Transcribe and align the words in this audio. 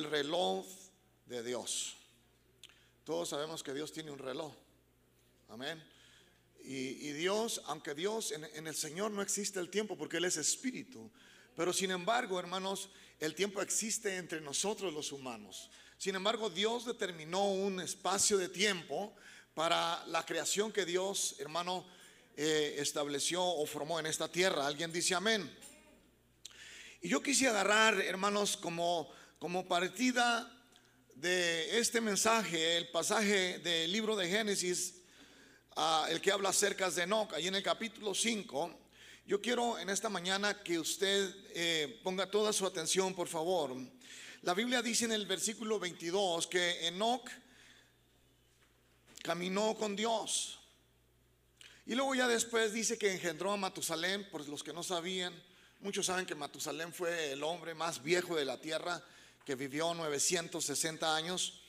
el 0.00 0.10
reloj 0.10 0.66
de 1.26 1.42
Dios. 1.42 1.96
Todos 3.04 3.28
sabemos 3.28 3.62
que 3.62 3.74
Dios 3.74 3.92
tiene 3.92 4.10
un 4.10 4.18
reloj. 4.18 4.52
Amén. 5.48 5.82
Y, 6.62 7.12
Dios, 7.12 7.62
aunque 7.66 7.94
Dios 7.94 8.32
en, 8.32 8.66
el 8.66 8.74
Señor 8.74 9.10
no 9.10 9.22
existe 9.22 9.58
el 9.60 9.70
tiempo 9.70 9.96
porque 9.96 10.18
Él 10.18 10.26
es 10.26 10.36
espíritu, 10.36 11.10
pero 11.56 11.72
sin 11.72 11.90
embargo, 11.90 12.38
hermanos, 12.38 12.90
el 13.18 13.34
tiempo 13.34 13.62
existe 13.62 14.16
entre 14.16 14.40
nosotros 14.40 14.92
los 14.92 15.10
humanos. 15.12 15.70
Sin 15.98 16.14
embargo, 16.14 16.48
Dios 16.48 16.84
determinó 16.84 17.50
un 17.50 17.80
espacio 17.80 18.38
de 18.38 18.48
tiempo 18.48 19.14
para 19.54 20.04
la 20.06 20.24
creación 20.24 20.72
que 20.72 20.86
Dios, 20.86 21.36
hermano, 21.38 21.86
eh, 22.36 22.76
estableció 22.78 23.42
o 23.42 23.66
formó 23.66 23.98
en 23.98 24.06
esta 24.06 24.28
tierra. 24.28 24.66
Alguien 24.66 24.92
dice 24.92 25.14
amén. 25.14 25.50
Y 27.02 27.08
yo 27.08 27.22
quise 27.22 27.48
agarrar, 27.48 28.00
hermanos, 28.00 28.56
como, 28.56 29.10
como 29.40 29.66
partida 29.66 30.54
de 31.14 31.78
este 31.78 32.02
mensaje, 32.02 32.76
el 32.76 32.88
pasaje 32.88 33.58
del 33.60 33.90
libro 33.90 34.14
de 34.14 34.28
Génesis, 34.28 34.96
el 36.10 36.20
que 36.20 36.30
habla 36.30 36.50
acerca 36.50 36.90
de 36.90 37.04
Enoch, 37.04 37.32
ahí 37.32 37.48
en 37.48 37.54
el 37.54 37.62
capítulo 37.62 38.14
5. 38.14 38.78
Yo 39.24 39.40
quiero 39.40 39.78
en 39.78 39.88
esta 39.88 40.10
mañana 40.10 40.62
que 40.62 40.78
usted 40.78 41.34
eh, 41.54 42.00
ponga 42.04 42.30
toda 42.30 42.52
su 42.52 42.66
atención, 42.66 43.14
por 43.14 43.28
favor. 43.28 43.74
La 44.42 44.52
Biblia 44.52 44.82
dice 44.82 45.06
en 45.06 45.12
el 45.12 45.24
versículo 45.24 45.78
22 45.78 46.46
que 46.46 46.86
Enoch 46.88 47.30
caminó 49.22 49.74
con 49.74 49.96
Dios. 49.96 50.58
Y 51.86 51.94
luego 51.94 52.14
ya 52.14 52.28
después 52.28 52.74
dice 52.74 52.98
que 52.98 53.14
engendró 53.14 53.52
a 53.52 53.56
Matusalén, 53.56 54.28
por 54.28 54.46
los 54.46 54.62
que 54.62 54.74
no 54.74 54.82
sabían, 54.82 55.32
muchos 55.80 56.04
saben 56.04 56.26
que 56.26 56.34
Matusalén 56.34 56.92
fue 56.92 57.32
el 57.32 57.42
hombre 57.42 57.74
más 57.74 58.02
viejo 58.02 58.36
de 58.36 58.44
la 58.44 58.60
tierra, 58.60 59.02
que 59.44 59.54
vivió 59.54 59.94
960 59.94 61.16
años. 61.16 61.62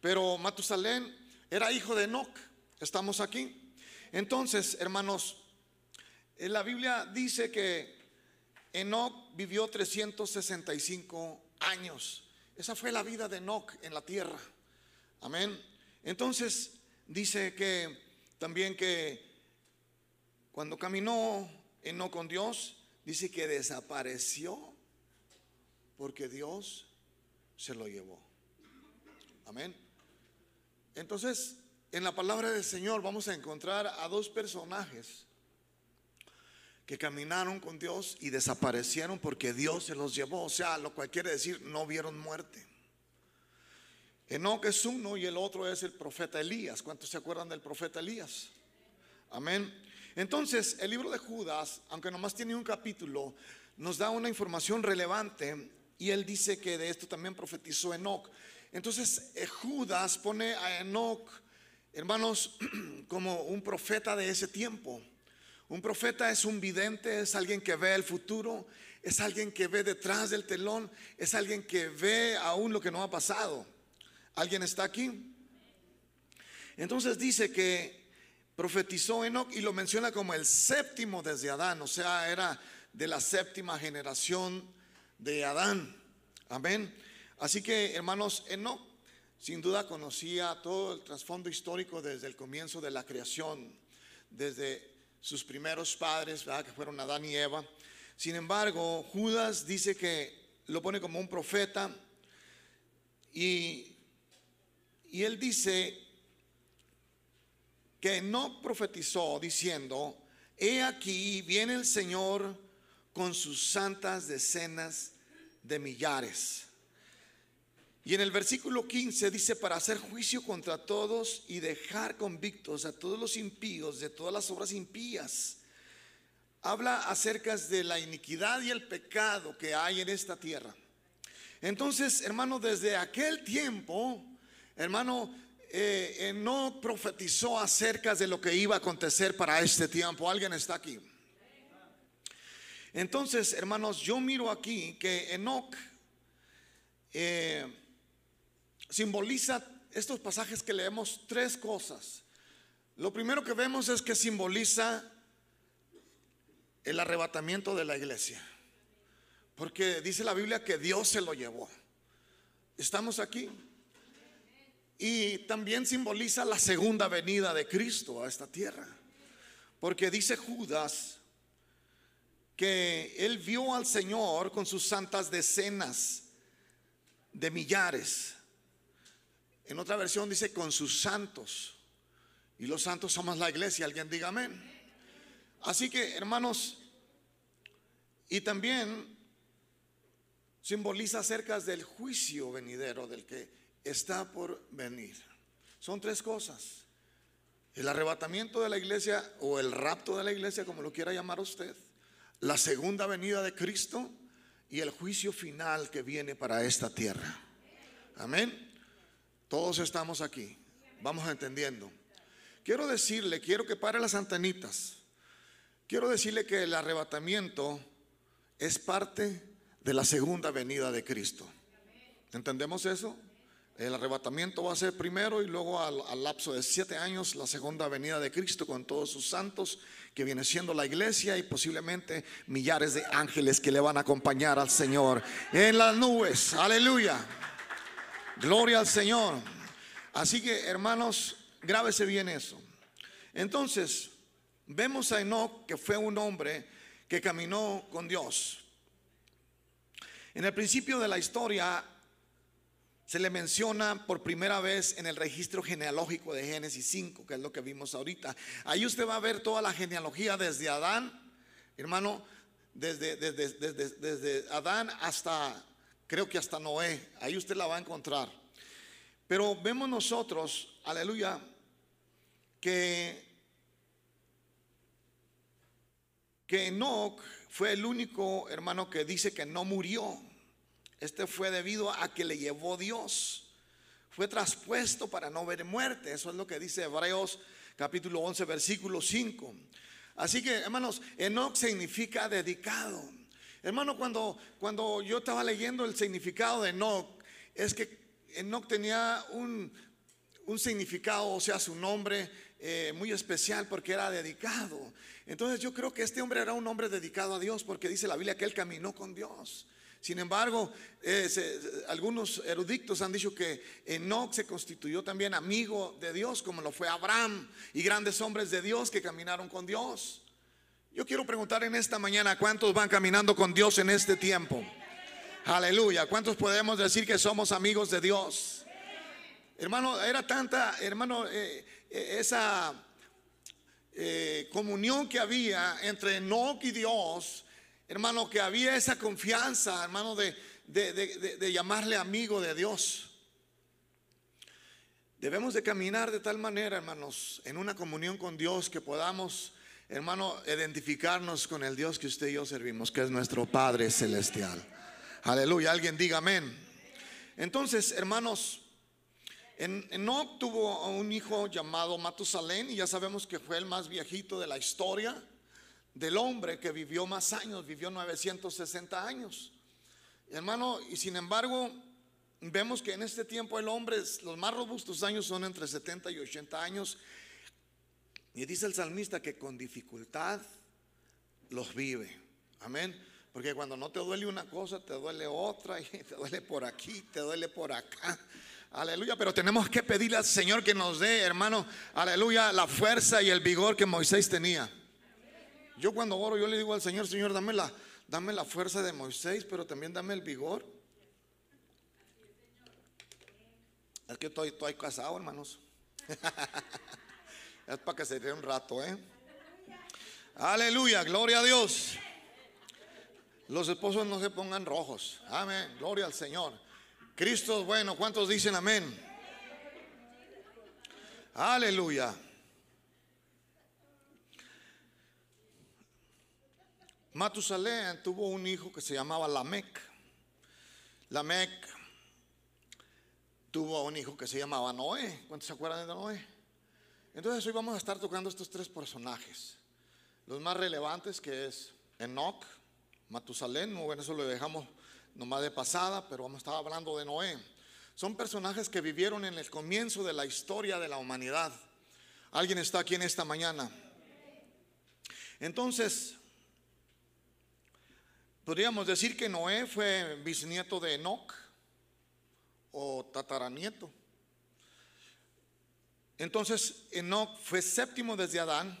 Pero 0.00 0.38
Matusalén 0.38 1.16
era 1.50 1.72
hijo 1.72 1.94
de 1.94 2.04
Enoch, 2.04 2.30
estamos 2.80 3.20
aquí. 3.20 3.74
Entonces, 4.10 4.76
hermanos, 4.80 5.36
en 6.36 6.52
la 6.52 6.62
Biblia 6.62 7.06
dice 7.06 7.50
que 7.50 7.96
Enoch 8.72 9.34
vivió 9.34 9.68
365 9.68 11.40
años. 11.60 12.24
Esa 12.56 12.74
fue 12.74 12.92
la 12.92 13.02
vida 13.02 13.28
de 13.28 13.38
Enoch 13.38 13.72
en 13.82 13.94
la 13.94 14.02
tierra. 14.02 14.38
Amén. 15.20 15.58
Entonces, 16.02 16.72
dice 17.06 17.54
que 17.54 17.98
también 18.38 18.76
que 18.76 19.32
cuando 20.50 20.76
caminó 20.76 21.48
no 21.94 22.10
con 22.10 22.28
Dios, 22.28 22.76
dice 23.04 23.30
que 23.30 23.46
desapareció 23.46 24.74
porque 25.96 26.28
Dios 26.28 26.86
se 27.56 27.74
lo 27.74 27.86
llevó. 27.86 28.20
Amén. 29.46 29.74
Entonces, 30.94 31.56
en 31.90 32.04
la 32.04 32.14
palabra 32.14 32.50
del 32.50 32.64
Señor 32.64 33.02
vamos 33.02 33.28
a 33.28 33.34
encontrar 33.34 33.86
a 33.86 34.08
dos 34.08 34.28
personajes 34.28 35.26
que 36.86 36.98
caminaron 36.98 37.60
con 37.60 37.78
Dios 37.78 38.16
y 38.20 38.30
desaparecieron 38.30 39.18
porque 39.18 39.52
Dios 39.52 39.84
se 39.84 39.94
los 39.94 40.14
llevó. 40.14 40.44
O 40.44 40.48
sea, 40.50 40.78
lo 40.78 40.94
cual 40.94 41.10
quiere 41.10 41.30
decir 41.30 41.60
no 41.62 41.86
vieron 41.86 42.18
muerte. 42.18 42.66
Enoch 44.28 44.64
es 44.64 44.84
uno 44.86 45.16
y 45.16 45.26
el 45.26 45.36
otro 45.36 45.70
es 45.70 45.82
el 45.82 45.92
profeta 45.92 46.40
Elías. 46.40 46.82
¿Cuántos 46.82 47.10
se 47.10 47.18
acuerdan 47.18 47.48
del 47.48 47.60
profeta 47.60 48.00
Elías? 48.00 48.48
Amén. 49.30 49.72
Entonces, 50.16 50.76
el 50.80 50.90
libro 50.90 51.10
de 51.10 51.18
Judas, 51.18 51.82
aunque 51.90 52.10
nomás 52.10 52.34
tiene 52.34 52.54
un 52.54 52.64
capítulo, 52.64 53.34
nos 53.76 53.98
da 53.98 54.10
una 54.10 54.28
información 54.28 54.82
relevante 54.82 55.70
y 56.02 56.10
él 56.10 56.26
dice 56.26 56.58
que 56.58 56.78
de 56.78 56.88
esto 56.88 57.06
también 57.06 57.32
profetizó 57.32 57.94
Enoch. 57.94 58.28
Entonces, 58.72 59.30
eh, 59.36 59.46
Judas 59.46 60.18
pone 60.18 60.52
a 60.54 60.80
Enoch, 60.80 61.30
hermanos, 61.92 62.58
como 63.06 63.42
un 63.42 63.62
profeta 63.62 64.16
de 64.16 64.28
ese 64.28 64.48
tiempo. 64.48 65.00
Un 65.68 65.80
profeta 65.80 66.28
es 66.32 66.44
un 66.44 66.60
vidente, 66.60 67.20
es 67.20 67.36
alguien 67.36 67.60
que 67.60 67.76
ve 67.76 67.94
el 67.94 68.02
futuro, 68.02 68.66
es 69.00 69.20
alguien 69.20 69.52
que 69.52 69.68
ve 69.68 69.84
detrás 69.84 70.30
del 70.30 70.44
telón, 70.44 70.90
es 71.16 71.34
alguien 71.34 71.62
que 71.62 71.88
ve 71.88 72.36
aún 72.36 72.72
lo 72.72 72.80
que 72.80 72.90
no 72.90 73.00
ha 73.00 73.08
pasado. 73.08 73.64
¿Alguien 74.34 74.64
está 74.64 74.82
aquí? 74.82 75.32
Entonces 76.76 77.16
dice 77.16 77.52
que 77.52 78.08
profetizó 78.56 79.24
Enoch 79.24 79.52
y 79.52 79.60
lo 79.60 79.72
menciona 79.72 80.10
como 80.10 80.34
el 80.34 80.46
séptimo 80.46 81.22
desde 81.22 81.50
Adán, 81.50 81.80
o 81.80 81.86
sea, 81.86 82.28
era 82.28 82.60
de 82.92 83.06
la 83.06 83.20
séptima 83.20 83.78
generación 83.78 84.81
de 85.22 85.44
Adán. 85.44 85.94
Amén. 86.48 86.92
Así 87.38 87.62
que, 87.62 87.94
hermanos, 87.94 88.44
Enoch 88.48 88.80
sin 89.38 89.60
duda 89.60 89.86
conocía 89.86 90.60
todo 90.62 90.94
el 90.94 91.02
trasfondo 91.02 91.48
histórico 91.48 92.02
desde 92.02 92.26
el 92.26 92.36
comienzo 92.36 92.80
de 92.80 92.90
la 92.90 93.04
creación, 93.04 93.72
desde 94.30 94.90
sus 95.20 95.44
primeros 95.44 95.96
padres, 95.96 96.44
que 96.64 96.72
fueron 96.72 96.98
Adán 97.00 97.24
y 97.24 97.36
Eva. 97.36 97.64
Sin 98.16 98.34
embargo, 98.34 99.02
Judas 99.04 99.66
dice 99.66 99.96
que 99.96 100.60
lo 100.66 100.82
pone 100.82 101.00
como 101.00 101.18
un 101.18 101.28
profeta 101.28 101.94
y 103.32 103.92
y 105.12 105.24
él 105.24 105.38
dice 105.38 105.98
que 108.00 108.22
no 108.22 108.62
profetizó 108.62 109.38
diciendo, 109.38 110.16
he 110.56 110.82
aquí 110.82 111.42
viene 111.42 111.74
el 111.74 111.84
Señor 111.84 112.58
con 113.12 113.34
sus 113.34 113.70
santas 113.70 114.28
decenas 114.28 115.12
de 115.62 115.78
millares. 115.78 116.64
Y 118.04 118.14
en 118.14 118.20
el 118.20 118.30
versículo 118.30 118.88
15 118.88 119.30
dice, 119.30 119.56
para 119.56 119.76
hacer 119.76 119.98
juicio 119.98 120.42
contra 120.42 120.78
todos 120.78 121.44
y 121.46 121.60
dejar 121.60 122.16
convictos 122.16 122.84
a 122.84 122.92
todos 122.92 123.18
los 123.18 123.36
impíos 123.36 124.00
de 124.00 124.10
todas 124.10 124.32
las 124.32 124.50
obras 124.50 124.72
impías. 124.72 125.58
Habla 126.62 127.08
acerca 127.08 127.56
de 127.56 127.84
la 127.84 128.00
iniquidad 128.00 128.60
y 128.62 128.70
el 128.70 128.88
pecado 128.88 129.56
que 129.56 129.74
hay 129.74 130.00
en 130.00 130.08
esta 130.08 130.36
tierra. 130.36 130.74
Entonces, 131.60 132.22
hermano, 132.22 132.58
desde 132.58 132.96
aquel 132.96 133.44
tiempo, 133.44 134.24
Hermano, 134.76 135.34
eh, 135.70 136.16
eh, 136.18 136.32
no 136.32 136.80
profetizó 136.80 137.58
acerca 137.58 138.14
de 138.14 138.26
lo 138.26 138.40
que 138.40 138.54
iba 138.54 138.74
a 138.74 138.78
acontecer 138.78 139.36
para 139.36 139.60
este 139.60 139.86
tiempo. 139.86 140.30
¿Alguien 140.30 140.52
está 140.54 140.74
aquí? 140.74 140.98
Entonces, 142.92 143.54
hermanos, 143.54 144.00
yo 144.00 144.20
miro 144.20 144.50
aquí 144.50 144.94
que 144.98 145.32
Enoch 145.32 145.74
eh, 147.12 147.66
simboliza 148.88 149.66
estos 149.92 150.20
pasajes 150.20 150.62
que 150.62 150.74
leemos 150.74 151.26
tres 151.26 151.56
cosas. 151.56 152.22
Lo 152.96 153.12
primero 153.12 153.42
que 153.42 153.54
vemos 153.54 153.88
es 153.88 154.02
que 154.02 154.14
simboliza 154.14 155.10
el 156.84 157.00
arrebatamiento 157.00 157.74
de 157.74 157.84
la 157.84 157.96
iglesia. 157.96 158.46
Porque 159.54 160.00
dice 160.00 160.24
la 160.24 160.34
Biblia 160.34 160.64
que 160.64 160.76
Dios 160.76 161.08
se 161.08 161.20
lo 161.20 161.32
llevó. 161.32 161.70
¿Estamos 162.76 163.18
aquí? 163.18 163.48
Y 164.98 165.38
también 165.46 165.86
simboliza 165.86 166.44
la 166.44 166.58
segunda 166.58 167.08
venida 167.08 167.54
de 167.54 167.66
Cristo 167.66 168.22
a 168.22 168.28
esta 168.28 168.46
tierra. 168.46 168.86
Porque 169.80 170.10
dice 170.10 170.36
Judas 170.36 171.21
que 172.56 173.14
él 173.18 173.38
vio 173.38 173.74
al 173.74 173.86
Señor 173.86 174.52
con 174.52 174.66
sus 174.66 174.86
santas 174.86 175.30
decenas 175.30 176.24
de 177.32 177.50
millares. 177.50 178.34
En 179.64 179.78
otra 179.78 179.96
versión 179.96 180.28
dice 180.28 180.52
con 180.52 180.70
sus 180.70 181.00
santos. 181.00 181.76
Y 182.58 182.66
los 182.66 182.82
santos 182.82 183.12
somos 183.12 183.38
la 183.38 183.50
iglesia. 183.50 183.86
Alguien 183.86 184.08
diga 184.08 184.28
amén. 184.28 184.70
Así 185.62 185.88
que, 185.88 186.14
hermanos, 186.14 186.78
y 188.28 188.40
también 188.40 189.16
simboliza 190.60 191.20
acerca 191.20 191.60
del 191.60 191.82
juicio 191.82 192.52
venidero 192.52 193.06
del 193.06 193.24
que 193.24 193.48
está 193.84 194.30
por 194.30 194.66
venir. 194.70 195.16
Son 195.78 196.00
tres 196.00 196.22
cosas. 196.22 196.82
El 197.74 197.88
arrebatamiento 197.88 198.60
de 198.60 198.68
la 198.68 198.78
iglesia 198.78 199.34
o 199.40 199.58
el 199.58 199.72
rapto 199.72 200.16
de 200.16 200.24
la 200.24 200.32
iglesia, 200.32 200.64
como 200.64 200.82
lo 200.82 200.92
quiera 200.92 201.12
llamar 201.12 201.40
usted. 201.40 201.74
La 202.42 202.58
segunda 202.58 203.06
venida 203.06 203.40
de 203.40 203.54
Cristo 203.54 204.10
y 204.68 204.80
el 204.80 204.90
juicio 204.90 205.32
final 205.32 205.90
que 205.90 206.02
viene 206.02 206.34
para 206.34 206.64
esta 206.64 206.90
tierra. 206.90 207.40
Amén. 208.16 208.68
Todos 209.46 209.78
estamos 209.78 210.20
aquí. 210.20 210.58
Vamos 211.02 211.28
entendiendo. 211.28 211.92
Quiero 212.64 212.88
decirle, 212.88 213.40
quiero 213.40 213.64
que 213.64 213.76
pare 213.76 214.00
las 214.00 214.16
antenitas. 214.16 215.04
Quiero 215.86 216.08
decirle 216.08 216.44
que 216.44 216.64
el 216.64 216.74
arrebatamiento 216.74 217.78
es 218.58 218.76
parte 218.80 219.40
de 219.80 219.94
la 219.94 220.04
segunda 220.04 220.50
venida 220.50 220.90
de 220.90 221.04
Cristo. 221.04 221.48
¿Entendemos 222.32 222.86
eso? 222.86 223.16
El 223.78 223.94
arrebatamiento 223.94 224.64
va 224.64 224.74
a 224.74 224.76
ser 224.76 224.96
primero 224.96 225.42
y 225.42 225.46
luego 225.46 225.80
al, 225.80 226.22
lapso 226.22 226.52
de 226.52 226.62
siete 226.62 226.96
años 226.96 227.34
la 227.34 227.46
segunda 227.46 227.88
venida 227.88 228.20
de 228.20 228.30
Cristo 228.30 228.66
con 228.66 228.84
todos 228.84 229.10
sus 229.10 229.28
santos, 229.28 229.78
que 230.14 230.24
viene 230.24 230.44
siendo 230.44 230.74
la 230.74 230.84
iglesia 230.84 231.38
y 231.38 231.42
posiblemente 231.42 232.24
millares 232.46 232.94
de 232.94 233.04
ángeles 233.12 233.60
que 233.60 233.72
le 233.72 233.80
van 233.80 233.96
a 233.96 234.00
acompañar 234.00 234.58
al 234.58 234.68
Señor 234.68 235.22
en 235.52 235.78
las 235.78 235.96
nubes. 235.96 236.52
Aleluya. 236.52 237.18
Gloria 238.36 238.80
al 238.80 238.86
Señor. 238.86 239.36
Así 240.12 240.42
que, 240.42 240.66
hermanos, 240.66 241.36
grábese 241.62 242.04
bien 242.04 242.28
eso. 242.28 242.60
Entonces, 243.32 244.10
vemos 244.66 245.12
a 245.12 245.20
Enoch 245.22 245.64
que 245.66 245.78
fue 245.78 245.96
un 245.96 246.18
hombre 246.18 246.68
que 247.08 247.22
caminó 247.22 247.86
con 247.90 248.06
Dios. 248.06 248.58
En 250.34 250.44
el 250.44 250.52
principio 250.52 250.98
de 250.98 251.08
la 251.08 251.18
historia 251.18 251.84
se 253.12 253.18
le 253.18 253.28
menciona 253.28 254.06
por 254.06 254.22
primera 254.22 254.58
vez 254.60 254.96
en 254.96 255.06
el 255.06 255.16
registro 255.16 255.62
genealógico 255.62 256.32
de 256.32 256.46
Génesis 256.46 256.86
5, 256.86 257.26
que 257.26 257.34
es 257.34 257.40
lo 257.40 257.52
que 257.52 257.60
vimos 257.60 257.94
ahorita. 257.94 258.34
Ahí 258.64 258.86
usted 258.86 259.06
va 259.06 259.16
a 259.16 259.20
ver 259.20 259.40
toda 259.40 259.60
la 259.60 259.70
genealogía 259.70 260.38
desde 260.38 260.70
Adán, 260.70 261.12
hermano, 261.76 262.24
desde, 262.72 264.46
Adán 264.50 264.88
hasta, 265.02 265.62
creo 266.06 266.26
que 266.26 266.38
hasta 266.38 266.58
Noé. 266.58 267.06
Ahí 267.20 267.36
usted 267.36 267.54
la 267.54 267.66
va 267.66 267.76
a 267.76 267.80
encontrar. 267.80 268.32
Pero 269.28 269.60
vemos 269.60 269.90
nosotros, 269.90 270.80
aleluya, 270.84 271.38
que, 272.62 273.22
que 276.46 276.68
Enoch 276.68 277.20
fue 277.50 277.72
el 277.74 277.84
único 277.84 278.48
hermano 278.48 278.88
que 278.88 279.04
dice 279.04 279.34
que 279.34 279.44
no 279.44 279.66
murió. 279.66 280.31
Este 281.02 281.26
fue 281.26 281.50
debido 281.50 281.90
a 281.90 282.14
que 282.14 282.24
le 282.24 282.38
llevó 282.38 282.76
Dios. 282.76 283.48
Fue 284.08 284.28
traspuesto 284.28 285.08
para 285.08 285.30
no 285.30 285.44
ver 285.44 285.64
muerte. 285.64 286.12
Eso 286.12 286.30
es 286.30 286.36
lo 286.36 286.46
que 286.46 286.60
dice 286.60 286.84
Hebreos 286.84 287.40
capítulo 287.74 288.20
11, 288.20 288.44
versículo 288.44 289.00
5. 289.00 289.52
Así 290.14 290.44
que, 290.44 290.58
hermanos, 290.58 291.02
Enoch 291.18 291.56
significa 291.56 292.28
dedicado. 292.28 293.02
Hermano, 293.64 293.96
cuando, 293.96 294.38
cuando 294.60 295.02
yo 295.02 295.18
estaba 295.18 295.42
leyendo 295.42 295.84
el 295.84 295.96
significado 295.96 296.62
de 296.62 296.70
Enoch, 296.70 297.20
es 297.52 297.74
que 297.74 297.98
Enoch 298.36 298.68
tenía 298.68 299.24
un, 299.30 299.72
un 300.46 300.58
significado, 300.60 301.30
o 301.30 301.40
sea, 301.40 301.58
su 301.58 301.74
nombre 301.74 302.30
eh, 302.60 302.92
muy 302.94 303.10
especial 303.10 303.66
porque 303.66 303.94
era 303.94 304.08
dedicado. 304.08 304.92
Entonces 305.26 305.58
yo 305.58 305.74
creo 305.74 305.92
que 305.92 306.02
este 306.02 306.22
hombre 306.22 306.42
era 306.42 306.52
un 306.52 306.64
hombre 306.68 306.88
dedicado 306.88 307.34
a 307.34 307.40
Dios 307.40 307.64
porque 307.64 307.88
dice 307.88 308.06
la 308.06 308.14
Biblia 308.14 308.36
que 308.36 308.44
él 308.44 308.54
caminó 308.54 308.94
con 308.94 309.16
Dios. 309.16 309.66
Sin 310.02 310.18
embargo, 310.18 310.72
eh, 311.00 311.28
algunos 311.86 312.42
eruditos 312.44 313.00
han 313.02 313.12
dicho 313.12 313.32
que 313.32 313.62
Enoch 313.86 314.32
se 314.32 314.44
constituyó 314.44 315.04
también 315.04 315.32
amigo 315.32 315.96
de 316.00 316.12
Dios, 316.12 316.42
como 316.42 316.60
lo 316.60 316.72
fue 316.72 316.88
Abraham 316.88 317.48
y 317.72 317.84
grandes 317.84 318.20
hombres 318.20 318.50
de 318.50 318.60
Dios 318.62 318.90
que 318.90 319.00
caminaron 319.00 319.48
con 319.48 319.64
Dios. 319.64 320.22
Yo 320.90 321.06
quiero 321.06 321.24
preguntar 321.24 321.62
en 321.62 321.76
esta 321.76 322.00
mañana, 322.00 322.36
¿cuántos 322.36 322.74
van 322.74 322.88
caminando 322.88 323.36
con 323.36 323.54
Dios 323.54 323.78
en 323.78 323.90
este 323.90 324.16
tiempo? 324.16 324.66
Aleluya. 325.44 326.06
¿Cuántos 326.06 326.34
podemos 326.34 326.78
decir 326.78 327.06
que 327.06 327.16
somos 327.16 327.52
amigos 327.52 327.88
de 327.88 328.00
Dios? 328.00 328.66
Hermano, 329.56 330.02
era 330.02 330.26
tanta, 330.26 330.78
hermano, 330.80 331.28
eh, 331.28 331.64
eh, 331.88 332.16
esa 332.18 332.74
comunión 334.50 335.08
que 335.08 335.20
había 335.20 335.76
entre 335.82 336.16
Enoch 336.16 336.64
y 336.64 336.72
Dios 336.72 337.44
hermano, 337.92 338.30
que 338.30 338.40
había 338.40 338.74
esa 338.74 338.98
confianza, 338.98 339.84
hermano, 339.84 340.14
de, 340.14 340.34
de, 340.66 341.52
llamarle 341.52 341.96
amigo 341.96 342.40
de 342.40 342.54
Dios. 342.54 343.10
Debemos 345.18 345.52
de 345.52 345.62
caminar 345.62 346.10
de 346.10 346.18
tal 346.18 346.38
manera, 346.38 346.78
hermanos, 346.78 347.42
en 347.44 347.58
una 347.58 347.74
comunión 347.74 348.16
con 348.16 348.38
Dios 348.38 348.70
que 348.70 348.80
podamos, 348.80 349.52
hermano, 349.90 350.34
identificarnos 350.46 351.46
con 351.46 351.62
el 351.62 351.76
Dios 351.76 351.98
que 351.98 352.06
usted 352.06 352.28
y 352.28 352.32
yo 352.32 352.46
servimos, 352.46 352.90
que 352.90 353.02
es 353.02 353.10
nuestro 353.10 353.44
Padre 353.44 353.90
Celestial. 353.90 354.64
Aleluya, 355.24 355.70
alguien 355.70 355.98
diga 355.98 356.16
amén. 356.16 356.50
Entonces, 357.36 357.92
hermanos, 357.92 358.62
no 359.98 360.38
tuvo 360.38 360.86
un 360.88 361.12
hijo 361.12 361.46
llamado 361.46 361.98
Matusalén 361.98 362.70
y 362.70 362.76
ya 362.76 362.86
sabemos 362.86 363.26
que 363.26 363.38
fue 363.38 363.58
el 363.58 363.66
más 363.66 363.90
viejito 363.90 364.40
de 364.40 364.46
la 364.46 364.56
historia 364.56 365.22
del 365.94 366.16
hombre 366.16 366.58
que 366.58 366.72
vivió 366.72 367.06
más 367.06 367.32
años, 367.32 367.66
vivió 367.66 367.90
960 367.90 369.06
años. 369.06 369.52
Hermano, 370.30 370.78
y 370.88 370.96
sin 370.96 371.16
embargo, 371.16 371.70
vemos 372.40 372.82
que 372.82 372.94
en 372.94 373.02
este 373.02 373.24
tiempo 373.24 373.58
el 373.58 373.68
hombre, 373.68 373.98
los 374.24 374.38
más 374.38 374.54
robustos 374.54 375.02
años 375.02 375.26
son 375.26 375.44
entre 375.44 375.66
70 375.66 376.10
y 376.10 376.18
80 376.18 376.62
años. 376.62 376.98
Y 378.34 378.46
dice 378.46 378.66
el 378.66 378.74
salmista 378.74 379.20
que 379.20 379.36
con 379.36 379.58
dificultad 379.58 380.40
los 381.50 381.74
vive. 381.74 382.18
Amén. 382.60 382.98
Porque 383.32 383.54
cuando 383.54 383.76
no 383.76 383.90
te 383.90 384.00
duele 384.00 384.26
una 384.26 384.44
cosa, 384.44 384.82
te 384.84 384.94
duele 384.94 385.26
otra, 385.26 385.80
y 385.80 385.84
te 385.84 386.14
duele 386.14 386.42
por 386.42 386.64
aquí, 386.64 387.02
te 387.12 387.20
duele 387.20 387.48
por 387.48 387.72
acá. 387.72 388.18
Aleluya, 388.72 389.16
pero 389.16 389.34
tenemos 389.34 389.68
que 389.68 389.82
pedirle 389.82 390.16
al 390.16 390.24
Señor 390.24 390.64
que 390.64 390.72
nos 390.74 390.98
dé, 390.98 391.20
hermano, 391.20 391.66
aleluya, 391.92 392.52
la 392.52 392.66
fuerza 392.66 393.20
y 393.20 393.28
el 393.28 393.40
vigor 393.40 393.76
que 393.76 393.84
Moisés 393.84 394.30
tenía. 394.30 394.70
Yo 395.82 395.92
cuando 395.92 396.16
oro, 396.16 396.38
yo 396.38 396.46
le 396.46 396.56
digo 396.56 396.72
al 396.74 396.80
Señor, 396.80 397.08
Señor, 397.08 397.32
dame 397.32 397.52
la, 397.52 397.68
dame 398.06 398.32
la 398.32 398.44
fuerza 398.44 398.84
de 398.84 398.92
Moisés, 398.92 399.44
pero 399.44 399.66
también 399.66 399.92
dame 399.92 400.14
el 400.14 400.20
vigor. 400.20 400.64
Es 404.06 404.16
que 404.16 404.28
estoy, 404.28 404.50
estoy 404.50 404.74
casado, 404.74 405.16
hermanos. 405.16 405.58
es 407.66 407.78
para 407.78 407.96
que 407.96 408.04
se 408.04 408.20
dé 408.20 408.32
un 408.32 408.44
rato, 408.44 408.80
¿eh? 408.84 408.96
Aleluya, 410.36 411.02
gloria 411.02 411.40
a 411.40 411.42
Dios. 411.42 411.94
Los 413.48 413.68
esposos 413.68 414.06
no 414.06 414.20
se 414.20 414.30
pongan 414.30 414.64
rojos. 414.64 415.20
Amén, 415.30 415.74
gloria 415.80 416.06
al 416.06 416.14
Señor. 416.14 416.52
Cristo 417.16 417.58
es 417.58 417.66
bueno. 417.66 417.96
¿Cuántos 417.96 418.28
dicen 418.28 418.54
amén? 418.54 418.84
Aleluya. 421.34 422.14
Matusalén 427.14 428.02
tuvo 428.02 428.28
un 428.28 428.46
hijo 428.46 428.72
que 428.72 428.80
se 428.80 428.94
llamaba 428.94 429.28
Lamec. 429.28 429.80
Lamec 431.10 431.50
tuvo 433.50 433.84
un 433.84 433.96
hijo 433.98 434.16
que 434.16 434.26
se 434.26 434.38
llamaba 434.38 434.72
Noé. 434.72 435.24
¿Cuántos 435.28 435.46
se 435.46 435.52
acuerdan 435.52 435.86
de 435.86 435.94
Noé? 435.94 436.26
Entonces 437.12 437.44
hoy 437.44 437.52
vamos 437.52 437.74
a 437.74 437.78
estar 437.78 437.98
tocando 437.98 438.30
estos 438.30 438.48
tres 438.48 438.66
personajes. 438.66 439.58
Los 440.26 440.40
más 440.40 440.56
relevantes 440.56 441.20
que 441.20 441.46
es 441.46 441.74
Enoch, 441.98 442.42
Matusalén, 443.10 443.76
bueno, 443.76 444.00
eso 444.00 444.14
lo 444.14 444.24
dejamos 444.24 444.66
nomás 445.14 445.42
de 445.42 445.50
pasada, 445.50 446.08
pero 446.08 446.22
vamos 446.22 446.36
a 446.36 446.38
estar 446.38 446.54
hablando 446.54 446.96
de 446.96 447.04
Noé. 447.04 447.38
Son 447.94 448.16
personajes 448.16 448.70
que 448.70 448.80
vivieron 448.80 449.26
en 449.26 449.36
el 449.36 449.50
comienzo 449.50 450.02
de 450.02 450.14
la 450.14 450.24
historia 450.24 450.78
de 450.78 450.88
la 450.88 450.96
humanidad. 450.96 451.52
¿Alguien 452.30 452.56
está 452.56 452.78
aquí 452.78 452.94
en 452.94 453.02
esta 453.02 453.26
mañana? 453.26 453.70
Entonces, 455.40 456.16
Podríamos 458.44 458.88
decir 458.88 459.16
que 459.16 459.28
Noé 459.28 459.66
fue 459.66 460.16
bisnieto 460.24 460.80
de 460.80 460.94
Enoch 460.94 461.32
o 462.72 463.04
tataranieto. 463.04 463.88
Entonces 466.18 466.86
Enoch 466.90 467.38
fue 467.40 467.62
séptimo 467.62 468.16
desde 468.16 468.40
Adán 468.40 468.76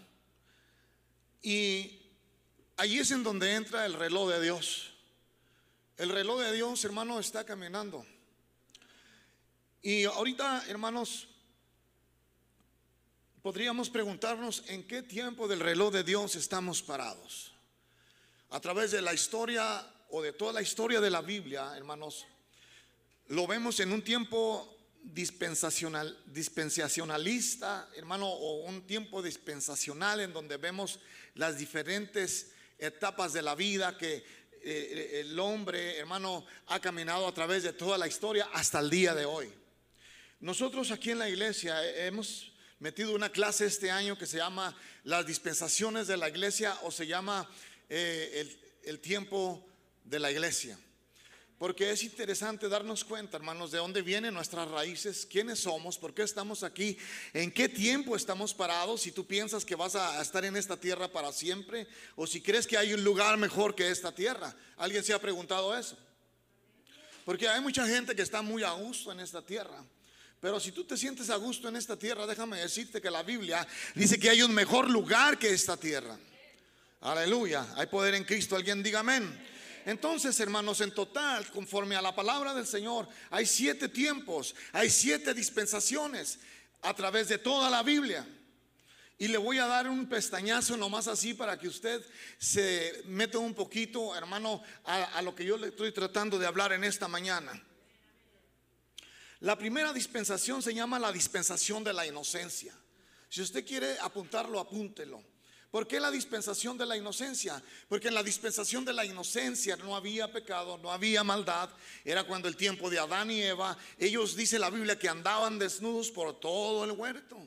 y 1.42 2.02
allí 2.76 2.98
es 2.98 3.12
en 3.12 3.22
donde 3.22 3.54
entra 3.54 3.86
el 3.86 3.94
reloj 3.94 4.30
de 4.30 4.42
Dios. 4.42 4.94
El 5.96 6.08
reloj 6.08 6.40
de 6.40 6.52
Dios, 6.52 6.84
hermano, 6.84 7.20
está 7.20 7.44
caminando. 7.44 8.04
Y 9.80 10.04
ahorita, 10.04 10.64
hermanos, 10.66 11.28
podríamos 13.42 13.90
preguntarnos 13.90 14.64
en 14.66 14.84
qué 14.88 15.02
tiempo 15.02 15.46
del 15.46 15.60
reloj 15.60 15.92
de 15.92 16.02
Dios 16.02 16.34
estamos 16.34 16.82
parados 16.82 17.51
a 18.52 18.60
través 18.60 18.90
de 18.90 19.00
la 19.00 19.14
historia 19.14 19.82
o 20.10 20.20
de 20.20 20.34
toda 20.34 20.52
la 20.52 20.60
historia 20.60 21.00
de 21.00 21.08
la 21.08 21.22
Biblia, 21.22 21.72
hermanos, 21.74 22.26
lo 23.28 23.46
vemos 23.46 23.80
en 23.80 23.90
un 23.92 24.02
tiempo 24.02 24.76
dispensacional, 25.02 26.18
dispensacionalista, 26.26 27.88
hermano, 27.96 28.28
o 28.28 28.66
un 28.66 28.86
tiempo 28.86 29.22
dispensacional 29.22 30.20
en 30.20 30.34
donde 30.34 30.58
vemos 30.58 31.00
las 31.34 31.56
diferentes 31.56 32.52
etapas 32.78 33.32
de 33.32 33.40
la 33.40 33.54
vida 33.54 33.96
que 33.96 34.22
eh, 34.62 35.22
el 35.24 35.38
hombre, 35.38 35.96
hermano, 35.96 36.44
ha 36.66 36.78
caminado 36.78 37.26
a 37.26 37.32
través 37.32 37.62
de 37.62 37.72
toda 37.72 37.96
la 37.96 38.06
historia 38.06 38.50
hasta 38.52 38.80
el 38.80 38.90
día 38.90 39.14
de 39.14 39.24
hoy. 39.24 39.50
Nosotros 40.40 40.90
aquí 40.90 41.10
en 41.10 41.20
la 41.20 41.28
iglesia 41.30 41.82
hemos 42.06 42.52
metido 42.80 43.14
una 43.14 43.30
clase 43.30 43.64
este 43.64 43.90
año 43.90 44.18
que 44.18 44.26
se 44.26 44.36
llama 44.36 44.76
las 45.04 45.24
dispensaciones 45.24 46.06
de 46.06 46.18
la 46.18 46.28
iglesia 46.28 46.76
o 46.82 46.90
se 46.90 47.06
llama 47.06 47.48
eh, 47.94 48.48
el, 48.84 49.00
tiempo 49.00 49.62
de 50.02 50.18
la 50.18 50.30
iglesia. 50.30 50.78
Porque 51.58 51.90
es 51.90 52.02
interesante 52.02 52.70
darnos 52.70 53.04
cuenta, 53.04 53.36
hermanos, 53.36 53.70
de 53.70 53.78
dónde 53.78 54.00
vienen 54.00 54.32
nuestras 54.32 54.66
raíces, 54.70 55.26
quiénes 55.26 55.58
somos, 55.58 55.98
por 55.98 56.14
qué 56.14 56.22
estamos 56.22 56.62
aquí, 56.62 56.96
en 57.34 57.52
qué 57.52 57.68
tiempo 57.68 58.16
estamos 58.16 58.54
parados, 58.54 59.02
si 59.02 59.12
tú 59.12 59.26
piensas 59.26 59.66
que 59.66 59.74
vas 59.74 59.94
a 59.94 60.22
estar 60.22 60.42
en 60.46 60.56
esta 60.56 60.80
tierra 60.80 61.12
para 61.12 61.32
siempre, 61.32 61.86
o 62.16 62.26
si 62.26 62.40
crees 62.40 62.66
que 62.66 62.78
hay 62.78 62.94
un 62.94 63.04
lugar 63.04 63.36
mejor 63.36 63.74
que 63.74 63.90
esta 63.90 64.10
tierra. 64.10 64.56
¿Alguien 64.78 65.04
se 65.04 65.12
ha 65.12 65.20
preguntado 65.20 65.76
eso? 65.76 65.98
Porque 67.26 67.46
hay 67.46 67.60
mucha 67.60 67.86
gente 67.86 68.16
que 68.16 68.22
está 68.22 68.40
muy 68.40 68.62
a 68.62 68.70
gusto 68.70 69.12
en 69.12 69.20
esta 69.20 69.44
tierra. 69.44 69.84
Pero 70.40 70.58
si 70.60 70.72
tú 70.72 70.84
te 70.84 70.96
sientes 70.96 71.28
a 71.28 71.36
gusto 71.36 71.68
en 71.68 71.76
esta 71.76 71.98
tierra, 71.98 72.26
déjame 72.26 72.58
decirte 72.58 73.02
que 73.02 73.10
la 73.10 73.22
Biblia 73.22 73.68
dice 73.94 74.18
que 74.18 74.30
hay 74.30 74.40
un 74.40 74.54
mejor 74.54 74.88
lugar 74.88 75.38
que 75.38 75.50
esta 75.50 75.76
tierra. 75.76 76.18
Aleluya. 77.02 77.66
Hay 77.76 77.86
poder 77.86 78.14
en 78.14 78.24
Cristo. 78.24 78.54
Alguien 78.54 78.82
diga 78.82 79.00
amén. 79.00 79.38
Entonces, 79.84 80.38
hermanos, 80.38 80.80
en 80.80 80.94
total, 80.94 81.50
conforme 81.50 81.96
a 81.96 82.02
la 82.02 82.14
palabra 82.14 82.54
del 82.54 82.66
Señor, 82.66 83.08
hay 83.30 83.44
siete 83.46 83.88
tiempos, 83.88 84.54
hay 84.72 84.88
siete 84.88 85.34
dispensaciones 85.34 86.38
a 86.82 86.94
través 86.94 87.28
de 87.28 87.38
toda 87.38 87.68
la 87.68 87.82
Biblia. 87.82 88.24
Y 89.18 89.28
le 89.28 89.38
voy 89.38 89.58
a 89.58 89.66
dar 89.66 89.88
un 89.88 90.08
pestañazo 90.08 90.76
nomás 90.76 91.08
así 91.08 91.34
para 91.34 91.58
que 91.58 91.66
usted 91.66 92.00
se 92.38 93.02
meta 93.06 93.38
un 93.38 93.54
poquito, 93.54 94.14
hermano, 94.16 94.62
a, 94.84 95.02
a 95.18 95.22
lo 95.22 95.34
que 95.34 95.44
yo 95.44 95.56
le 95.56 95.68
estoy 95.68 95.90
tratando 95.90 96.38
de 96.38 96.46
hablar 96.46 96.72
en 96.72 96.84
esta 96.84 97.08
mañana. 97.08 97.52
La 99.40 99.58
primera 99.58 99.92
dispensación 99.92 100.62
se 100.62 100.72
llama 100.72 101.00
la 101.00 101.10
dispensación 101.10 101.82
de 101.82 101.92
la 101.92 102.06
inocencia. 102.06 102.72
Si 103.28 103.42
usted 103.42 103.66
quiere 103.66 103.98
apuntarlo, 103.98 104.60
apúntelo. 104.60 105.31
¿Por 105.72 105.88
qué 105.88 105.98
la 105.98 106.10
dispensación 106.10 106.76
de 106.76 106.84
la 106.84 106.98
inocencia? 106.98 107.62
Porque 107.88 108.08
en 108.08 108.14
la 108.14 108.22
dispensación 108.22 108.84
de 108.84 108.92
la 108.92 109.06
inocencia 109.06 109.74
no 109.76 109.96
había 109.96 110.30
pecado, 110.30 110.76
no 110.76 110.92
había 110.92 111.24
maldad. 111.24 111.70
Era 112.04 112.24
cuando 112.24 112.46
el 112.46 112.56
tiempo 112.56 112.90
de 112.90 112.98
Adán 112.98 113.30
y 113.30 113.40
Eva, 113.40 113.78
ellos 113.98 114.36
dice 114.36 114.58
la 114.58 114.68
Biblia 114.68 114.98
que 114.98 115.08
andaban 115.08 115.58
desnudos 115.58 116.10
por 116.10 116.38
todo 116.38 116.84
el 116.84 116.90
huerto 116.90 117.38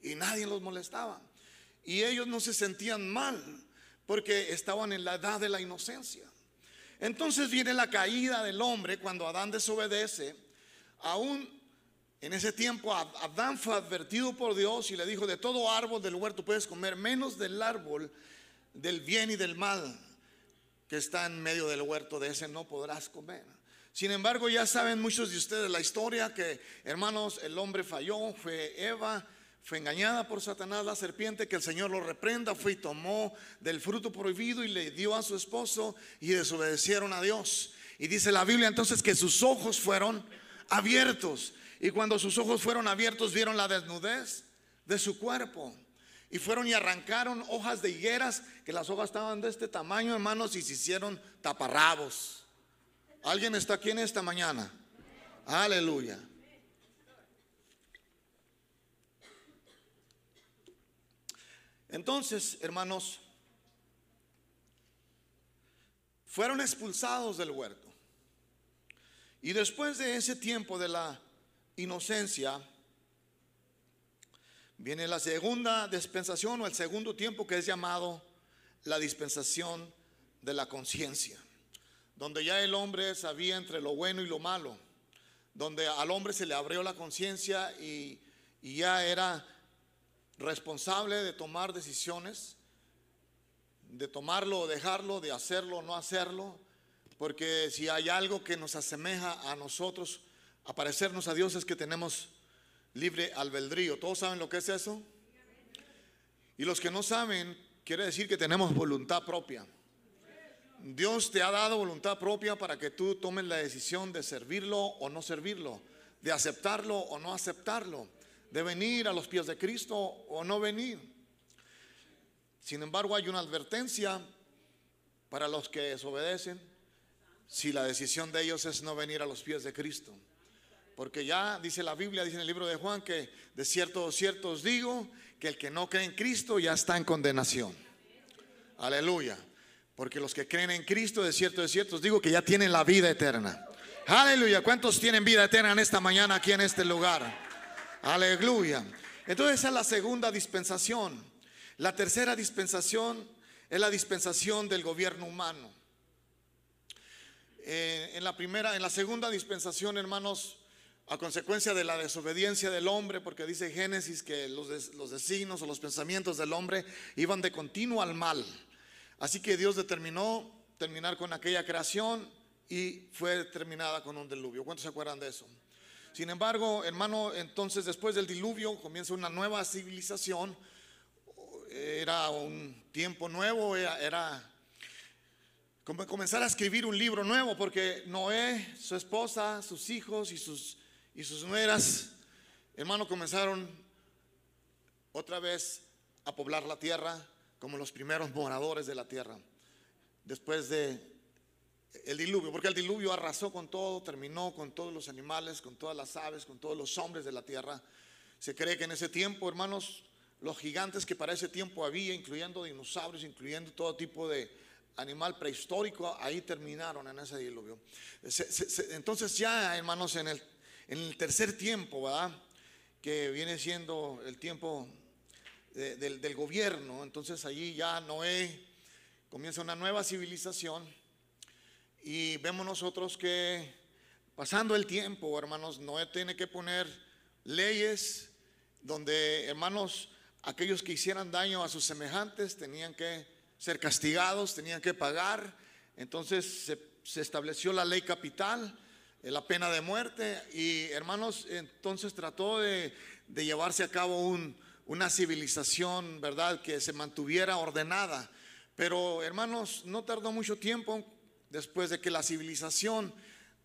y 0.00 0.14
nadie 0.14 0.46
los 0.46 0.62
molestaba. 0.62 1.20
Y 1.82 2.04
ellos 2.04 2.28
no 2.28 2.38
se 2.38 2.54
sentían 2.54 3.08
mal 3.08 3.42
porque 4.06 4.52
estaban 4.52 4.92
en 4.92 5.02
la 5.04 5.16
edad 5.16 5.40
de 5.40 5.48
la 5.48 5.60
inocencia. 5.60 6.30
Entonces 7.00 7.50
viene 7.50 7.74
la 7.74 7.90
caída 7.90 8.44
del 8.44 8.60
hombre 8.62 9.00
cuando 9.00 9.26
Adán 9.26 9.50
desobedece. 9.50 10.36
Aún 11.00 11.59
en 12.20 12.32
ese 12.32 12.52
tiempo 12.52 12.94
Adán 12.94 13.58
fue 13.58 13.74
advertido 13.74 14.34
por 14.34 14.54
Dios 14.54 14.90
y 14.90 14.96
le 14.96 15.06
dijo, 15.06 15.26
de 15.26 15.36
todo 15.36 15.70
árbol 15.70 16.02
del 16.02 16.14
huerto 16.14 16.44
puedes 16.44 16.66
comer, 16.66 16.96
menos 16.96 17.38
del 17.38 17.62
árbol 17.62 18.12
del 18.74 19.00
bien 19.00 19.30
y 19.30 19.36
del 19.36 19.56
mal 19.56 19.98
que 20.86 20.96
está 20.96 21.26
en 21.26 21.40
medio 21.42 21.68
del 21.68 21.82
huerto, 21.82 22.18
de 22.18 22.28
ese 22.28 22.48
no 22.48 22.66
podrás 22.66 23.08
comer. 23.08 23.44
Sin 23.92 24.10
embargo, 24.10 24.48
ya 24.48 24.66
saben 24.66 25.00
muchos 25.00 25.30
de 25.30 25.36
ustedes 25.36 25.70
la 25.70 25.80
historia 25.80 26.34
que, 26.34 26.60
hermanos, 26.84 27.40
el 27.42 27.56
hombre 27.58 27.84
falló, 27.84 28.32
fue 28.34 28.74
Eva, 28.76 29.26
fue 29.62 29.78
engañada 29.78 30.26
por 30.26 30.40
Satanás, 30.40 30.84
la 30.84 30.96
serpiente, 30.96 31.48
que 31.48 31.56
el 31.56 31.62
Señor 31.62 31.90
lo 31.90 32.00
reprenda, 32.00 32.54
fue 32.54 32.72
y 32.72 32.76
tomó 32.76 33.34
del 33.60 33.80
fruto 33.80 34.10
prohibido 34.10 34.64
y 34.64 34.68
le 34.68 34.90
dio 34.90 35.14
a 35.14 35.22
su 35.22 35.36
esposo 35.36 35.94
y 36.20 36.28
desobedecieron 36.28 37.12
a 37.12 37.22
Dios. 37.22 37.72
Y 37.98 38.08
dice 38.08 38.32
la 38.32 38.44
Biblia 38.44 38.68
entonces 38.68 39.02
que 39.02 39.14
sus 39.14 39.42
ojos 39.42 39.78
fueron 39.78 40.24
abiertos 40.68 41.54
y 41.80 41.90
cuando 41.90 42.18
sus 42.18 42.36
ojos 42.36 42.60
fueron 42.60 42.86
abiertos, 42.86 43.32
vieron 43.32 43.56
la 43.56 43.66
desnudez 43.66 44.44
de 44.84 44.98
su 44.98 45.18
cuerpo. 45.18 45.74
Y 46.28 46.38
fueron 46.38 46.66
y 46.68 46.74
arrancaron 46.74 47.42
hojas 47.48 47.80
de 47.80 47.90
higueras, 47.90 48.42
que 48.66 48.72
las 48.72 48.90
hojas 48.90 49.06
estaban 49.06 49.40
de 49.40 49.48
este 49.48 49.66
tamaño, 49.66 50.12
hermanos, 50.12 50.54
y 50.54 50.62
se 50.62 50.74
hicieron 50.74 51.20
taparrabos. 51.40 52.44
¿Alguien 53.24 53.54
está 53.54 53.74
aquí 53.74 53.90
en 53.90 53.98
esta 53.98 54.20
mañana? 54.20 54.70
Aleluya. 55.46 56.18
Entonces, 61.88 62.58
hermanos, 62.60 63.20
fueron 66.26 66.60
expulsados 66.60 67.38
del 67.38 67.50
huerto. 67.50 67.88
Y 69.40 69.54
después 69.54 69.96
de 69.96 70.16
ese 70.16 70.36
tiempo 70.36 70.78
de 70.78 70.88
la 70.88 71.18
inocencia, 71.76 72.60
viene 74.78 75.06
la 75.06 75.20
segunda 75.20 75.88
dispensación 75.88 76.60
o 76.62 76.66
el 76.66 76.74
segundo 76.74 77.14
tiempo 77.14 77.46
que 77.46 77.58
es 77.58 77.66
llamado 77.66 78.22
la 78.84 78.98
dispensación 78.98 79.92
de 80.42 80.54
la 80.54 80.66
conciencia, 80.66 81.38
donde 82.16 82.44
ya 82.44 82.62
el 82.62 82.74
hombre 82.74 83.14
sabía 83.14 83.56
entre 83.56 83.80
lo 83.80 83.94
bueno 83.94 84.22
y 84.22 84.26
lo 84.26 84.38
malo, 84.38 84.76
donde 85.54 85.86
al 85.86 86.10
hombre 86.10 86.32
se 86.32 86.46
le 86.46 86.54
abrió 86.54 86.82
la 86.82 86.94
conciencia 86.94 87.72
y, 87.80 88.20
ya 88.62 89.06
era 89.06 89.46
responsable 90.36 91.16
de 91.16 91.32
tomar 91.32 91.72
decisiones, 91.72 92.56
de 93.88 94.06
tomarlo 94.06 94.60
o 94.60 94.66
dejarlo, 94.66 95.20
de 95.20 95.32
hacerlo 95.32 95.78
o 95.78 95.82
no 95.82 95.96
hacerlo, 95.96 96.58
porque 97.16 97.70
si 97.70 97.88
hay 97.88 98.10
algo 98.10 98.44
que 98.44 98.58
nos 98.58 98.76
asemeja 98.76 99.50
a 99.50 99.56
nosotros, 99.56 100.20
a 100.64 100.74
parecernos 100.74 101.28
a 101.28 101.34
Dios 101.34 101.54
es 101.54 101.64
que 101.64 101.76
tenemos 101.76 102.28
libre 102.94 103.32
albedrío. 103.34 103.98
¿Todos 103.98 104.18
saben 104.20 104.38
lo 104.38 104.48
que 104.48 104.58
es 104.58 104.68
eso? 104.68 105.02
Y 106.56 106.64
los 106.64 106.80
que 106.80 106.90
no 106.90 107.02
saben, 107.02 107.56
quiere 107.84 108.04
decir 108.04 108.28
que 108.28 108.36
tenemos 108.36 108.74
voluntad 108.74 109.24
propia. 109.24 109.66
Dios 110.82 111.30
te 111.30 111.42
ha 111.42 111.50
dado 111.50 111.76
voluntad 111.76 112.18
propia 112.18 112.56
para 112.56 112.78
que 112.78 112.90
tú 112.90 113.14
tomes 113.16 113.44
la 113.44 113.56
decisión 113.56 114.12
de 114.12 114.22
servirlo 114.22 114.78
o 114.78 115.08
no 115.08 115.22
servirlo, 115.22 115.82
de 116.20 116.32
aceptarlo 116.32 116.98
o 116.98 117.18
no 117.18 117.34
aceptarlo, 117.34 118.08
de 118.50 118.62
venir 118.62 119.06
a 119.08 119.12
los 119.12 119.28
pies 119.28 119.46
de 119.46 119.58
Cristo 119.58 119.96
o 119.96 120.42
no 120.44 120.58
venir. 120.58 120.98
Sin 122.60 122.82
embargo, 122.82 123.14
hay 123.14 123.28
una 123.28 123.40
advertencia 123.40 124.20
para 125.28 125.48
los 125.48 125.68
que 125.68 125.80
desobedecen 125.80 126.60
si 127.46 127.72
la 127.72 127.84
decisión 127.84 128.32
de 128.32 128.42
ellos 128.42 128.64
es 128.64 128.82
no 128.82 128.94
venir 128.94 129.22
a 129.22 129.26
los 129.26 129.42
pies 129.42 129.64
de 129.64 129.72
Cristo. 129.72 130.14
Porque 131.00 131.24
ya 131.24 131.58
dice 131.58 131.82
la 131.82 131.94
Biblia, 131.94 132.24
dice 132.24 132.34
en 132.34 132.42
el 132.42 132.46
libro 132.46 132.66
de 132.66 132.76
Juan, 132.76 133.00
que 133.00 133.30
de 133.54 133.64
cierto, 133.64 134.12
cierto 134.12 134.50
os 134.50 134.62
digo, 134.62 135.08
que 135.38 135.48
el 135.48 135.56
que 135.56 135.70
no 135.70 135.88
cree 135.88 136.04
en 136.04 136.14
Cristo 136.14 136.58
ya 136.58 136.74
está 136.74 136.98
en 136.98 137.04
condenación. 137.04 137.74
Aleluya. 138.76 139.38
Porque 139.96 140.20
los 140.20 140.34
que 140.34 140.46
creen 140.46 140.70
en 140.70 140.84
Cristo, 140.84 141.22
de 141.22 141.32
cierto, 141.32 141.62
de 141.62 141.68
cierto 141.68 141.96
os 141.96 142.02
digo 142.02 142.20
que 142.20 142.30
ya 142.30 142.42
tienen 142.42 142.70
la 142.70 142.84
vida 142.84 143.08
eterna. 143.08 143.64
Aleluya. 144.08 144.60
¿Cuántos 144.60 145.00
tienen 145.00 145.24
vida 145.24 145.42
eterna 145.42 145.72
en 145.72 145.78
esta 145.78 146.00
mañana 146.00 146.34
aquí 146.34 146.52
en 146.52 146.60
este 146.60 146.84
lugar? 146.84 147.34
Aleluya. 148.02 148.84
Entonces 149.26 149.58
esa 149.60 149.68
es 149.68 149.74
la 149.74 149.84
segunda 149.84 150.30
dispensación. 150.30 151.24
La 151.78 151.96
tercera 151.96 152.36
dispensación 152.36 153.26
es 153.70 153.80
la 153.80 153.88
dispensación 153.88 154.68
del 154.68 154.82
gobierno 154.82 155.24
humano. 155.24 155.72
Eh, 157.60 158.10
en 158.16 158.22
la 158.22 158.36
primera, 158.36 158.76
en 158.76 158.82
la 158.82 158.90
segunda 158.90 159.30
dispensación, 159.30 159.96
hermanos, 159.96 160.58
a 161.10 161.18
consecuencia 161.18 161.74
de 161.74 161.82
la 161.82 161.98
desobediencia 161.98 162.70
del 162.70 162.86
hombre, 162.86 163.20
porque 163.20 163.44
dice 163.44 163.72
Génesis 163.72 164.22
que 164.22 164.48
los, 164.48 164.94
los 164.94 165.10
designos 165.10 165.60
o 165.60 165.66
los 165.66 165.80
pensamientos 165.80 166.36
del 166.36 166.52
hombre 166.52 166.84
iban 167.16 167.42
de 167.42 167.50
continuo 167.50 168.00
al 168.00 168.14
mal. 168.14 168.46
Así 169.18 169.42
que 169.42 169.56
Dios 169.56 169.74
determinó 169.74 170.48
terminar 170.78 171.16
con 171.16 171.32
aquella 171.32 171.66
creación 171.66 172.30
y 172.68 173.08
fue 173.12 173.44
terminada 173.46 174.04
con 174.04 174.16
un 174.16 174.28
diluvio. 174.28 174.62
¿Cuántos 174.62 174.82
se 174.82 174.88
acuerdan 174.88 175.18
de 175.18 175.26
eso? 175.26 175.48
Sin 176.12 176.30
embargo, 176.30 176.84
hermano, 176.84 177.34
entonces 177.34 177.84
después 177.84 178.14
del 178.14 178.28
diluvio 178.28 178.80
comienza 178.80 179.12
una 179.12 179.28
nueva 179.28 179.64
civilización. 179.64 180.56
Era 181.72 182.30
un 182.30 182.84
tiempo 182.92 183.28
nuevo, 183.28 183.74
era, 183.74 184.00
era 184.00 184.48
comenzar 185.82 186.40
a 186.44 186.46
escribir 186.46 186.86
un 186.86 186.96
libro 186.96 187.24
nuevo, 187.24 187.56
porque 187.56 188.04
Noé, 188.06 188.76
su 188.78 188.94
esposa, 188.94 189.60
sus 189.60 189.90
hijos 189.90 190.30
y 190.30 190.38
sus 190.38 190.79
y 191.14 191.24
sus 191.24 191.44
nueras, 191.44 192.10
hermano, 192.76 193.08
comenzaron 193.08 193.68
otra 195.12 195.40
vez 195.40 195.82
a 196.24 196.34
poblar 196.34 196.64
la 196.64 196.78
tierra 196.78 197.26
como 197.58 197.76
los 197.76 197.92
primeros 197.92 198.32
moradores 198.34 198.86
de 198.86 198.94
la 198.94 199.06
tierra. 199.06 199.38
Después 200.24 200.68
de 200.68 201.10
el 202.04 202.16
diluvio, 202.16 202.52
porque 202.52 202.68
el 202.68 202.74
diluvio 202.74 203.12
arrasó 203.12 203.52
con 203.52 203.68
todo, 203.68 204.02
terminó 204.02 204.54
con 204.54 204.72
todos 204.72 204.92
los 204.92 205.08
animales, 205.08 205.60
con 205.60 205.76
todas 205.76 205.96
las 205.96 206.16
aves, 206.16 206.44
con 206.44 206.58
todos 206.58 206.76
los 206.76 206.96
hombres 206.98 207.24
de 207.24 207.32
la 207.32 207.42
tierra. 207.42 207.82
Se 208.38 208.54
cree 208.54 208.78
que 208.78 208.84
en 208.84 208.92
ese 208.92 209.08
tiempo, 209.08 209.48
hermanos, 209.48 210.04
los 210.40 210.56
gigantes 210.56 211.04
que 211.04 211.16
para 211.16 211.32
ese 211.32 211.48
tiempo 211.48 211.84
había, 211.84 212.14
incluyendo 212.14 212.64
dinosaurios, 212.64 213.24
incluyendo 213.24 213.72
todo 213.72 213.96
tipo 213.96 214.28
de 214.28 214.50
animal 214.96 215.36
prehistórico, 215.38 216.16
ahí 216.20 216.40
terminaron 216.42 217.06
en 217.08 217.18
ese 217.18 217.38
diluvio. 217.38 217.78
entonces 218.90 219.36
ya, 219.36 219.76
hermanos, 219.76 220.16
en 220.16 220.28
el 220.28 220.42
en 220.90 220.98
el 220.98 221.16
tercer 221.16 221.56
tiempo, 221.56 222.02
¿verdad? 222.02 222.32
Que 223.00 223.30
viene 223.30 223.60
siendo 223.60 224.20
el 224.26 224.38
tiempo 224.38 224.88
del, 225.72 226.34
gobierno. 226.34 227.04
Entonces 227.04 227.44
allí 227.44 227.74
ya 227.74 228.00
Noé 228.00 228.66
comienza 229.28 229.60
una 229.62 229.76
nueva 229.76 230.02
civilización 230.02 230.84
y 232.02 232.38
vemos 232.38 232.66
nosotros 232.66 233.16
que 233.16 233.72
pasando 234.34 234.74
el 234.74 234.84
tiempo, 234.84 235.38
hermanos, 235.38 235.78
Noé 235.78 236.06
tiene 236.06 236.34
que 236.34 236.48
poner 236.48 236.88
leyes 237.44 238.28
donde, 238.82 239.44
hermanos, 239.44 240.08
aquellos 240.42 240.82
que 240.82 240.94
hicieran 240.94 241.30
daño 241.30 241.62
a 241.62 241.68
sus 241.68 241.84
semejantes 241.84 242.56
tenían 242.56 242.94
que 242.94 243.28
ser 243.58 243.78
castigados, 243.78 244.56
tenían 244.56 244.80
que 244.80 244.92
pagar. 244.92 245.56
Entonces 245.96 246.64
se, 246.64 246.82
se 247.04 247.20
estableció 247.20 247.72
la 247.72 247.84
ley 247.84 248.02
capital 248.02 248.76
la 249.22 249.46
pena 249.46 249.70
de 249.70 249.80
muerte. 249.80 250.42
Y 250.52 250.84
hermanos, 250.92 251.46
entonces 251.50 252.14
trató 252.14 252.60
de, 252.60 252.92
llevarse 253.34 253.84
a 253.84 253.88
cabo 253.88 254.36
una 254.86 255.10
civilización, 255.10 256.20
¿verdad?, 256.20 256.62
que 256.62 256.80
se 256.80 256.92
mantuviera 256.92 257.56
ordenada. 257.58 258.30
Pero 258.76 259.22
hermanos, 259.22 259.82
no 259.84 260.04
tardó 260.04 260.32
mucho 260.32 260.56
tiempo 260.56 261.04
después 261.50 261.90
de 261.90 262.00
que 262.00 262.10
la 262.10 262.22
civilización 262.22 263.12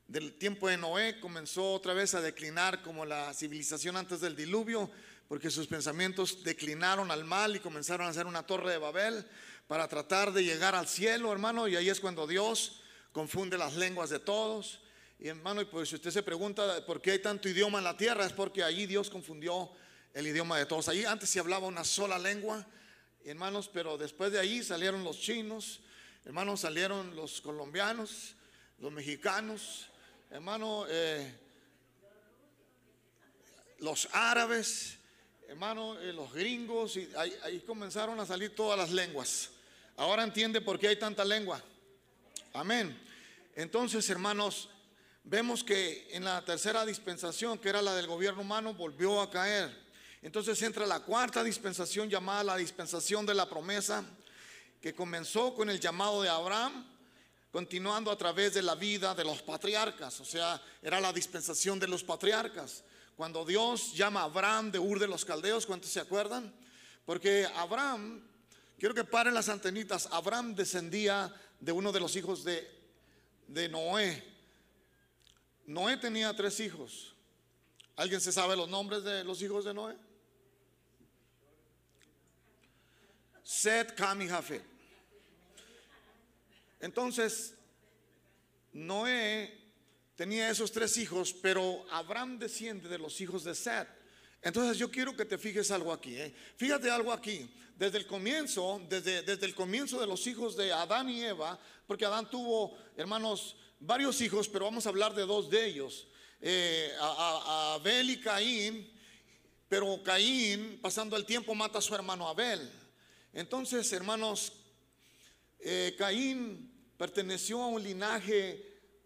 del 0.07 0.37
tiempo 0.37 0.67
de 0.67 0.77
Noé 0.77 1.19
comenzó 1.19 1.73
otra 1.73 1.93
vez 1.93 2.13
a 2.13 2.21
declinar 2.21 2.83
como 2.83 3.05
la 3.05 3.33
civilización 3.33 3.97
antes 3.97 4.19
del 4.21 4.35
diluvio, 4.35 4.89
porque 5.27 5.49
sus 5.49 5.67
pensamientos 5.67 6.43
declinaron 6.43 7.09
al 7.09 7.23
mal 7.23 7.55
y 7.55 7.59
comenzaron 7.59 8.05
a 8.05 8.09
hacer 8.09 8.27
una 8.27 8.45
torre 8.45 8.71
de 8.71 8.77
Babel 8.77 9.25
para 9.67 9.87
tratar 9.87 10.31
de 10.31 10.43
llegar 10.43 10.75
al 10.75 10.87
cielo, 10.87 11.31
hermano, 11.31 11.67
y 11.67 11.75
ahí 11.75 11.89
es 11.89 11.99
cuando 11.99 12.27
Dios 12.27 12.81
confunde 13.11 13.57
las 13.57 13.75
lenguas 13.75 14.09
de 14.09 14.19
todos. 14.19 14.81
Y 15.17 15.29
hermano, 15.29 15.61
y 15.61 15.65
pues 15.65 15.89
si 15.89 15.95
usted 15.95 16.11
se 16.11 16.23
pregunta 16.23 16.85
por 16.85 17.01
qué 17.01 17.11
hay 17.11 17.19
tanto 17.19 17.47
idioma 17.47 17.77
en 17.77 17.85
la 17.85 17.95
tierra, 17.95 18.25
es 18.25 18.33
porque 18.33 18.63
allí 18.63 18.85
Dios 18.85 19.09
confundió 19.09 19.71
el 20.13 20.27
idioma 20.27 20.57
de 20.57 20.65
todos. 20.65 20.89
Allí 20.89 21.05
antes 21.05 21.29
se 21.29 21.39
hablaba 21.39 21.67
una 21.67 21.83
sola 21.83 22.19
lengua, 22.19 22.65
hermanos, 23.23 23.69
pero 23.71 23.97
después 23.97 24.31
de 24.31 24.39
ahí 24.39 24.63
salieron 24.63 25.03
los 25.03 25.19
chinos, 25.19 25.81
hermanos, 26.25 26.61
salieron 26.61 27.15
los 27.15 27.41
colombianos, 27.41 28.35
los 28.79 28.91
mexicanos, 28.91 29.87
hermano, 30.31 30.85
eh, 30.89 31.33
los 33.79 34.07
árabes, 34.11 34.97
hermano, 35.47 35.99
eh, 35.99 36.11
los 36.13 36.33
gringos, 36.33 36.97
y 36.97 37.09
ahí, 37.15 37.61
comenzaron 37.65 38.19
a 38.19 38.25
salir 38.25 38.55
todas 38.55 38.77
las 38.77 38.91
lenguas. 38.91 39.51
Ahora 39.97 40.23
entiende 40.23 40.61
por 40.61 40.77
qué 40.77 40.89
hay 40.89 40.97
tanta 40.97 41.23
lengua. 41.23 41.61
Amén. 42.53 42.99
Entonces, 43.55 44.09
hermanos, 44.09 44.69
vemos 45.25 45.63
que 45.63 46.07
en 46.11 46.23
la 46.23 46.43
tercera 46.45 46.85
dispensación, 46.85 47.57
que 47.57 47.69
era 47.69 47.81
la 47.81 47.93
del 47.95 48.07
gobierno 48.07 48.41
humano, 48.41 48.73
volvió 48.73 49.19
a 49.21 49.29
caer. 49.29 49.85
Entonces 50.21 50.61
entra 50.61 50.85
la 50.85 51.01
cuarta 51.01 51.43
dispensación 51.43 52.09
llamada 52.09 52.43
la 52.43 52.57
dispensación 52.57 53.25
de 53.25 53.33
la 53.33 53.49
promesa, 53.49 54.05
que 54.81 54.95
comenzó 54.95 55.53
con 55.53 55.69
el 55.69 55.79
llamado 55.79 56.21
de 56.21 56.29
Abraham 56.29 56.85
continuando 57.55 58.11
a 58.11 58.17
través 58.17 58.53
de 58.53 58.61
la 58.61 58.75
vida 58.75 59.15
de 59.15 59.23
los 59.23 59.41
patriarcas, 59.41 60.19
o 60.19 60.25
sea, 60.25 60.61
era 60.81 60.99
la 60.99 61.13
dispensación 61.13 61.79
de 61.79 61.87
los 61.87 62.03
patriarcas. 62.03 62.83
Cuando 63.15 63.45
Dios 63.45 63.93
llama 63.93 64.19
a 64.19 64.23
Abraham 64.25 64.73
de 64.73 64.79
Ur 64.79 64.99
de 64.99 65.07
los 65.07 65.23
Caldeos, 65.23 65.65
¿cuántos 65.65 65.89
se 65.89 66.01
acuerdan? 66.01 66.53
Porque 67.05 67.47
Abraham, 67.55 68.27
quiero 68.77 68.93
que 68.93 69.05
paren 69.05 69.33
las 69.33 69.47
antenitas, 69.47 70.09
Abraham 70.11 70.53
descendía 70.53 71.33
de 71.61 71.71
uno 71.71 71.93
de 71.93 72.01
los 72.01 72.17
hijos 72.17 72.43
de, 72.43 72.69
de 73.47 73.69
Noé. 73.69 74.34
Noé 75.65 75.97
tenía 75.97 76.35
tres 76.35 76.59
hijos. 76.59 77.15
¿Alguien 77.95 78.21
se 78.21 78.31
sabe 78.31 78.55
los 78.55 78.69
nombres 78.69 79.03
de 79.03 79.23
los 79.23 79.41
hijos 79.41 79.65
de 79.65 79.73
Noé? 79.73 79.95
Set, 83.43 83.95
Cam 83.95 84.21
y 84.21 84.27
Jafet. 84.27 84.63
Entonces, 86.79 87.55
Noé 88.73 89.57
tenía 90.15 90.49
esos 90.49 90.71
tres 90.71 90.97
hijos, 90.97 91.33
pero 91.33 91.85
Abraham 91.91 92.37
desciende 92.37 92.89
de 92.89 92.97
los 92.97 93.19
hijos 93.21 93.43
de 93.43 93.55
Seth. 93.55 93.87
Entonces 94.45 94.77
yo 94.77 94.91
quiero 94.91 95.15
que 95.15 95.25
te 95.25 95.39
fijes 95.39 95.71
algo 95.71 95.91
aquí. 95.91 96.15
¿eh? 96.15 96.31
Fíjate 96.55 96.91
algo 96.91 97.11
aquí. 97.11 97.49
Desde 97.75 97.97
el 97.97 98.05
comienzo, 98.05 98.79
desde, 98.87 99.23
desde 99.23 99.47
el 99.47 99.55
comienzo 99.55 99.99
de 99.99 100.05
los 100.05 100.27
hijos 100.27 100.55
de 100.55 100.71
Adán 100.71 101.09
y 101.09 101.23
Eva, 101.23 101.59
porque 101.87 102.05
Adán 102.05 102.29
tuvo, 102.29 102.77
hermanos, 102.95 103.57
varios 103.79 104.21
hijos, 104.21 104.47
pero 104.47 104.65
vamos 104.65 104.85
a 104.85 104.89
hablar 104.89 105.15
de 105.15 105.23
dos 105.23 105.49
de 105.49 105.65
ellos. 105.65 106.07
Eh, 106.39 106.93
Abel 106.99 108.11
y 108.11 108.21
Caín, 108.21 108.87
pero 109.67 110.03
Caín, 110.03 110.79
pasando 110.79 111.17
el 111.17 111.25
tiempo, 111.25 111.55
mata 111.55 111.79
a 111.79 111.81
su 111.81 111.95
hermano 111.95 112.27
Abel. 112.27 112.71
Entonces, 113.33 113.91
hermanos, 113.93 114.53
eh, 115.59 115.95
Caín 115.97 116.71
perteneció 116.99 117.63
a 117.63 117.67
un 117.67 117.81
linaje 117.81 118.63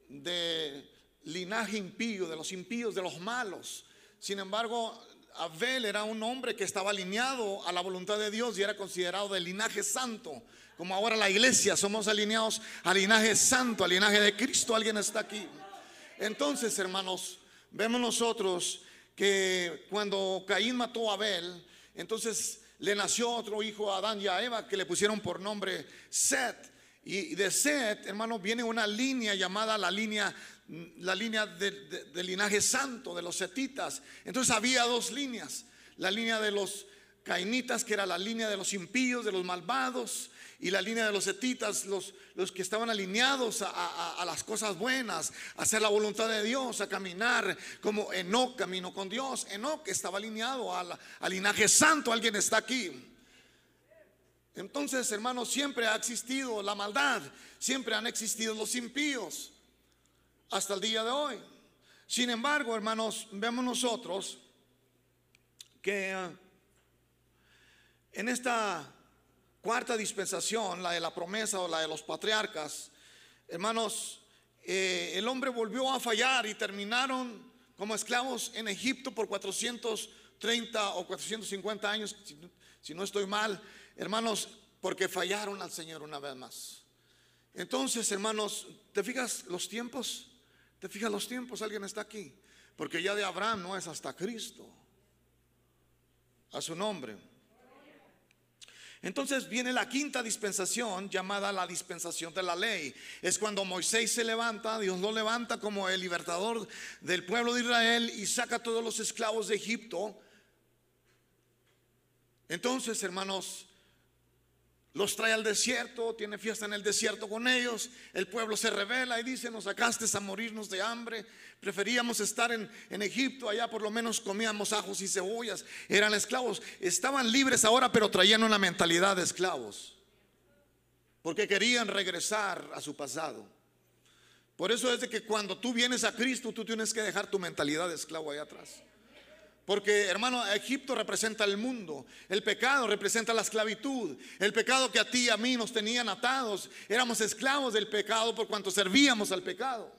de 0.09 0.85
linaje 1.23 1.77
impío, 1.77 2.27
de 2.27 2.35
los 2.35 2.51
impíos, 2.51 2.93
de 2.93 3.01
los 3.01 3.19
malos. 3.19 3.85
Sin 4.19 4.37
embargo, 4.37 5.01
Abel 5.35 5.85
era 5.85 6.03
un 6.03 6.21
hombre 6.23 6.55
que 6.55 6.63
estaba 6.63 6.89
alineado 6.89 7.65
a 7.67 7.71
la 7.71 7.81
voluntad 7.81 8.17
de 8.17 8.31
Dios 8.31 8.57
y 8.57 8.63
era 8.63 8.75
considerado 8.75 9.29
del 9.29 9.43
linaje 9.43 9.83
santo. 9.83 10.41
Como 10.77 10.95
ahora 10.95 11.15
la 11.15 11.29
iglesia 11.29 11.75
somos 11.75 12.07
alineados 12.07 12.61
al 12.83 12.97
linaje 12.97 13.35
santo, 13.35 13.83
al 13.83 13.89
linaje 13.89 14.19
de 14.19 14.35
Cristo. 14.35 14.75
Alguien 14.75 14.97
está 14.97 15.21
aquí. 15.21 15.45
Entonces, 16.17 16.77
hermanos, 16.79 17.39
vemos 17.71 17.99
nosotros 17.99 18.81
que 19.15 19.85
cuando 19.89 20.43
Caín 20.47 20.75
mató 20.75 21.11
a 21.11 21.15
Abel, 21.15 21.65
entonces 21.95 22.61
le 22.79 22.95
nació 22.95 23.29
otro 23.31 23.61
hijo 23.61 23.91
a 23.91 23.97
Adán 23.97 24.21
y 24.21 24.27
a 24.27 24.41
Eva 24.41 24.67
que 24.67 24.77
le 24.77 24.85
pusieron 24.85 25.19
por 25.19 25.39
nombre 25.39 25.85
Seth. 26.09 26.71
Y 27.03 27.35
de 27.35 27.49
Set, 27.51 28.05
hermano, 28.05 28.39
viene 28.39 28.63
una 28.63 28.85
línea 28.85 29.35
llamada 29.35 29.77
la 29.77 29.89
línea, 29.89 30.33
la 30.97 31.15
línea 31.15 31.45
del 31.45 32.25
linaje 32.25 32.61
santo, 32.61 33.15
de 33.15 33.21
los 33.21 33.35
setitas. 33.35 34.01
Entonces 34.25 34.55
había 34.55 34.83
dos 34.83 35.11
líneas. 35.11 35.65
La 35.97 36.11
línea 36.11 36.39
de 36.39 36.51
los 36.51 36.85
cainitas, 37.23 37.83
que 37.83 37.93
era 37.93 38.05
la 38.05 38.17
línea 38.17 38.49
de 38.49 38.57
los 38.57 38.73
impíos, 38.73 39.25
de 39.25 39.31
los 39.31 39.43
malvados, 39.43 40.29
y 40.61 40.71
la 40.71 40.81
línea 40.81 41.05
de 41.05 41.11
los 41.11 41.23
setitas, 41.23 41.85
los, 41.85 42.13
los 42.35 42.51
que 42.51 42.61
estaban 42.61 42.89
alineados 42.89 43.61
a, 43.61 44.23
las 44.25 44.43
cosas 44.43 44.77
buenas, 44.77 45.31
a 45.55 45.61
hacer 45.61 45.81
la 45.81 45.87
voluntad 45.87 46.27
de 46.27 46.43
Dios, 46.43 46.81
a 46.81 46.89
caminar 46.89 47.57
como 47.81 48.11
Enoch 48.11 48.57
camino 48.57 48.93
con 48.93 49.07
Dios. 49.09 49.47
Enoch 49.51 49.87
estaba 49.87 50.17
alineado 50.17 50.75
al 50.75 50.99
linaje 51.29 51.69
santo. 51.69 52.11
Alguien 52.11 52.35
está 52.35 52.57
aquí. 52.57 52.91
Entonces, 54.55 55.09
hermanos, 55.13 55.49
siempre 55.49 55.87
ha 55.87 55.95
existido 55.95 56.61
la 56.61 56.75
maldad, 56.75 57.21
siempre 57.57 57.95
han 57.95 58.07
existido 58.07 58.53
los 58.53 58.75
impíos, 58.75 59.53
hasta 60.49 60.73
el 60.73 60.81
día 60.81 61.03
de 61.03 61.11
hoy. 61.11 61.39
Sin 62.07 62.29
embargo, 62.29 62.75
hermanos, 62.75 63.27
vemos 63.31 63.63
nosotros 63.63 64.39
que 65.81 66.11
eh, 66.11 66.37
en 68.13 68.29
esta 68.29 68.91
cuarta 69.61 69.95
dispensación, 69.95 70.81
la 70.81 70.91
de 70.91 70.99
la 70.99 71.13
promesa 71.13 71.59
o 71.59 71.67
la 71.67 71.81
de 71.81 71.87
los 71.87 72.01
patriarcas, 72.01 72.91
hermanos, 73.47 74.21
eh, 74.63 75.11
el 75.15 75.27
hombre 75.27 75.49
volvió 75.51 75.91
a 75.91 75.99
fallar 75.99 76.45
y 76.45 76.55
terminaron 76.55 77.51
como 77.77 77.95
esclavos 77.95 78.51
en 78.55 78.67
Egipto 78.67 79.11
por 79.11 79.27
430 79.27 80.89
o 80.95 81.07
450 81.07 81.89
años, 81.89 82.15
si 82.81 82.93
no 82.93 83.03
estoy 83.03 83.25
mal. 83.25 83.61
Hermanos, 83.95 84.49
porque 84.81 85.07
fallaron 85.07 85.61
al 85.61 85.71
Señor 85.71 86.01
una 86.01 86.19
vez 86.19 86.35
más. 86.35 86.83
Entonces, 87.53 88.11
hermanos, 88.11 88.67
¿te 88.93 89.03
fijas 89.03 89.45
los 89.47 89.67
tiempos? 89.67 90.28
¿Te 90.79 90.89
fijas 90.89 91.11
los 91.11 91.27
tiempos? 91.27 91.61
Alguien 91.61 91.83
está 91.83 92.01
aquí. 92.01 92.33
Porque 92.75 93.01
ya 93.01 93.13
de 93.13 93.23
Abraham 93.23 93.63
no 93.63 93.77
es 93.77 93.87
hasta 93.87 94.15
Cristo. 94.15 94.65
A 96.51 96.61
su 96.61 96.75
nombre. 96.75 97.17
Entonces 99.01 99.47
viene 99.47 99.71
la 99.71 99.87
quinta 99.87 100.21
dispensación 100.21 101.09
llamada 101.09 101.53
la 101.53 101.65
dispensación 101.65 102.33
de 102.33 102.43
la 102.43 102.55
ley. 102.55 102.93
Es 103.21 103.39
cuando 103.39 103.63
Moisés 103.63 104.11
se 104.11 104.25
levanta, 104.25 104.77
Dios 104.79 104.99
lo 104.99 105.11
levanta 105.11 105.59
como 105.59 105.87
el 105.87 106.01
libertador 106.01 106.67
del 106.99 107.25
pueblo 107.25 107.53
de 107.53 107.61
Israel 107.61 108.11
y 108.13 108.25
saca 108.25 108.57
a 108.57 108.63
todos 108.63 108.83
los 108.83 108.99
esclavos 108.99 109.47
de 109.47 109.55
Egipto. 109.55 110.19
Entonces, 112.49 113.01
hermanos, 113.03 113.68
los 114.93 115.15
trae 115.15 115.33
al 115.33 115.43
desierto, 115.43 116.15
tiene 116.15 116.37
fiesta 116.37 116.65
en 116.65 116.73
el 116.73 116.83
desierto 116.83 117.29
con 117.29 117.47
ellos, 117.47 117.89
el 118.13 118.27
pueblo 118.27 118.57
se 118.57 118.69
revela 118.69 119.19
y 119.19 119.23
dice, 119.23 119.51
nos 119.51 119.65
sacaste 119.65 120.05
a 120.17 120.19
morirnos 120.19 120.69
de 120.69 120.81
hambre, 120.81 121.25
preferíamos 121.59 122.19
estar 122.19 122.51
en, 122.51 122.69
en, 122.89 123.01
Egipto, 123.01 123.49
allá 123.49 123.69
por 123.69 123.81
lo 123.81 123.91
menos 123.91 124.19
comíamos 124.19 124.73
ajos 124.73 125.01
y 125.01 125.07
cebollas, 125.07 125.63
eran 125.87 126.13
esclavos, 126.13 126.61
estaban 126.79 127.31
libres 127.31 127.65
ahora, 127.65 127.91
pero 127.91 128.09
traían 128.09 128.43
una 128.43 128.57
mentalidad 128.57 129.15
de 129.15 129.23
esclavos, 129.23 129.95
porque 131.21 131.47
querían 131.47 131.87
regresar 131.87 132.69
a 132.73 132.81
su 132.81 132.95
pasado. 132.95 133.47
Por 134.55 134.71
eso 134.73 134.91
es 134.91 134.99
de 134.99 135.07
que 135.07 135.21
cuando 135.21 135.57
tú 135.57 135.71
vienes 135.71 136.03
a 136.03 136.13
Cristo, 136.13 136.51
tú 136.51 136.65
tienes 136.65 136.93
que 136.93 137.01
dejar 137.01 137.31
tu 137.31 137.39
mentalidad 137.39 137.87
de 137.87 137.95
esclavo 137.95 138.31
ahí 138.31 138.39
atrás. 138.39 138.81
Porque 139.69 140.07
hermano, 140.07 140.43
Egipto 140.47 140.95
representa 140.95 141.43
el 141.43 141.55
mundo, 141.55 142.07
el 142.27 142.41
pecado 142.41 142.87
representa 142.87 143.35
la 143.35 143.43
esclavitud, 143.43 144.17
el 144.39 144.51
pecado 144.51 144.91
que 144.91 144.97
a 144.97 145.07
ti 145.07 145.25
y 145.25 145.29
a 145.29 145.37
mí 145.37 145.55
nos 145.55 145.71
tenían 145.71 146.09
atados, 146.09 146.71
éramos 146.87 147.21
esclavos 147.21 147.75
del 147.75 147.87
pecado 147.87 148.33
por 148.33 148.47
cuanto 148.47 148.71
servíamos 148.71 149.31
al 149.31 149.43
pecado. 149.43 149.95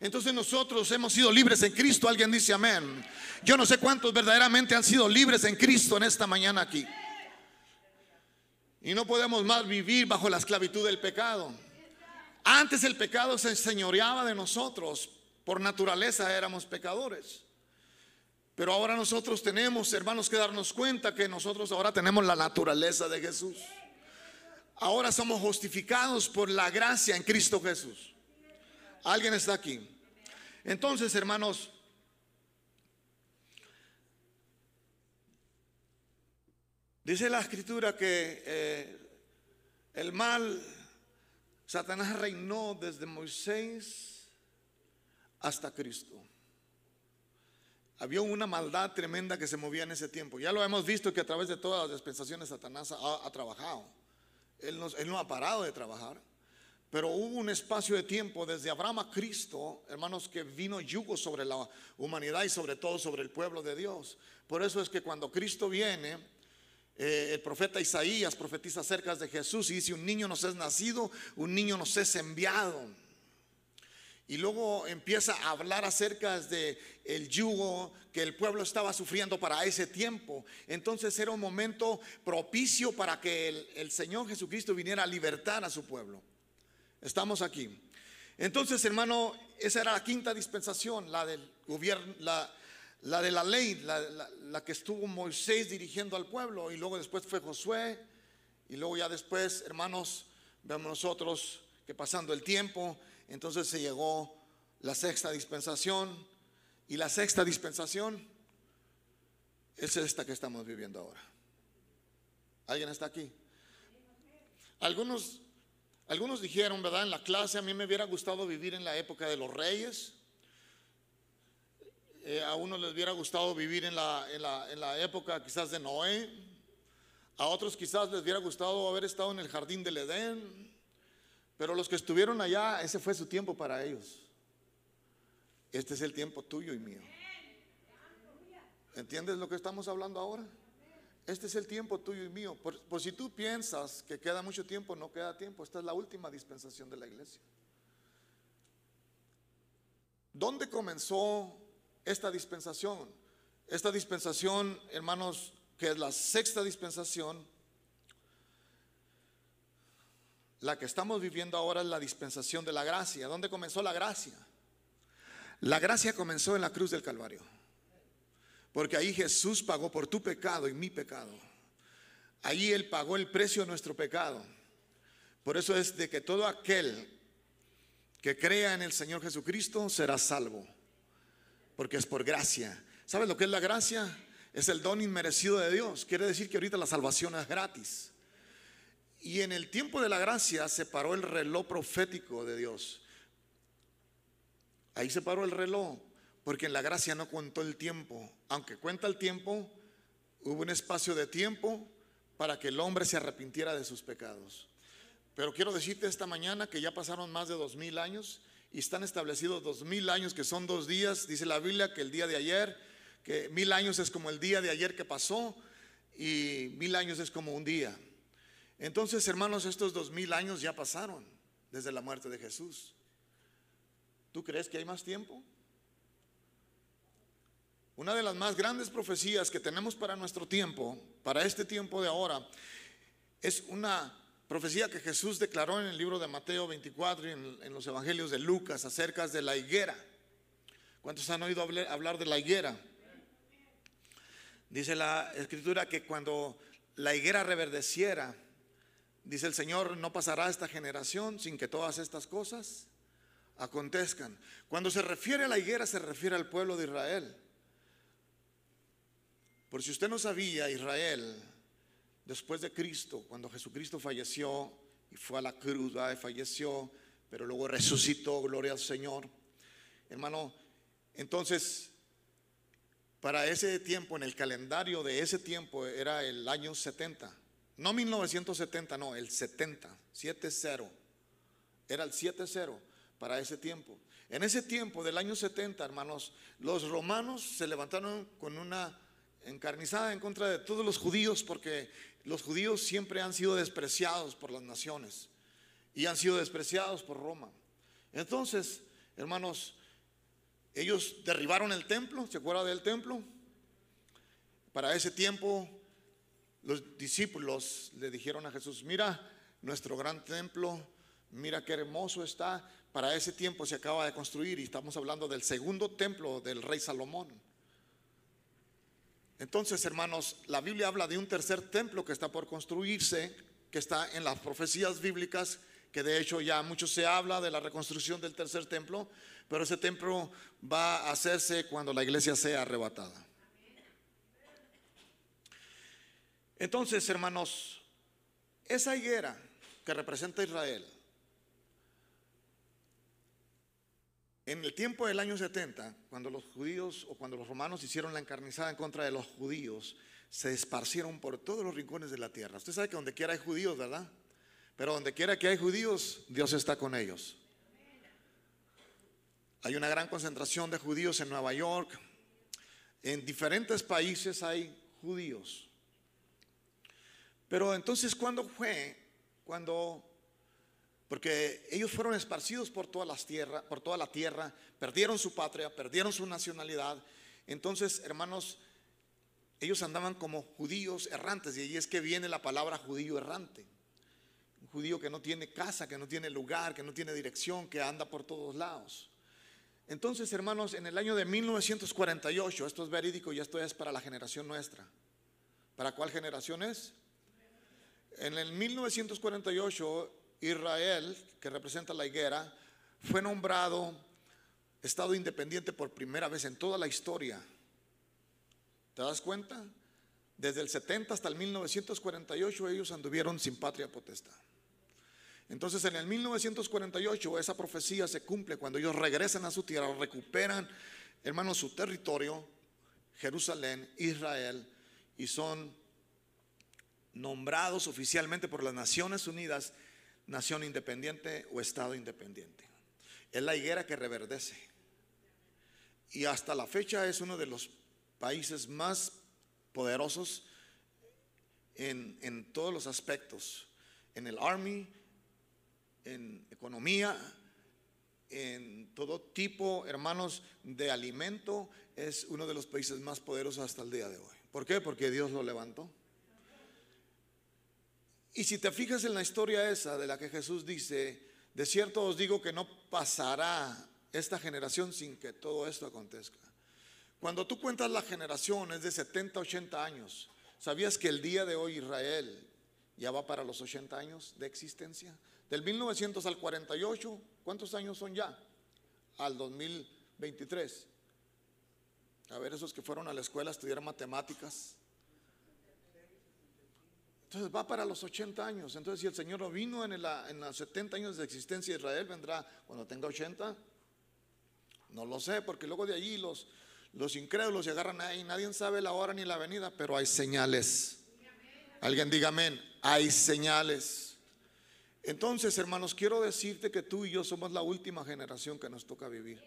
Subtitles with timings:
[0.00, 3.04] Entonces nosotros hemos sido libres en Cristo, alguien dice amén.
[3.42, 6.86] Yo no sé cuántos verdaderamente han sido libres en Cristo en esta mañana aquí.
[8.80, 11.52] Y no podemos más vivir bajo la esclavitud del pecado.
[12.42, 15.10] Antes el pecado se enseñoreaba de nosotros,
[15.44, 17.43] Por naturaleza éramos pecadores.
[18.54, 23.20] Pero ahora nosotros tenemos, hermanos, que darnos cuenta que nosotros ahora tenemos la naturaleza de
[23.20, 23.56] Jesús.
[24.76, 28.14] Ahora somos justificados por la gracia en Cristo Jesús.
[29.02, 29.88] ¿Alguien está aquí?
[30.62, 31.70] Entonces, hermanos,
[37.02, 38.98] dice la escritura que eh,
[39.94, 40.62] el mal,
[41.66, 44.28] Satanás reinó desde Moisés
[45.40, 46.23] hasta Cristo.
[47.98, 50.40] Había una maldad tremenda que se movía en ese tiempo.
[50.40, 53.86] Ya lo hemos visto que a través de todas las dispensaciones Satanás ha, trabajado.
[54.58, 56.20] Él, él no ha parado de trabajar.
[56.90, 61.44] Pero hubo un espacio de tiempo desde Abraham a Cristo, hermanos, que vino yugo sobre
[61.44, 64.16] la humanidad y sobre todo sobre el pueblo de Dios.
[64.46, 66.18] Por eso es que cuando Cristo viene,
[66.96, 71.10] eh, el profeta Isaías profetiza acerca de Jesús y dice, un niño nos es nacido,
[71.34, 72.88] un niño nos es enviado.
[74.26, 79.64] Y luego empieza a hablar acerca de el yugo que el pueblo estaba sufriendo para
[79.64, 80.44] ese tiempo.
[80.66, 85.84] Entonces era un momento propicio para que el, Señor Jesucristo viniera a libertar a su
[85.84, 86.22] pueblo.
[87.02, 87.82] Estamos aquí.
[88.38, 92.50] Entonces, hermano, esa era la quinta dispensación, la del gobierno, la,
[93.02, 97.40] la de la ley, la, que estuvo Moisés dirigiendo al pueblo, y luego después fue
[97.40, 97.98] Josué,
[98.68, 100.26] y luego ya después, hermanos,
[100.62, 104.42] vemos nosotros que pasando el tiempo, entonces se llegó
[104.80, 106.26] la sexta dispensación,
[106.88, 108.28] y la sexta dispensación
[109.76, 111.22] es esta que estamos viviendo ahora.
[112.66, 113.32] ¿Alguien está aquí?
[114.80, 115.40] Algunos,
[116.08, 117.02] algunos dijeron, ¿verdad?
[117.02, 120.12] En la clase a mí me hubiera gustado vivir en la época de los reyes.
[122.22, 125.70] Eh, a uno les hubiera gustado vivir en la, en, la, en la época quizás
[125.70, 126.30] de Noé.
[127.36, 130.73] A otros quizás les hubiera gustado haber estado en el jardín del Edén.
[131.56, 134.26] Pero los que estuvieron allá, ese fue su tiempo para ellos.
[135.72, 137.00] Este es el tiempo tuyo y mío.
[138.94, 140.46] ¿Entiendes lo que estamos hablando ahora?
[141.26, 142.56] Este es el tiempo tuyo y mío.
[142.56, 145.64] Por, si tú piensas que queda mucho tiempo, no queda tiempo.
[145.64, 147.40] Esta es la última dispensación de la iglesia.
[150.32, 151.60] ¿Dónde comenzó
[152.04, 153.08] esta dispensación.
[153.66, 157.46] Esta dispensación, hermanos, que es la sexta dispensación,
[160.64, 163.26] la que estamos viviendo ahora es la dispensación de la gracia.
[163.26, 164.32] ¿Dónde comenzó la gracia?
[165.60, 167.42] La gracia comenzó en la cruz del Calvario.
[168.72, 171.38] Porque ahí Jesús pagó por tu pecado y mi pecado.
[172.42, 174.42] Ahí Él pagó el precio de nuestro pecado.
[175.42, 177.10] Por eso es de que todo aquel
[178.22, 180.66] que crea en el Señor Jesucristo será salvo
[181.76, 182.82] porque es por gracia.
[183.04, 184.16] ¿Sabes lo que es la gracia?
[184.54, 186.06] Es el don inmerecido de Dios.
[186.06, 188.13] Quiere decir que ahorita la salvación es gratis.
[189.24, 193.00] Y en el tiempo de la gracia se paró el reloj profético de Dios.
[194.94, 195.98] Ahí se paró el reloj,
[196.44, 198.30] porque en la gracia no contó el tiempo.
[198.50, 199.66] Aunque cuenta el tiempo,
[200.42, 201.88] hubo un espacio de tiempo
[202.36, 204.68] para que el hombre se arrepintiera de sus pecados.
[205.34, 208.42] Pero quiero decirte esta mañana que ya pasaron más de dos mil años
[208.74, 211.26] y están establecidos dos mil años, que son dos días.
[211.26, 212.76] Dice la Biblia que el día de ayer,
[213.22, 215.56] que mil años es como el día de ayer que pasó
[216.14, 217.96] y mil años es como un día.
[218.78, 221.24] Entonces, hermanos, estos dos mil años ya pasaron
[221.70, 222.94] desde la muerte de Jesús.
[224.32, 225.42] ¿Tú crees que hay más tiempo?
[227.96, 232.08] Una de las más grandes profecías que tenemos para nuestro tiempo, para este tiempo de
[232.08, 232.46] ahora,
[233.40, 237.86] es una Profecía que Jesús declaró en el libro de Mateo 24 y en, los
[237.86, 239.96] evangelios de Lucas acerca de la higuera.
[241.00, 242.78] ¿Cuántos han oído hablar de la higuera?
[244.68, 246.58] Dice la escritura que cuando
[246.96, 248.34] la higuera reverdeciera,
[249.24, 252.86] dice el Señor, no pasará esta generación sin que todas estas cosas
[253.58, 254.38] acontezcan.
[254.68, 257.36] Cuando se refiere a la higuera, se refiere al pueblo de Israel.
[259.70, 261.34] Por si usted no sabía, Israel
[262.24, 264.72] después de Cristo, cuando Jesucristo falleció
[265.10, 266.90] y fue a la cruz, y falleció,
[267.30, 269.28] pero luego resucitó, gloria al Señor.
[270.08, 270.54] Hermano,
[271.14, 271.90] entonces,
[273.20, 277.43] para ese tiempo, en el calendario de ese tiempo, era el año 70.
[277.76, 280.88] No 1970, no, el 70, 7-0.
[281.88, 282.78] Era el 7-0
[283.18, 283.98] para ese tiempo.
[284.28, 288.98] En ese tiempo del año 70, hermanos, los romanos se levantaron con una
[289.44, 291.90] encarnizada en contra de todos los judíos porque
[292.24, 295.28] los judíos siempre han sido despreciados por las naciones
[295.94, 297.50] y han sido despreciados por Roma.
[298.12, 298.82] Entonces,
[299.16, 299.74] hermanos,
[300.74, 303.22] ellos derribaron el templo, ¿se acuerda del templo?
[304.72, 305.68] Para ese tiempo,
[306.64, 309.30] los discípulos le dijeron a Jesús, mira,
[309.62, 310.86] nuestro gran templo
[311.34, 312.64] Mira qué hermoso está.
[312.92, 316.78] Para ese tiempo se acaba de construir y estamos hablando del segundo templo del rey
[316.78, 317.28] Salomón.
[319.40, 323.34] Entonces, hermanos, la Biblia habla de un tercer templo que está por construirse,
[323.72, 325.58] que está en las profecías bíblicas,
[325.90, 329.08] que de hecho ya mucho se habla de la reconstrucción del tercer templo,
[329.48, 330.30] pero ese templo
[330.72, 333.26] va a hacerse cuando la iglesia sea arrebatada.
[336.64, 337.82] Entonces, hermanos,
[338.64, 339.38] esa higuera
[339.84, 340.82] que representa Israel,
[344.46, 348.20] en el tiempo del año 70, cuando los judíos o cuando los romanos hicieron la
[348.20, 349.96] encarnizada en contra de los judíos,
[350.30, 352.56] se esparcieron por todos los rincones de la tierra.
[352.56, 354.10] Usted sabe que donde quiera hay judíos, ¿verdad?
[354.74, 357.36] Pero donde quiera que hay judíos, Dios está con ellos.
[359.64, 361.90] Hay una gran concentración de judíos en Nueva York.
[363.02, 365.68] En diferentes países hay judíos.
[367.54, 368.96] Pero entonces, ¿cuándo fue?
[369.44, 370.02] Cuando,
[371.06, 372.88] porque ellos fueron esparcidos por
[373.28, 377.00] tierras, por toda la tierra, perdieron su patria, perdieron su nacionalidad.
[377.46, 378.58] Entonces, hermanos,
[379.60, 383.64] ellos andaban como judíos errantes, y ahí es que viene la palabra judío errante.
[384.60, 387.80] Un judío que no tiene casa, que no tiene lugar, que no tiene dirección, que
[387.80, 389.12] anda por todos lados.
[389.86, 394.00] Entonces, hermanos, en el año de 1948, esto es verídico y esto es para la
[394.00, 394.84] generación nuestra.
[395.76, 396.94] ¿Para cuál generación es?
[398.24, 400.10] En el 1948,
[400.40, 402.50] Israel, que representa la higuera,
[403.02, 403.92] fue nombrado
[404.82, 407.38] Estado independiente por primera vez en toda la historia.
[408.94, 409.62] ¿Te das cuenta?
[410.38, 414.32] Desde el 70 hasta el 1948 ellos anduvieron sin patria potestad.
[415.50, 420.66] Entonces en el 1948 esa profecía se cumple cuando ellos regresan a su tierra, recuperan,
[421.22, 422.42] hermanos, su territorio,
[423.18, 424.66] Jerusalén, Israel,
[425.18, 425.83] y son
[427.14, 429.72] nombrados oficialmente por las Naciones Unidas
[430.26, 432.64] nación independiente o Estado independiente.
[433.32, 434.56] Es la higuera que reverdece.
[436.12, 437.70] Y hasta la fecha es uno de los
[438.18, 439.12] países más
[439.72, 440.46] poderosos
[441.74, 443.66] en, en todos los aspectos.
[444.14, 444.88] En el Army,
[446.04, 447.18] en economía,
[448.30, 451.68] en todo tipo, hermanos, de alimento.
[451.96, 454.36] Es uno de los países más poderosos hasta el día de hoy.
[454.52, 454.80] ¿Por qué?
[454.80, 455.90] Porque Dios lo levantó.
[458.34, 462.02] Y si te fijas en la historia esa de la que Jesús dice, de cierto
[462.02, 466.38] os digo que no pasará esta generación sin que todo esto acontezca.
[467.20, 470.28] Cuando tú cuentas la generación es de 70, 80 años.
[470.58, 472.48] ¿Sabías que el día de hoy Israel
[472.96, 475.16] ya va para los 80 años de existencia?
[475.48, 478.36] Del 1900 al 48, ¿cuántos años son ya?
[479.18, 480.86] Al 2023.
[482.30, 484.76] A ver, esos que fueron a la escuela a estudiar matemáticas,
[487.34, 488.76] entonces va para los 80 años.
[488.76, 492.46] Entonces si el Señor no vino en, los 70 años de existencia de Israel, vendrá
[492.64, 493.56] cuando tenga 80.
[494.90, 496.46] No lo sé, porque luego de allí los,
[496.92, 498.22] los incrédulos se agarran ahí.
[498.22, 501.04] Nadie sabe la hora ni la venida, pero hay señales.
[501.80, 502.60] Alguien diga amén.
[502.82, 504.16] Hay señales.
[505.02, 509.08] Entonces, hermanos, quiero decirte que tú y yo somos la última generación que nos toca
[509.08, 509.42] vivir.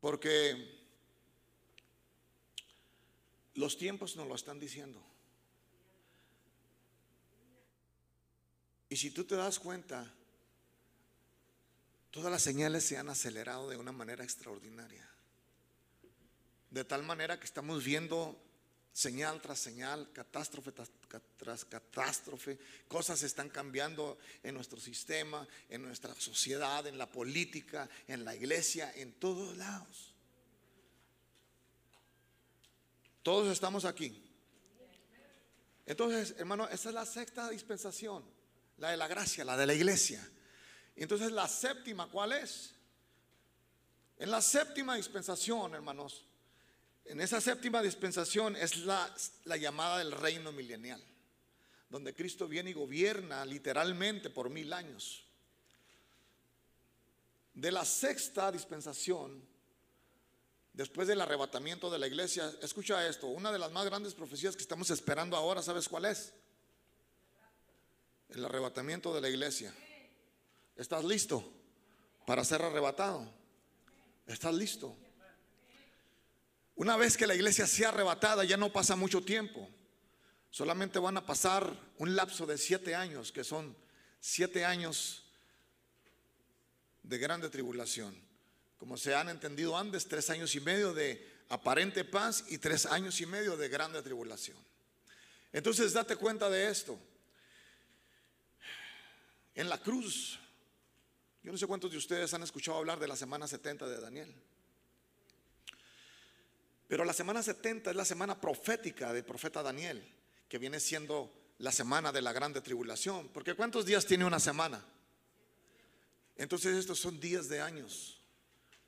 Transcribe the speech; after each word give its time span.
Porque 0.00 0.73
los 3.54 3.76
tiempos 3.76 4.16
nos 4.16 4.26
lo 4.26 4.34
están 4.34 4.58
diciendo. 4.58 5.02
Y 8.88 8.96
si 8.96 9.10
tú 9.10 9.24
te 9.24 9.34
das 9.34 9.58
cuenta, 9.58 10.12
todas 12.10 12.30
las 12.30 12.42
señales 12.42 12.84
se 12.84 12.96
han 12.96 13.08
acelerado 13.08 13.68
de 13.68 13.76
una 13.76 13.92
manera 13.92 14.22
extraordinaria. 14.22 15.08
De 16.70 16.84
tal 16.84 17.02
manera 17.02 17.38
que 17.38 17.46
estamos 17.46 17.84
viendo 17.84 18.40
señal 18.92 19.42
tras 19.42 19.58
señal, 19.58 20.12
catástrofe 20.12 20.70
tras, 21.36 21.64
catástrofe, 21.64 22.58
cosas 22.86 23.22
están 23.24 23.50
cambiando 23.50 24.16
en 24.44 24.54
nuestro 24.54 24.78
sistema, 24.78 25.46
en 25.68 25.82
nuestra 25.82 26.14
sociedad, 26.14 26.86
en 26.86 26.96
la 26.96 27.10
política, 27.10 27.90
en 28.06 28.24
la 28.24 28.36
iglesia, 28.36 28.92
en 28.94 29.12
todos 29.14 29.56
lados. 29.56 30.13
Todos 33.24 33.50
estamos 33.50 33.86
aquí. 33.86 34.22
Entonces, 35.86 36.34
hermano, 36.36 36.68
esa 36.68 36.90
es 36.90 36.94
la 36.94 37.06
sexta 37.06 37.48
dispensación, 37.48 38.22
la 38.76 38.90
de 38.90 38.98
la 38.98 39.08
gracia, 39.08 39.46
la 39.46 39.56
de 39.56 39.66
la 39.66 39.72
iglesia. 39.72 40.22
Entonces, 40.94 41.32
la 41.32 41.48
séptima, 41.48 42.10
¿cuál 42.10 42.32
es? 42.32 42.74
En 44.18 44.30
la 44.30 44.42
séptima 44.42 44.94
dispensación, 44.96 45.74
hermanos, 45.74 46.26
en 47.06 47.18
esa 47.22 47.40
séptima 47.40 47.80
dispensación 47.80 48.56
es 48.56 48.84
la, 48.84 49.10
la 49.44 49.56
llamada 49.56 50.00
del 50.00 50.12
reino 50.12 50.52
milenial, 50.52 51.02
donde 51.88 52.14
Cristo 52.14 52.46
viene 52.46 52.70
y 52.70 52.74
gobierna 52.74 53.46
literalmente 53.46 54.28
por 54.28 54.50
mil 54.50 54.70
años. 54.70 55.24
De 57.54 57.72
la 57.72 57.86
sexta 57.86 58.52
dispensación 58.52 59.53
después 60.74 61.08
del 61.08 61.20
arrebatamiento 61.20 61.88
de 61.88 61.98
la 61.98 62.06
iglesia, 62.06 62.52
escucha 62.60 63.06
esto, 63.06 63.28
una 63.28 63.50
de 63.50 63.58
las 63.58 63.72
más 63.72 63.86
grandes 63.86 64.12
profecías 64.12 64.56
que 64.56 64.62
estamos 64.62 64.90
esperando 64.90 65.36
ahora, 65.36 65.62
¿sabes 65.62 65.88
cuál 65.88 66.04
es? 66.04 66.34
El 68.28 68.44
arrebatamiento 68.44 69.14
de 69.14 69.20
la 69.20 69.30
iglesia. 69.30 69.72
¿Estás 70.76 71.04
listo 71.04 71.48
para 72.26 72.44
ser 72.44 72.60
arrebatado? 72.62 73.32
¿Estás 74.26 74.52
listo? 74.54 74.96
Una 76.74 76.96
vez 76.96 77.16
que 77.16 77.28
la 77.28 77.36
iglesia 77.36 77.68
sea 77.68 77.90
arrebatada, 77.90 78.42
ya 78.42 78.56
no 78.56 78.72
pasa 78.72 78.96
mucho 78.96 79.22
tiempo. 79.22 79.68
Solamente 80.50 80.98
van 80.98 81.16
a 81.16 81.24
pasar 81.24 81.72
un 81.98 82.16
lapso 82.16 82.46
de 82.46 82.58
siete 82.58 82.96
años, 82.96 83.30
que 83.30 83.44
son 83.44 83.76
siete 84.18 84.64
años 84.64 85.24
de 87.04 87.18
grande 87.18 87.48
tribulación 87.48 88.33
como 88.84 88.98
se 88.98 89.14
han 89.14 89.30
entendido 89.30 89.78
antes, 89.78 90.06
tres 90.06 90.28
años 90.28 90.54
y 90.54 90.60
medio 90.60 90.92
de 90.92 91.26
aparente 91.48 92.04
paz 92.04 92.44
y 92.48 92.58
tres 92.58 92.84
años 92.84 93.18
y 93.18 93.24
medio 93.24 93.56
de 93.56 93.70
grande 93.70 94.02
tribulación. 94.02 94.58
Entonces 95.54 95.94
date 95.94 96.16
cuenta 96.16 96.50
de 96.50 96.68
esto. 96.68 96.98
en 99.54 99.70
la 99.70 99.78
cruz. 99.78 100.38
Yo 101.42 101.50
no 101.50 101.56
sé 101.56 101.66
cuántos 101.66 101.92
de 101.92 101.96
ustedes 101.96 102.34
han 102.34 102.42
escuchado 102.42 102.76
hablar 102.76 102.98
de 102.98 103.08
la 103.08 103.16
semana 103.16 103.48
70 103.48 103.88
de 103.88 104.00
Daniel. 104.02 104.34
Pero 106.86 107.06
la 107.06 107.14
semana 107.14 107.42
70 107.42 107.88
es 107.88 107.96
la 107.96 108.04
semana 108.04 108.38
profética 108.38 109.14
del 109.14 109.24
profeta 109.24 109.62
Daniel, 109.62 110.06
que 110.46 110.58
viene 110.58 110.78
siendo 110.78 111.32
la 111.56 111.72
semana 111.72 112.12
de 112.12 112.20
la 112.20 112.34
grande 112.34 112.60
tribulación. 112.60 113.28
Porque 113.28 113.54
¿cuántos 113.54 113.86
días 113.86 114.04
tiene 114.04 114.26
una 114.26 114.40
semana? 114.40 114.84
Entonces 116.36 116.76
estos 116.76 116.98
son 116.98 117.18
días 117.18 117.48
de 117.48 117.62
años. 117.62 118.20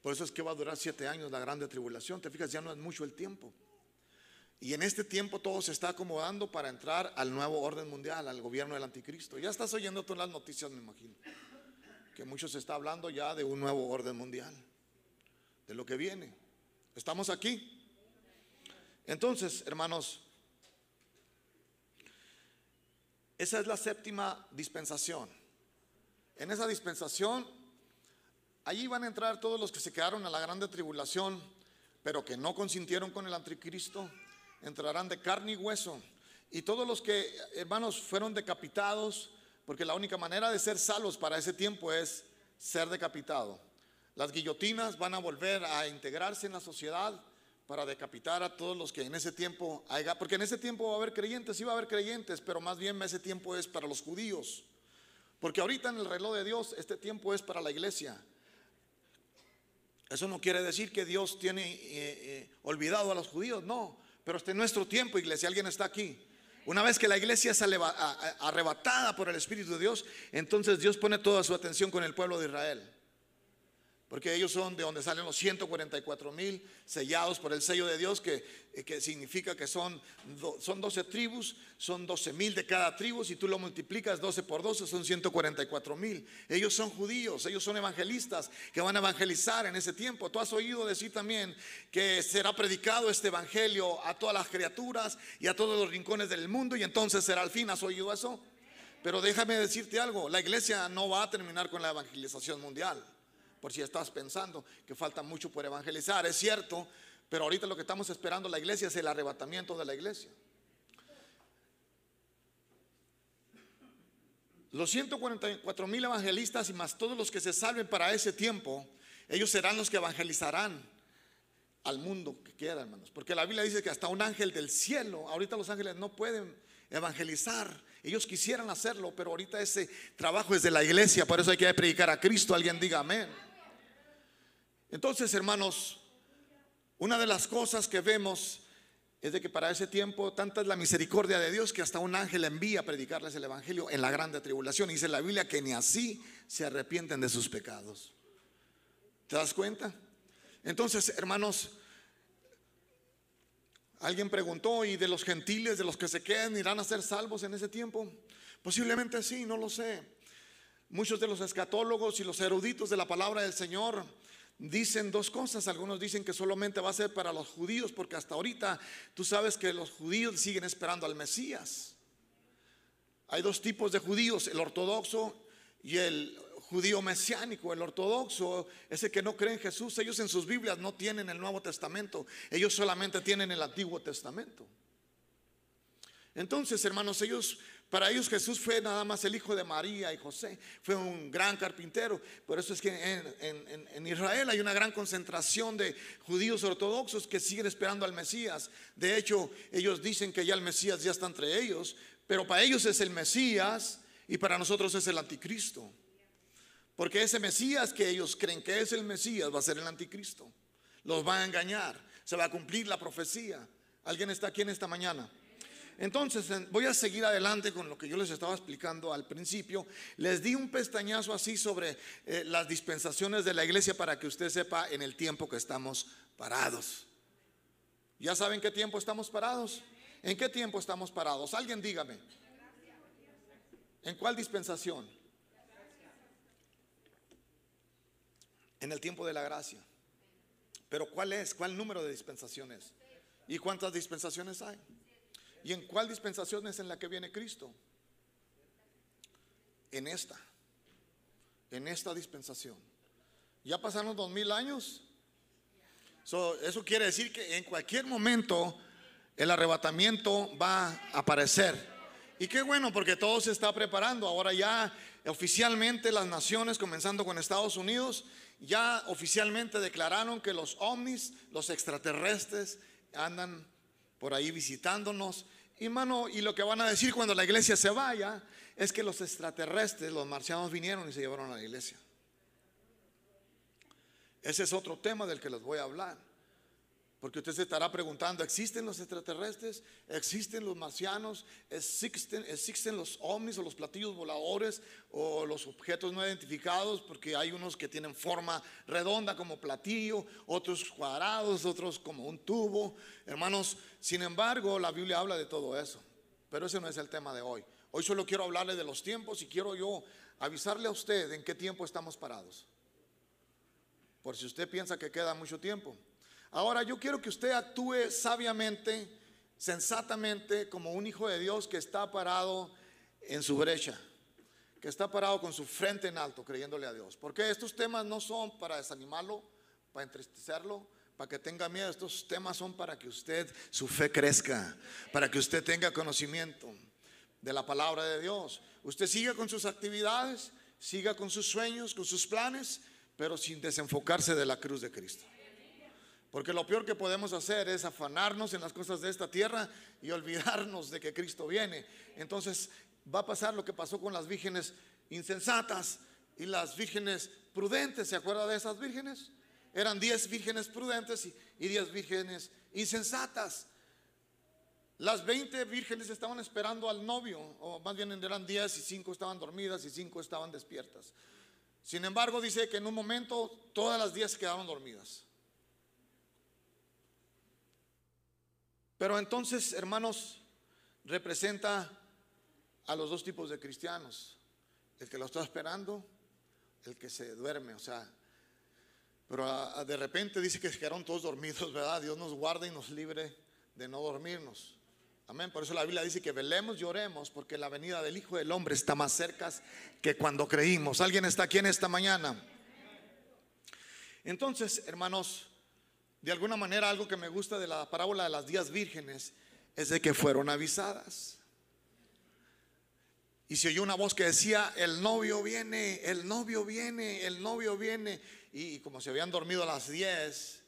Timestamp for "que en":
48.92-49.14, 192.80-194.06, 257.32-257.64, 372.68-372.86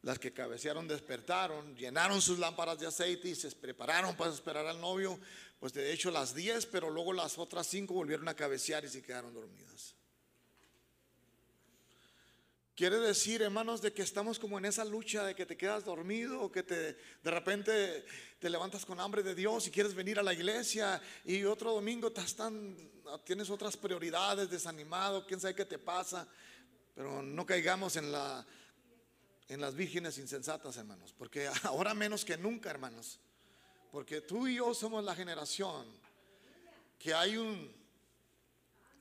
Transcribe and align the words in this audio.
las 0.00 0.18
que 0.18 0.32
cabecearon 0.32 0.88
despertaron, 0.88 1.76
llenaron 1.76 2.22
sus 2.22 2.38
lámparas 2.38 2.78
de 2.78 2.86
aceite 2.86 3.28
y 3.28 3.34
se 3.34 3.50
prepararon 3.50 4.16
para 4.16 4.32
esperar 4.32 4.66
al 4.66 4.80
novio. 4.80 5.20
Pues 5.60 5.74
de 5.74 5.92
hecho 5.92 6.10
las 6.10 6.34
10, 6.34 6.64
pero 6.64 6.88
luego 6.88 7.12
las 7.12 7.36
otras 7.36 7.66
5 7.66 7.92
volvieron 7.92 8.26
a 8.28 8.34
cabecear 8.34 8.86
y 8.86 8.88
se 8.88 9.02
quedaron 9.02 9.34
dormidas. 9.34 9.97
Quiere 12.78 13.00
decir, 13.00 13.42
hermanos, 13.42 13.82
de 13.82 13.92
que 13.92 14.02
estamos 14.02 14.38
como 14.38 14.56
en 14.56 14.64
esa 14.64 14.84
lucha 14.84 15.24
de 15.24 15.34
que 15.34 15.44
te 15.44 15.56
quedas 15.56 15.84
dormido 15.84 16.40
o 16.42 16.52
que 16.52 16.62
te, 16.62 16.92
de 17.24 17.30
repente 17.32 18.04
te 18.38 18.48
levantas 18.48 18.86
con 18.86 19.00
hambre 19.00 19.24
de 19.24 19.34
Dios 19.34 19.66
y 19.66 19.72
quieres 19.72 19.94
venir 19.94 20.16
a 20.20 20.22
la 20.22 20.32
iglesia 20.32 21.02
y 21.24 21.42
otro 21.42 21.72
domingo 21.72 22.06
estás 22.06 22.36
tan, 22.36 22.76
tienes 23.24 23.50
otras 23.50 23.76
prioridades, 23.76 24.48
desanimado, 24.48 25.26
quién 25.26 25.40
sabe 25.40 25.56
qué 25.56 25.64
te 25.64 25.80
pasa. 25.80 26.28
Pero 26.94 27.20
no 27.20 27.44
caigamos 27.44 27.96
en, 27.96 28.12
la, 28.12 28.46
en 29.48 29.60
las 29.60 29.74
vírgenes 29.74 30.16
insensatas, 30.18 30.76
hermanos, 30.76 31.12
porque 31.18 31.50
ahora 31.64 31.94
menos 31.94 32.24
que 32.24 32.38
nunca, 32.38 32.70
hermanos, 32.70 33.18
porque 33.90 34.20
tú 34.20 34.46
y 34.46 34.54
yo 34.54 34.72
somos 34.72 35.02
la 35.02 35.16
generación 35.16 35.84
que 36.96 37.12
hay 37.12 37.38
un 37.38 37.77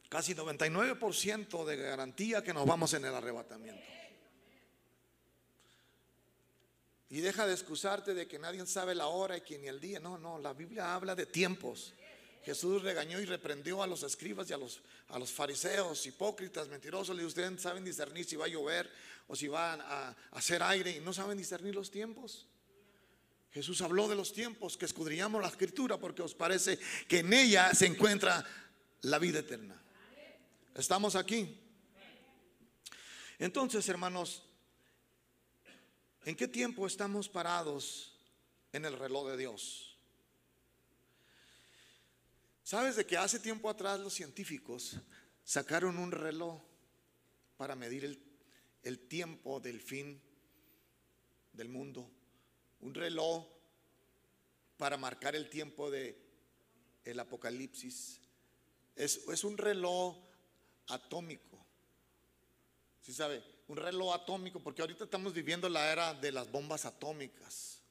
casi 0.09 0.33
99% 0.33 1.65
de 1.65 1.75
garantía 1.77 2.43
que 2.43 2.53
nos 2.53 2.65
vamos 2.65 2.93
en 2.93 3.05
el 3.05 3.13
arrebatamiento. 3.13 3.81
Y 7.09 7.21
deja 7.21 7.47
de 7.47 7.53
excusarte 7.53 8.13
de 8.13 8.27
que 8.27 8.37
nadie 8.37 8.65
sabe 8.65 8.93
la 8.93 9.07
hora 9.07 9.37
y 9.37 9.41
que 9.41 9.57
ni 9.57 9.67
el 9.67 9.79
día. 9.79 9.99
No, 9.99 10.17
no, 10.17 10.39
la 10.39 10.53
Biblia 10.53 10.93
habla 10.93 11.15
de 11.15 11.25
tiempos. 11.25 11.93
Jesús 12.43 12.81
regañó 12.81 13.19
y 13.19 13.25
reprendió 13.25 13.81
a 13.81 13.87
los 13.87 14.03
escribas 14.03 14.49
y 14.49 14.53
a 14.53 14.57
los, 14.57 14.81
a 15.09 15.19
los 15.19 15.31
fariseos, 15.31 16.05
hipócritas, 16.05 16.67
mentirosos. 16.67 17.15
Le 17.15 17.25
ustedes 17.25 17.61
saben 17.61 17.83
discernir 17.83 18.25
si 18.25 18.35
va 18.35 18.45
a 18.45 18.49
llover 18.49 18.89
o 19.27 19.35
si 19.35 19.47
va 19.47 19.73
a, 19.73 20.09
a 20.09 20.15
hacer 20.31 20.61
aire 20.63 20.91
y 20.91 20.99
no 20.99 21.13
saben 21.13 21.37
discernir 21.37 21.75
los 21.75 21.91
tiempos. 21.91 22.45
Jesús 23.51 23.81
habló 23.81 24.07
de 24.07 24.15
los 24.15 24.33
tiempos, 24.33 24.77
que 24.77 24.85
escudriñamos 24.85 25.41
la 25.41 25.47
escritura 25.47 25.97
porque 25.97 26.21
os 26.21 26.35
parece 26.35 26.77
que 27.07 27.19
en 27.19 27.33
ella 27.33 27.73
se 27.73 27.85
encuentra 27.85 28.45
la 29.01 29.17
vida 29.17 29.39
eterna. 29.39 29.81
¿Estamos 30.77 31.15
aquí? 31.15 31.59
Entonces, 33.39 33.89
hermanos, 33.89 34.43
¿en 36.23 36.35
qué 36.35 36.47
tiempo 36.47 36.85
estamos 36.85 37.27
parados 37.27 38.15
en 38.71 38.85
el 38.85 38.95
reloj 38.95 39.29
de 39.29 39.37
Dios? 39.37 39.97
¿Sabes 42.61 42.95
de 42.95 43.07
que 43.07 43.17
hace 43.17 43.39
tiempo 43.39 43.71
atrás 43.71 43.99
los 43.99 44.13
científicos 44.13 44.97
sacaron 45.43 45.97
un 45.97 46.11
reloj 46.11 46.61
para 47.57 47.75
medir 47.75 48.21
el, 48.83 48.99
tiempo 49.07 49.59
del 49.59 49.81
fin 49.81 50.21
del 51.53 51.69
mundo? 51.69 52.07
Un 52.81 52.93
reloj 52.93 53.47
para 54.77 54.95
marcar 54.95 55.35
el 55.35 55.49
tiempo 55.49 55.89
de 55.89 56.21
apocalipsis. 57.19 58.21
Es 58.95 59.43
un 59.43 59.57
reloj 59.57 60.26
atómico. 60.87 61.57
¿Sí 63.01 63.13
sabe? 63.13 63.43
Un 63.67 63.77
reloj 63.77 64.13
atómico, 64.13 64.59
porque 64.59 64.81
ahorita 64.81 65.05
estamos 65.05 65.33
viviendo 65.33 65.69
la 65.69 65.91
era 65.91 66.13
de 66.13 66.31
las 66.31 66.51
bombas 66.51 66.85
atómicas, 66.85 67.81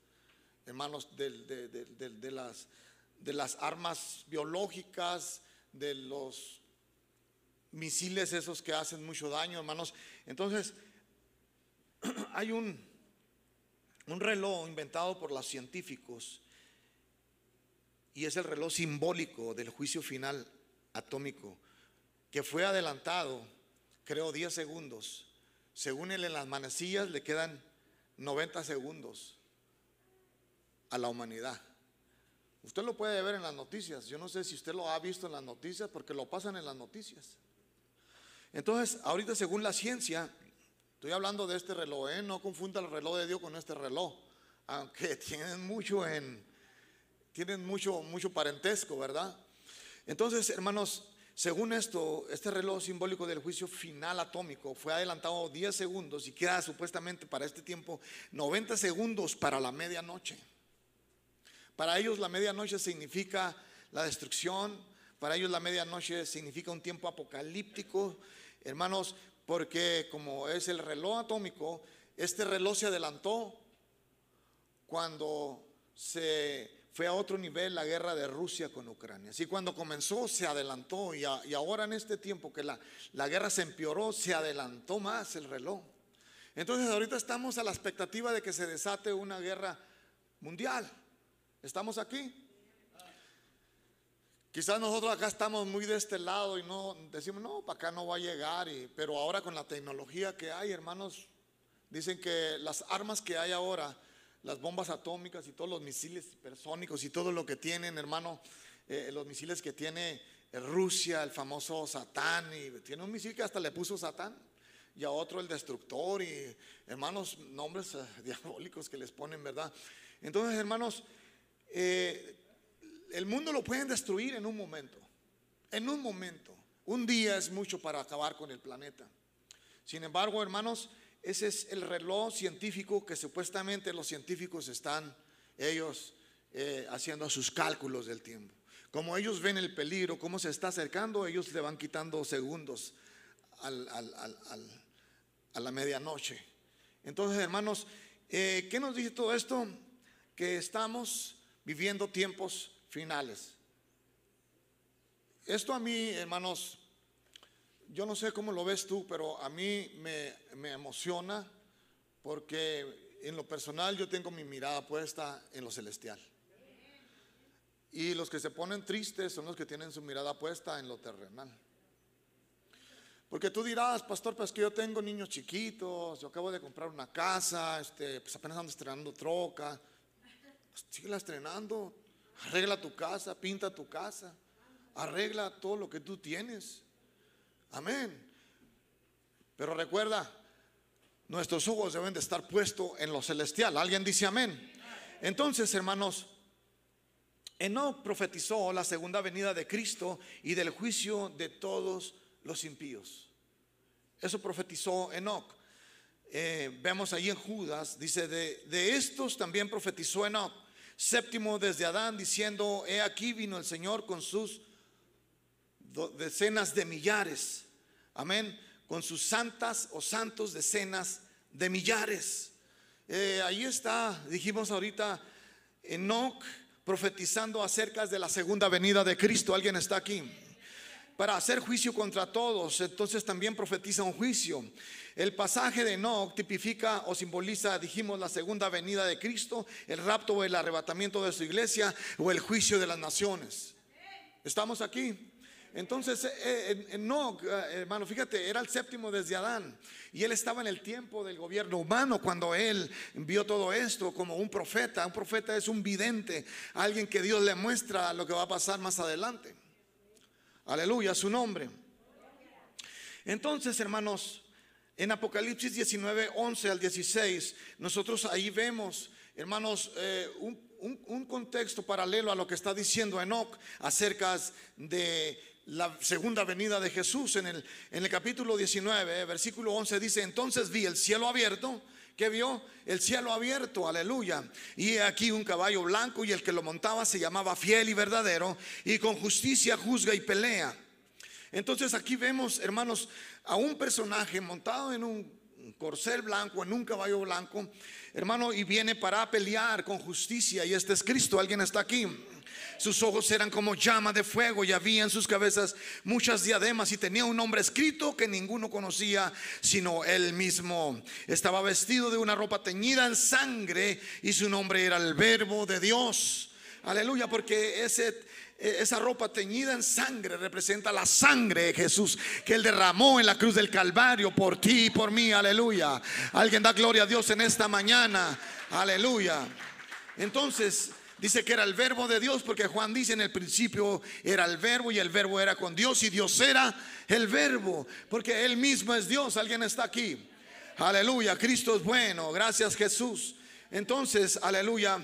hermanos, 0.67 1.09
de, 1.17 1.31
de, 1.31 2.31
las, 2.31 2.67
de 3.19 3.33
las 3.33 3.57
armas 3.61 4.25
biológicas, 4.27 5.43
de 5.73 5.95
los 5.95 6.61
misiles 7.73 8.33
esos 8.33 8.63
que 8.63 8.73
hacen 8.73 9.05
mucho 9.05 9.29
daño, 9.29 9.59
hermanos. 9.59 9.95
Entonces, 10.25 10.75
hay 12.33 12.53
un, 12.53 12.79
un 14.07 14.21
reloj 14.21 14.69
inventado 14.69 15.19
por 15.19 15.31
los 15.31 15.47
científicos 15.47 16.41
y 18.15 18.25
es 18.25 18.37
el 18.37 18.45
reloj 18.45 18.73
simbólico 18.73 19.55
del 19.55 19.69
juicio 19.69 20.01
final 20.01 20.47
atómico 20.95 21.59
que 22.31 22.43
fue 22.43 22.65
adelantado, 22.65 23.47
creo, 24.05 24.33
10 24.33 24.53
segundos. 24.53 25.27
Según 25.75 26.11
él 26.13 26.25
en 26.25 26.33
las 26.33 26.47
manecillas 26.47 27.11
le 27.11 27.23
quedan 27.23 27.63
90 28.17 28.65
segundos 28.65 29.37
a 30.91 30.99
la 30.99 31.09
humanidad. 31.09 31.61
Usted 32.63 32.83
lo 32.83 32.97
puede 32.97 33.23
ver 33.23 33.37
en 33.37 33.43
las 33.43 33.55
noticias. 33.55 34.07
Yo 34.07 34.19
no 34.19 34.29
sé 34.29 34.43
si 34.43 34.55
usted 34.55 34.75
lo 34.75 34.89
ha 34.89 34.99
visto 34.99 35.27
en 35.27 35.33
las 35.33 35.43
noticias 35.43 35.89
porque 35.89 36.15
lo 36.15 36.29
pasan 36.29 36.57
en 36.57 36.65
las 36.65 36.75
noticias. 36.75 37.37
Entonces, 38.53 38.99
ahorita 39.05 39.35
según 39.35 39.63
la 39.63 39.73
ciencia, 39.73 40.29
estoy 40.95 41.13
hablando 41.13 41.47
de 41.47 41.57
este 41.57 41.75
reloj, 41.75 42.11
¿eh? 42.11 42.23
no 42.23 42.41
confunda 42.41 42.81
el 42.81 42.91
reloj 42.91 43.19
de 43.19 43.27
Dios 43.27 43.41
con 43.41 43.55
este 43.55 43.75
reloj, 43.75 44.15
aunque 44.67 45.17
tienen 45.29 45.67
mucho 45.67 46.07
en, 46.07 46.45
tienen 47.33 47.67
mucho, 47.67 48.03
mucho 48.03 48.33
parentesco, 48.33 48.99
¿verdad? 48.99 49.39
Entonces, 50.07 50.49
hermanos, 50.51 51.05
según 51.37 51.75
esto, 51.75 52.27
este 52.31 52.51
reloj 52.51 52.83
simbólico 52.83 53.27
del 53.27 53.41
juicio 53.41 53.69
final 53.69 54.19
atómico 54.21 54.75
fue 54.75 54.95
adelantado 54.95 55.51
10 55.51 55.77
segundos 55.77 56.27
y 56.27 56.33
queda 56.33 56.63
supuestamente 56.63 57.27
para 57.27 57.45
este 57.45 57.61
tiempo 57.61 58.01
90 58.33 58.75
segundos 58.75 59.37
para 59.37 59.61
la 59.61 59.71
medianoche. 59.71 60.35
Para 61.77 61.99
ellos 61.99 62.19
la 62.19 62.31
medianoche 62.31 62.79
significa 62.79 63.55
la 63.93 64.05
destrucción, 64.05 64.83
para 65.19 65.37
ellos 65.37 65.51
la 65.51 65.61
medianoche 65.61 66.25
significa 66.25 66.71
un 66.71 66.81
tiempo 66.81 67.07
apocalíptico, 67.07 68.17
hermanos, 68.65 69.15
porque 69.45 70.09
como 70.11 70.49
es 70.49 70.69
el 70.69 70.79
reloj 70.79 71.19
atómico, 71.19 71.83
este 72.17 72.47
reloj 72.47 72.79
se 72.79 72.87
adelantó 72.87 73.55
cuando 74.87 75.63
se 75.95 76.76
fue 76.97 77.07
a 77.07 77.13
otro 77.13 77.37
nivel 77.37 77.75
la 77.75 77.85
guerra 77.85 78.15
de 78.15 78.27
Rusia 78.27 78.71
con 78.71 78.89
Ucrania. 78.89 79.29
Así 79.29 79.45
cuando 79.45 79.75
comenzó 79.75 80.27
se 80.27 80.47
adelantó 80.47 81.13
y, 81.15 81.25
ahora 81.25 81.85
en 81.85 81.93
este 81.93 82.17
tiempo 82.17 82.51
que 82.51 82.63
la, 82.63 82.81
la 83.13 83.29
guerra 83.29 83.51
se 83.51 83.61
empeoró, 83.61 84.15
se 84.15 84.33
adelantó 84.33 84.99
más 84.99 85.37
el 85.37 85.45
reloj. 85.45 85.83
Entonces 86.55 86.89
ahorita 86.89 87.19
estamos 87.19 87.59
a 87.59 87.65
la 87.65 87.71
expectativa 87.71 88.33
de 88.33 88.41
que 88.41 88.51
se 88.51 88.67
desate 88.67 89.13
una 89.13 89.39
guerra 89.41 89.79
mundial. 90.41 90.91
¿Estamos 91.63 91.99
aquí? 91.99 92.35
Quizás 94.51 94.81
nosotros 94.81 95.13
acá 95.13 95.27
estamos 95.27 95.67
muy 95.67 95.85
de 95.85 95.97
este 95.97 96.19
lado 96.19 96.57
y 96.57 96.63
no 96.63 96.97
decimos, 97.13 97.43
no, 97.43 97.61
para 97.61 97.77
acá 97.77 97.91
no 97.91 98.07
va 98.07 98.17
a 98.17 98.21
llegar. 98.21 98.69
Pero 98.95 99.19
ahora 99.19 99.43
con 99.43 99.55
la 99.55 99.65
tecnología 99.65 100.35
que 100.35 100.51
hay, 100.51 100.73
hermanos, 100.73 101.29
dicen 101.91 102.19
que 102.19 102.57
las 102.61 102.87
armas 102.89 103.21
que 103.21 103.37
hay 103.37 103.53
ahora, 103.53 103.95
las 104.47 104.61
bombas 104.61 104.91
atómicas 104.91 105.49
y 105.49 105.53
todos 105.53 105.69
los 105.69 105.83
misiles 105.83 106.33
hipersónicos 106.33 107.03
y 107.03 107.11
todo 107.11 107.33
lo 107.33 107.45
que 107.45 107.57
tienen, 107.57 107.99
hermano, 107.99 108.41
eh, 108.87 109.11
los 109.13 109.27
misiles 109.27 109.61
que 109.61 109.73
tiene 109.73 110.23
Rusia, 110.53 111.25
el 111.25 111.33
famoso 111.33 111.85
Satán, 111.85 112.49
y 112.55 112.71
tiene 112.83 113.03
un 113.03 113.11
misil 113.11 113.35
que 113.35 113.43
hasta 113.43 113.59
le 113.59 113.73
puso 113.73 113.99
Satán, 113.99 114.39
y 114.95 115.03
a 115.03 115.11
otro 115.11 115.41
el 115.41 115.49
destructor, 115.49 116.23
y 116.23 116.57
hermanos, 116.87 117.39
nombres 117.39 117.97
eh, 117.97 118.07
diabólicos 118.25 118.89
que 118.89 118.97
les 118.97 119.11
ponen, 119.11 119.43
¿verdad? 119.43 119.73
Entonces, 120.23 120.57
hermanos, 120.57 121.03
eh, 121.75 122.37
el 123.11 123.27
mundo 123.27 123.53
lo 123.53 123.65
pueden 123.65 123.89
destruir 123.89 124.37
en 124.37 124.47
un 124.47 124.57
momento, 124.57 124.99
en 125.73 125.89
un 125.89 126.01
momento. 126.01 126.55
Un 126.85 127.05
día 127.05 127.37
es 127.37 127.51
mucho 127.51 127.81
para 127.81 128.01
acabar 128.01 128.37
con 128.37 128.53
el 128.53 128.61
planeta. 128.61 129.09
Sin 129.85 130.05
embargo, 130.05 130.41
hermanos, 130.41 130.89
ese 131.27 131.49
es 131.49 131.67
el 131.73 131.81
reloj 131.81 132.33
científico 132.33 133.05
que 133.05 133.17
supuestamente 133.17 133.93
los 133.93 134.07
científicos 134.07 134.69
están 134.69 135.13
ellos 135.59 136.15
eh, 136.53 136.87
haciendo 136.89 137.29
sus 137.29 137.51
cálculos 137.51 138.07
del 138.07 138.23
tiempo. 138.23 138.55
Como 138.93 139.17
ellos 139.17 139.41
ven 139.41 139.59
el 139.59 139.75
peligro, 139.75 140.21
cómo 140.21 140.39
se 140.39 140.51
está 140.51 140.69
acercando, 140.69 141.27
ellos 141.27 141.53
le 141.53 141.61
van 141.61 141.79
quitando 141.79 142.25
segundos 142.25 142.95
a 143.59 143.71
la 145.61 145.73
medianoche. 145.73 146.41
Entonces, 147.03 147.41
hermanos, 147.41 147.89
eh, 148.29 148.69
¿qué 148.71 148.79
nos 148.79 148.95
dice 148.95 149.11
todo 149.11 149.35
esto? 149.35 149.67
Que 150.37 150.59
estamos 150.59 151.41
viviendo 151.65 152.07
tiempos 152.07 152.71
finales. 152.89 153.55
Esto 155.45 155.75
a 155.75 155.81
mí, 155.81 156.11
hermanos, 156.11 156.79
yo 157.89 158.07
no 158.07 158.15
sé 158.17 158.33
cómo 158.33 158.53
lo 158.53 158.65
ves 158.65 158.87
tú, 158.87 159.07
pero 159.07 159.41
a 159.41 159.49
mí 159.49 159.93
me, 159.99 160.35
me 160.57 160.73
emociona 160.73 161.51
porque 162.23 163.19
en 163.23 163.37
lo 163.37 163.47
personal 163.47 163.97
yo 163.97 164.09
tengo 164.09 164.31
mi 164.31 164.45
mirada 164.45 164.87
puesta 164.87 165.45
en 165.53 165.65
lo 165.65 165.71
celestial. 165.71 166.21
Y 167.93 168.15
los 168.15 168.29
que 168.29 168.41
se 168.41 168.51
ponen 168.51 168.85
tristes 168.85 169.33
son 169.33 169.47
los 169.47 169.57
que 169.57 169.65
tienen 169.65 169.91
su 169.91 170.03
mirada 170.03 170.39
puesta 170.39 170.79
en 170.79 170.89
lo 170.89 170.99
terrenal. 170.99 171.49
Porque 173.29 173.51
tú 173.51 173.63
dirás, 173.63 174.03
pastor, 174.03 174.37
pues 174.37 174.53
que 174.53 174.61
yo 174.61 174.73
tengo 174.73 175.03
niños 175.03 175.29
chiquitos, 175.29 176.21
yo 176.21 176.29
acabo 176.29 176.53
de 176.53 176.61
comprar 176.61 176.89
una 176.89 177.11
casa, 177.11 177.81
este, 177.81 178.21
pues 178.21 178.37
apenas 178.37 178.59
ando 178.59 178.71
estrenando 178.71 179.13
troca. 179.13 179.81
Sigue 180.91 181.15
estrenando, 181.17 181.95
arregla 182.45 182.81
tu 182.81 182.95
casa, 182.95 183.35
pinta 183.35 183.75
tu 183.75 183.89
casa, 183.89 184.35
arregla 184.95 185.51
todo 185.59 185.77
lo 185.77 185.89
que 185.89 186.01
tú 186.01 186.19
tienes. 186.19 186.83
Amén. 187.77 188.19
Pero 189.55 189.75
recuerda, 189.75 190.33
nuestros 191.29 191.69
ojos 191.69 191.93
deben 191.93 192.15
de 192.15 192.21
estar 192.21 192.49
puestos 192.49 192.93
en 192.99 193.13
lo 193.13 193.21
celestial. 193.21 193.77
¿Alguien 193.77 194.03
dice 194.03 194.25
amén? 194.25 194.73
Entonces, 195.21 195.75
hermanos, 195.75 196.27
Enoch 197.59 198.03
profetizó 198.03 198.73
la 198.73 198.83
segunda 198.83 199.21
venida 199.21 199.53
de 199.53 199.67
Cristo 199.67 200.19
y 200.43 200.55
del 200.55 200.71
juicio 200.71 201.29
de 201.37 201.51
todos 201.51 202.15
los 202.45 202.65
impíos. 202.65 203.29
Eso 204.23 204.41
profetizó 204.41 205.13
Enoch. 205.13 205.55
Eh, 206.33 206.79
vemos 206.81 207.13
ahí 207.13 207.29
en 207.29 207.37
Judas, 207.37 207.99
dice, 207.99 208.27
de, 208.27 208.65
de 208.69 208.97
estos 208.97 209.37
también 209.37 209.69
profetizó 209.69 210.27
Enoch 210.27 210.53
séptimo 210.97 211.59
desde 211.59 211.85
Adán, 211.85 212.17
diciendo, 212.17 212.85
he 212.89 213.03
aquí 213.03 213.35
vino 213.35 213.59
el 213.59 213.67
Señor 213.67 214.07
con 214.07 214.23
sus 214.23 214.63
decenas 216.19 216.75
de 216.75 216.85
millares, 216.85 217.66
amén, 218.17 218.59
con 218.89 219.03
sus 219.03 219.23
santas 219.23 219.89
o 219.93 220.01
santos 220.01 220.53
decenas 220.53 221.21
de 221.53 221.71
millares. 221.71 222.53
Eh, 223.09 223.41
ahí 223.45 223.65
está, 223.65 224.21
dijimos 224.29 224.71
ahorita, 224.71 225.23
Enoch 225.83 226.43
profetizando 226.85 227.63
acerca 227.63 228.07
de 228.07 228.19
la 228.19 228.29
segunda 228.29 228.69
venida 228.69 229.05
de 229.05 229.17
Cristo. 229.17 229.55
¿Alguien 229.55 229.77
está 229.77 229.97
aquí? 229.97 230.23
Para 231.17 231.37
hacer 231.37 231.61
juicio 231.61 231.93
contra 231.95 232.31
todos, 232.31 232.81
entonces 232.81 233.25
también 233.25 233.55
profetiza 233.57 234.03
un 234.03 234.13
juicio. 234.13 234.65
El 235.15 235.35
pasaje 235.35 235.83
de 235.83 235.95
Enoch 235.95 236.35
tipifica 236.35 237.05
o 237.07 237.15
simboliza, 237.15 237.79
dijimos, 237.79 238.19
la 238.19 238.29
segunda 238.29 238.69
venida 238.69 239.07
de 239.07 239.19
Cristo, 239.19 239.67
el 239.87 239.99
rapto 239.99 240.35
o 240.35 240.45
el 240.45 240.55
arrebatamiento 240.55 241.25
de 241.25 241.33
su 241.33 241.45
iglesia 241.45 241.95
o 242.19 242.31
el 242.31 242.39
juicio 242.39 242.79
de 242.79 242.87
las 242.87 242.99
naciones. 242.99 243.75
¿Estamos 244.45 244.81
aquí? 244.81 245.33
Entonces, 245.77 246.27
eh, 246.43 246.87
Enoch, 246.93 247.43
eh, 247.45 247.81
hermano, 247.83 248.07
fíjate, 248.07 248.49
era 248.49 248.61
el 248.61 248.69
séptimo 248.71 249.11
desde 249.13 249.37
Adán 249.37 249.79
y 250.11 250.25
él 250.25 250.33
estaba 250.33 250.63
en 250.63 250.69
el 250.69 250.81
tiempo 250.81 251.23
del 251.23 251.37
gobierno 251.37 251.77
humano 251.77 252.19
cuando 252.19 252.55
él 252.55 252.91
vio 253.13 253.45
todo 253.45 253.75
esto 253.75 254.15
como 254.15 254.37
un 254.37 254.49
profeta. 254.49 255.07
Un 255.07 255.13
profeta 255.13 255.55
es 255.55 255.69
un 255.69 255.83
vidente, 255.83 256.47
alguien 256.73 257.07
que 257.07 257.21
Dios 257.21 257.43
le 257.43 257.55
muestra 257.55 258.15
lo 258.15 258.27
que 258.27 258.33
va 258.33 258.43
a 258.43 258.49
pasar 258.49 258.79
más 258.79 258.99
adelante. 259.01 259.55
Aleluya, 260.65 261.15
su 261.15 261.29
nombre. 261.29 261.69
Entonces, 263.27 263.79
hermanos, 263.79 264.45
en 264.97 265.13
Apocalipsis 265.13 265.75
19, 265.75 266.31
11 266.37 266.71
al 266.71 266.81
16, 266.81 267.55
nosotros 267.81 268.25
ahí 268.25 268.49
vemos, 268.49 269.11
hermanos, 269.35 269.93
eh, 269.97 270.27
un, 270.41 271.27
contexto 271.27 271.83
paralelo 271.83 272.33
a 272.33 272.35
lo 272.35 272.47
que 272.47 272.55
está 272.55 272.73
diciendo 272.73 273.21
Enoch 273.21 273.59
acerca 273.81 274.41
de 274.79 275.56
la 275.67 275.97
segunda 276.01 276.45
venida 276.45 276.81
de 276.81 276.91
Jesús. 276.91 277.37
En 277.37 277.47
el, 277.47 277.65
en 277.91 278.05
el 278.05 278.11
capítulo 278.11 278.57
19, 278.57 279.25
versículo 279.25 279.73
11 279.73 280.01
dice, 280.01 280.23
entonces 280.23 280.71
vi 280.71 280.87
el 280.87 280.97
cielo 280.97 281.29
abierto. 281.29 281.83
¿Qué 282.17 282.31
vio? 282.31 282.63
El 282.87 283.01
cielo 283.01 283.31
abierto, 283.33 283.87
aleluya. 283.87 284.43
Y 284.77 284.97
aquí 284.97 285.31
un 285.31 285.45
caballo 285.45 285.83
blanco 285.83 286.25
y 286.25 286.33
el 286.33 286.43
que 286.43 286.53
lo 286.53 286.63
montaba 286.63 287.05
se 287.05 287.19
llamaba 287.19 287.55
fiel 287.55 287.91
y 287.91 287.95
verdadero 287.95 288.57
y 288.85 288.99
con 288.99 289.17
justicia 289.17 289.77
juzga 289.77 290.15
y 290.15 290.21
pelea. 290.21 290.75
Entonces 291.53 291.93
aquí 291.93 292.17
vemos, 292.17 292.59
hermanos, 292.61 293.09
a 293.45 293.57
un 293.57 293.77
personaje 293.77 294.41
montado 294.41 294.95
en 294.95 295.05
un 295.05 295.75
corcel 295.79 296.23
blanco, 296.23 296.63
en 296.63 296.73
un 296.73 296.85
caballo 296.85 297.21
blanco, 297.21 297.71
hermano, 298.15 298.53
y 298.53 298.65
viene 298.65 298.95
para 298.95 299.31
pelear 299.31 299.85
con 299.85 299.99
justicia. 299.99 300.65
Y 300.65 300.73
este 300.73 300.95
es 300.95 301.03
Cristo, 301.03 301.39
alguien 301.39 301.61
está 301.61 301.81
aquí. 301.81 302.07
Sus 302.79 303.03
ojos 303.03 303.31
eran 303.31 303.51
como 303.51 303.75
llama 303.75 304.13
de 304.13 304.25
fuego 304.25 304.65
y 304.65 304.73
había 304.73 305.05
en 305.05 305.11
sus 305.11 305.27
cabezas 305.27 305.75
muchas 306.05 306.45
diademas 306.45 306.93
y 306.93 306.99
tenía 306.99 307.25
un 307.25 307.37
nombre 307.37 307.61
escrito 307.61 308.17
que 308.17 308.29
ninguno 308.29 308.71
conocía 308.71 309.33
sino 309.61 310.05
él 310.05 310.33
mismo. 310.33 311.03
Estaba 311.27 311.63
vestido 311.63 312.11
de 312.11 312.19
una 312.19 312.35
ropa 312.35 312.63
teñida 312.63 313.07
en 313.07 313.17
sangre 313.17 314.01
y 314.23 314.33
su 314.33 314.49
nombre 314.49 314.85
era 314.85 314.97
el 314.97 315.15
verbo 315.15 315.67
de 315.67 315.81
Dios. 315.81 316.51
Aleluya, 316.85 317.27
porque 317.27 317.85
e-, 317.85 318.25
esa 318.59 318.99
ropa 318.99 319.33
teñida 319.33 319.73
en 319.73 319.83
sangre 319.83 320.37
representa 320.37 320.93
la 320.93 321.05
sangre 321.05 321.65
de 321.65 321.75
Jesús 321.75 322.19
que 322.45 322.55
Él 322.55 322.63
derramó 322.63 323.21
en 323.21 323.27
la 323.27 323.37
cruz 323.37 323.55
del 323.55 323.71
Calvario 323.71 324.35
por 324.35 324.61
ti 324.61 324.87
y 324.87 324.91
por 324.91 325.11
mí. 325.11 325.33
Aleluya. 325.33 326.01
Alguien 326.33 326.63
da 326.63 326.73
gloria 326.73 327.03
a 327.03 327.07
Dios 327.07 327.29
en 327.31 327.41
esta 327.41 327.69
mañana. 327.69 328.39
Aleluya. 328.71 329.41
Entonces, 330.17 330.91
dice 331.19 331.45
que 331.45 331.53
era 331.53 331.65
el 331.65 331.75
verbo 331.75 332.07
de 332.09 332.21
Dios 332.21 332.43
porque 332.43 332.67
Juan 332.67 332.93
dice 332.93 333.15
en 333.15 333.21
el 333.21 333.33
principio 333.33 334.03
era 334.23 334.45
el 334.45 334.57
verbo 334.57 334.93
y 334.93 334.99
el 334.99 335.09
verbo 335.09 335.41
era 335.41 335.57
con 335.57 335.75
Dios 335.75 336.03
y 336.03 336.11
Dios 336.11 336.41
era 336.41 336.75
el 337.09 337.27
verbo 337.27 337.87
porque 338.09 338.45
Él 338.45 338.57
mismo 338.57 338.95
es 338.95 339.09
Dios. 339.09 339.37
Alguien 339.37 339.63
está 339.63 339.85
aquí. 339.85 340.29
Aleluya. 340.77 341.37
Cristo 341.39 341.77
es 341.77 341.83
bueno. 341.83 342.33
Gracias 342.33 342.77
Jesús. 342.77 343.37
Entonces, 343.71 344.39
aleluya. 344.43 345.01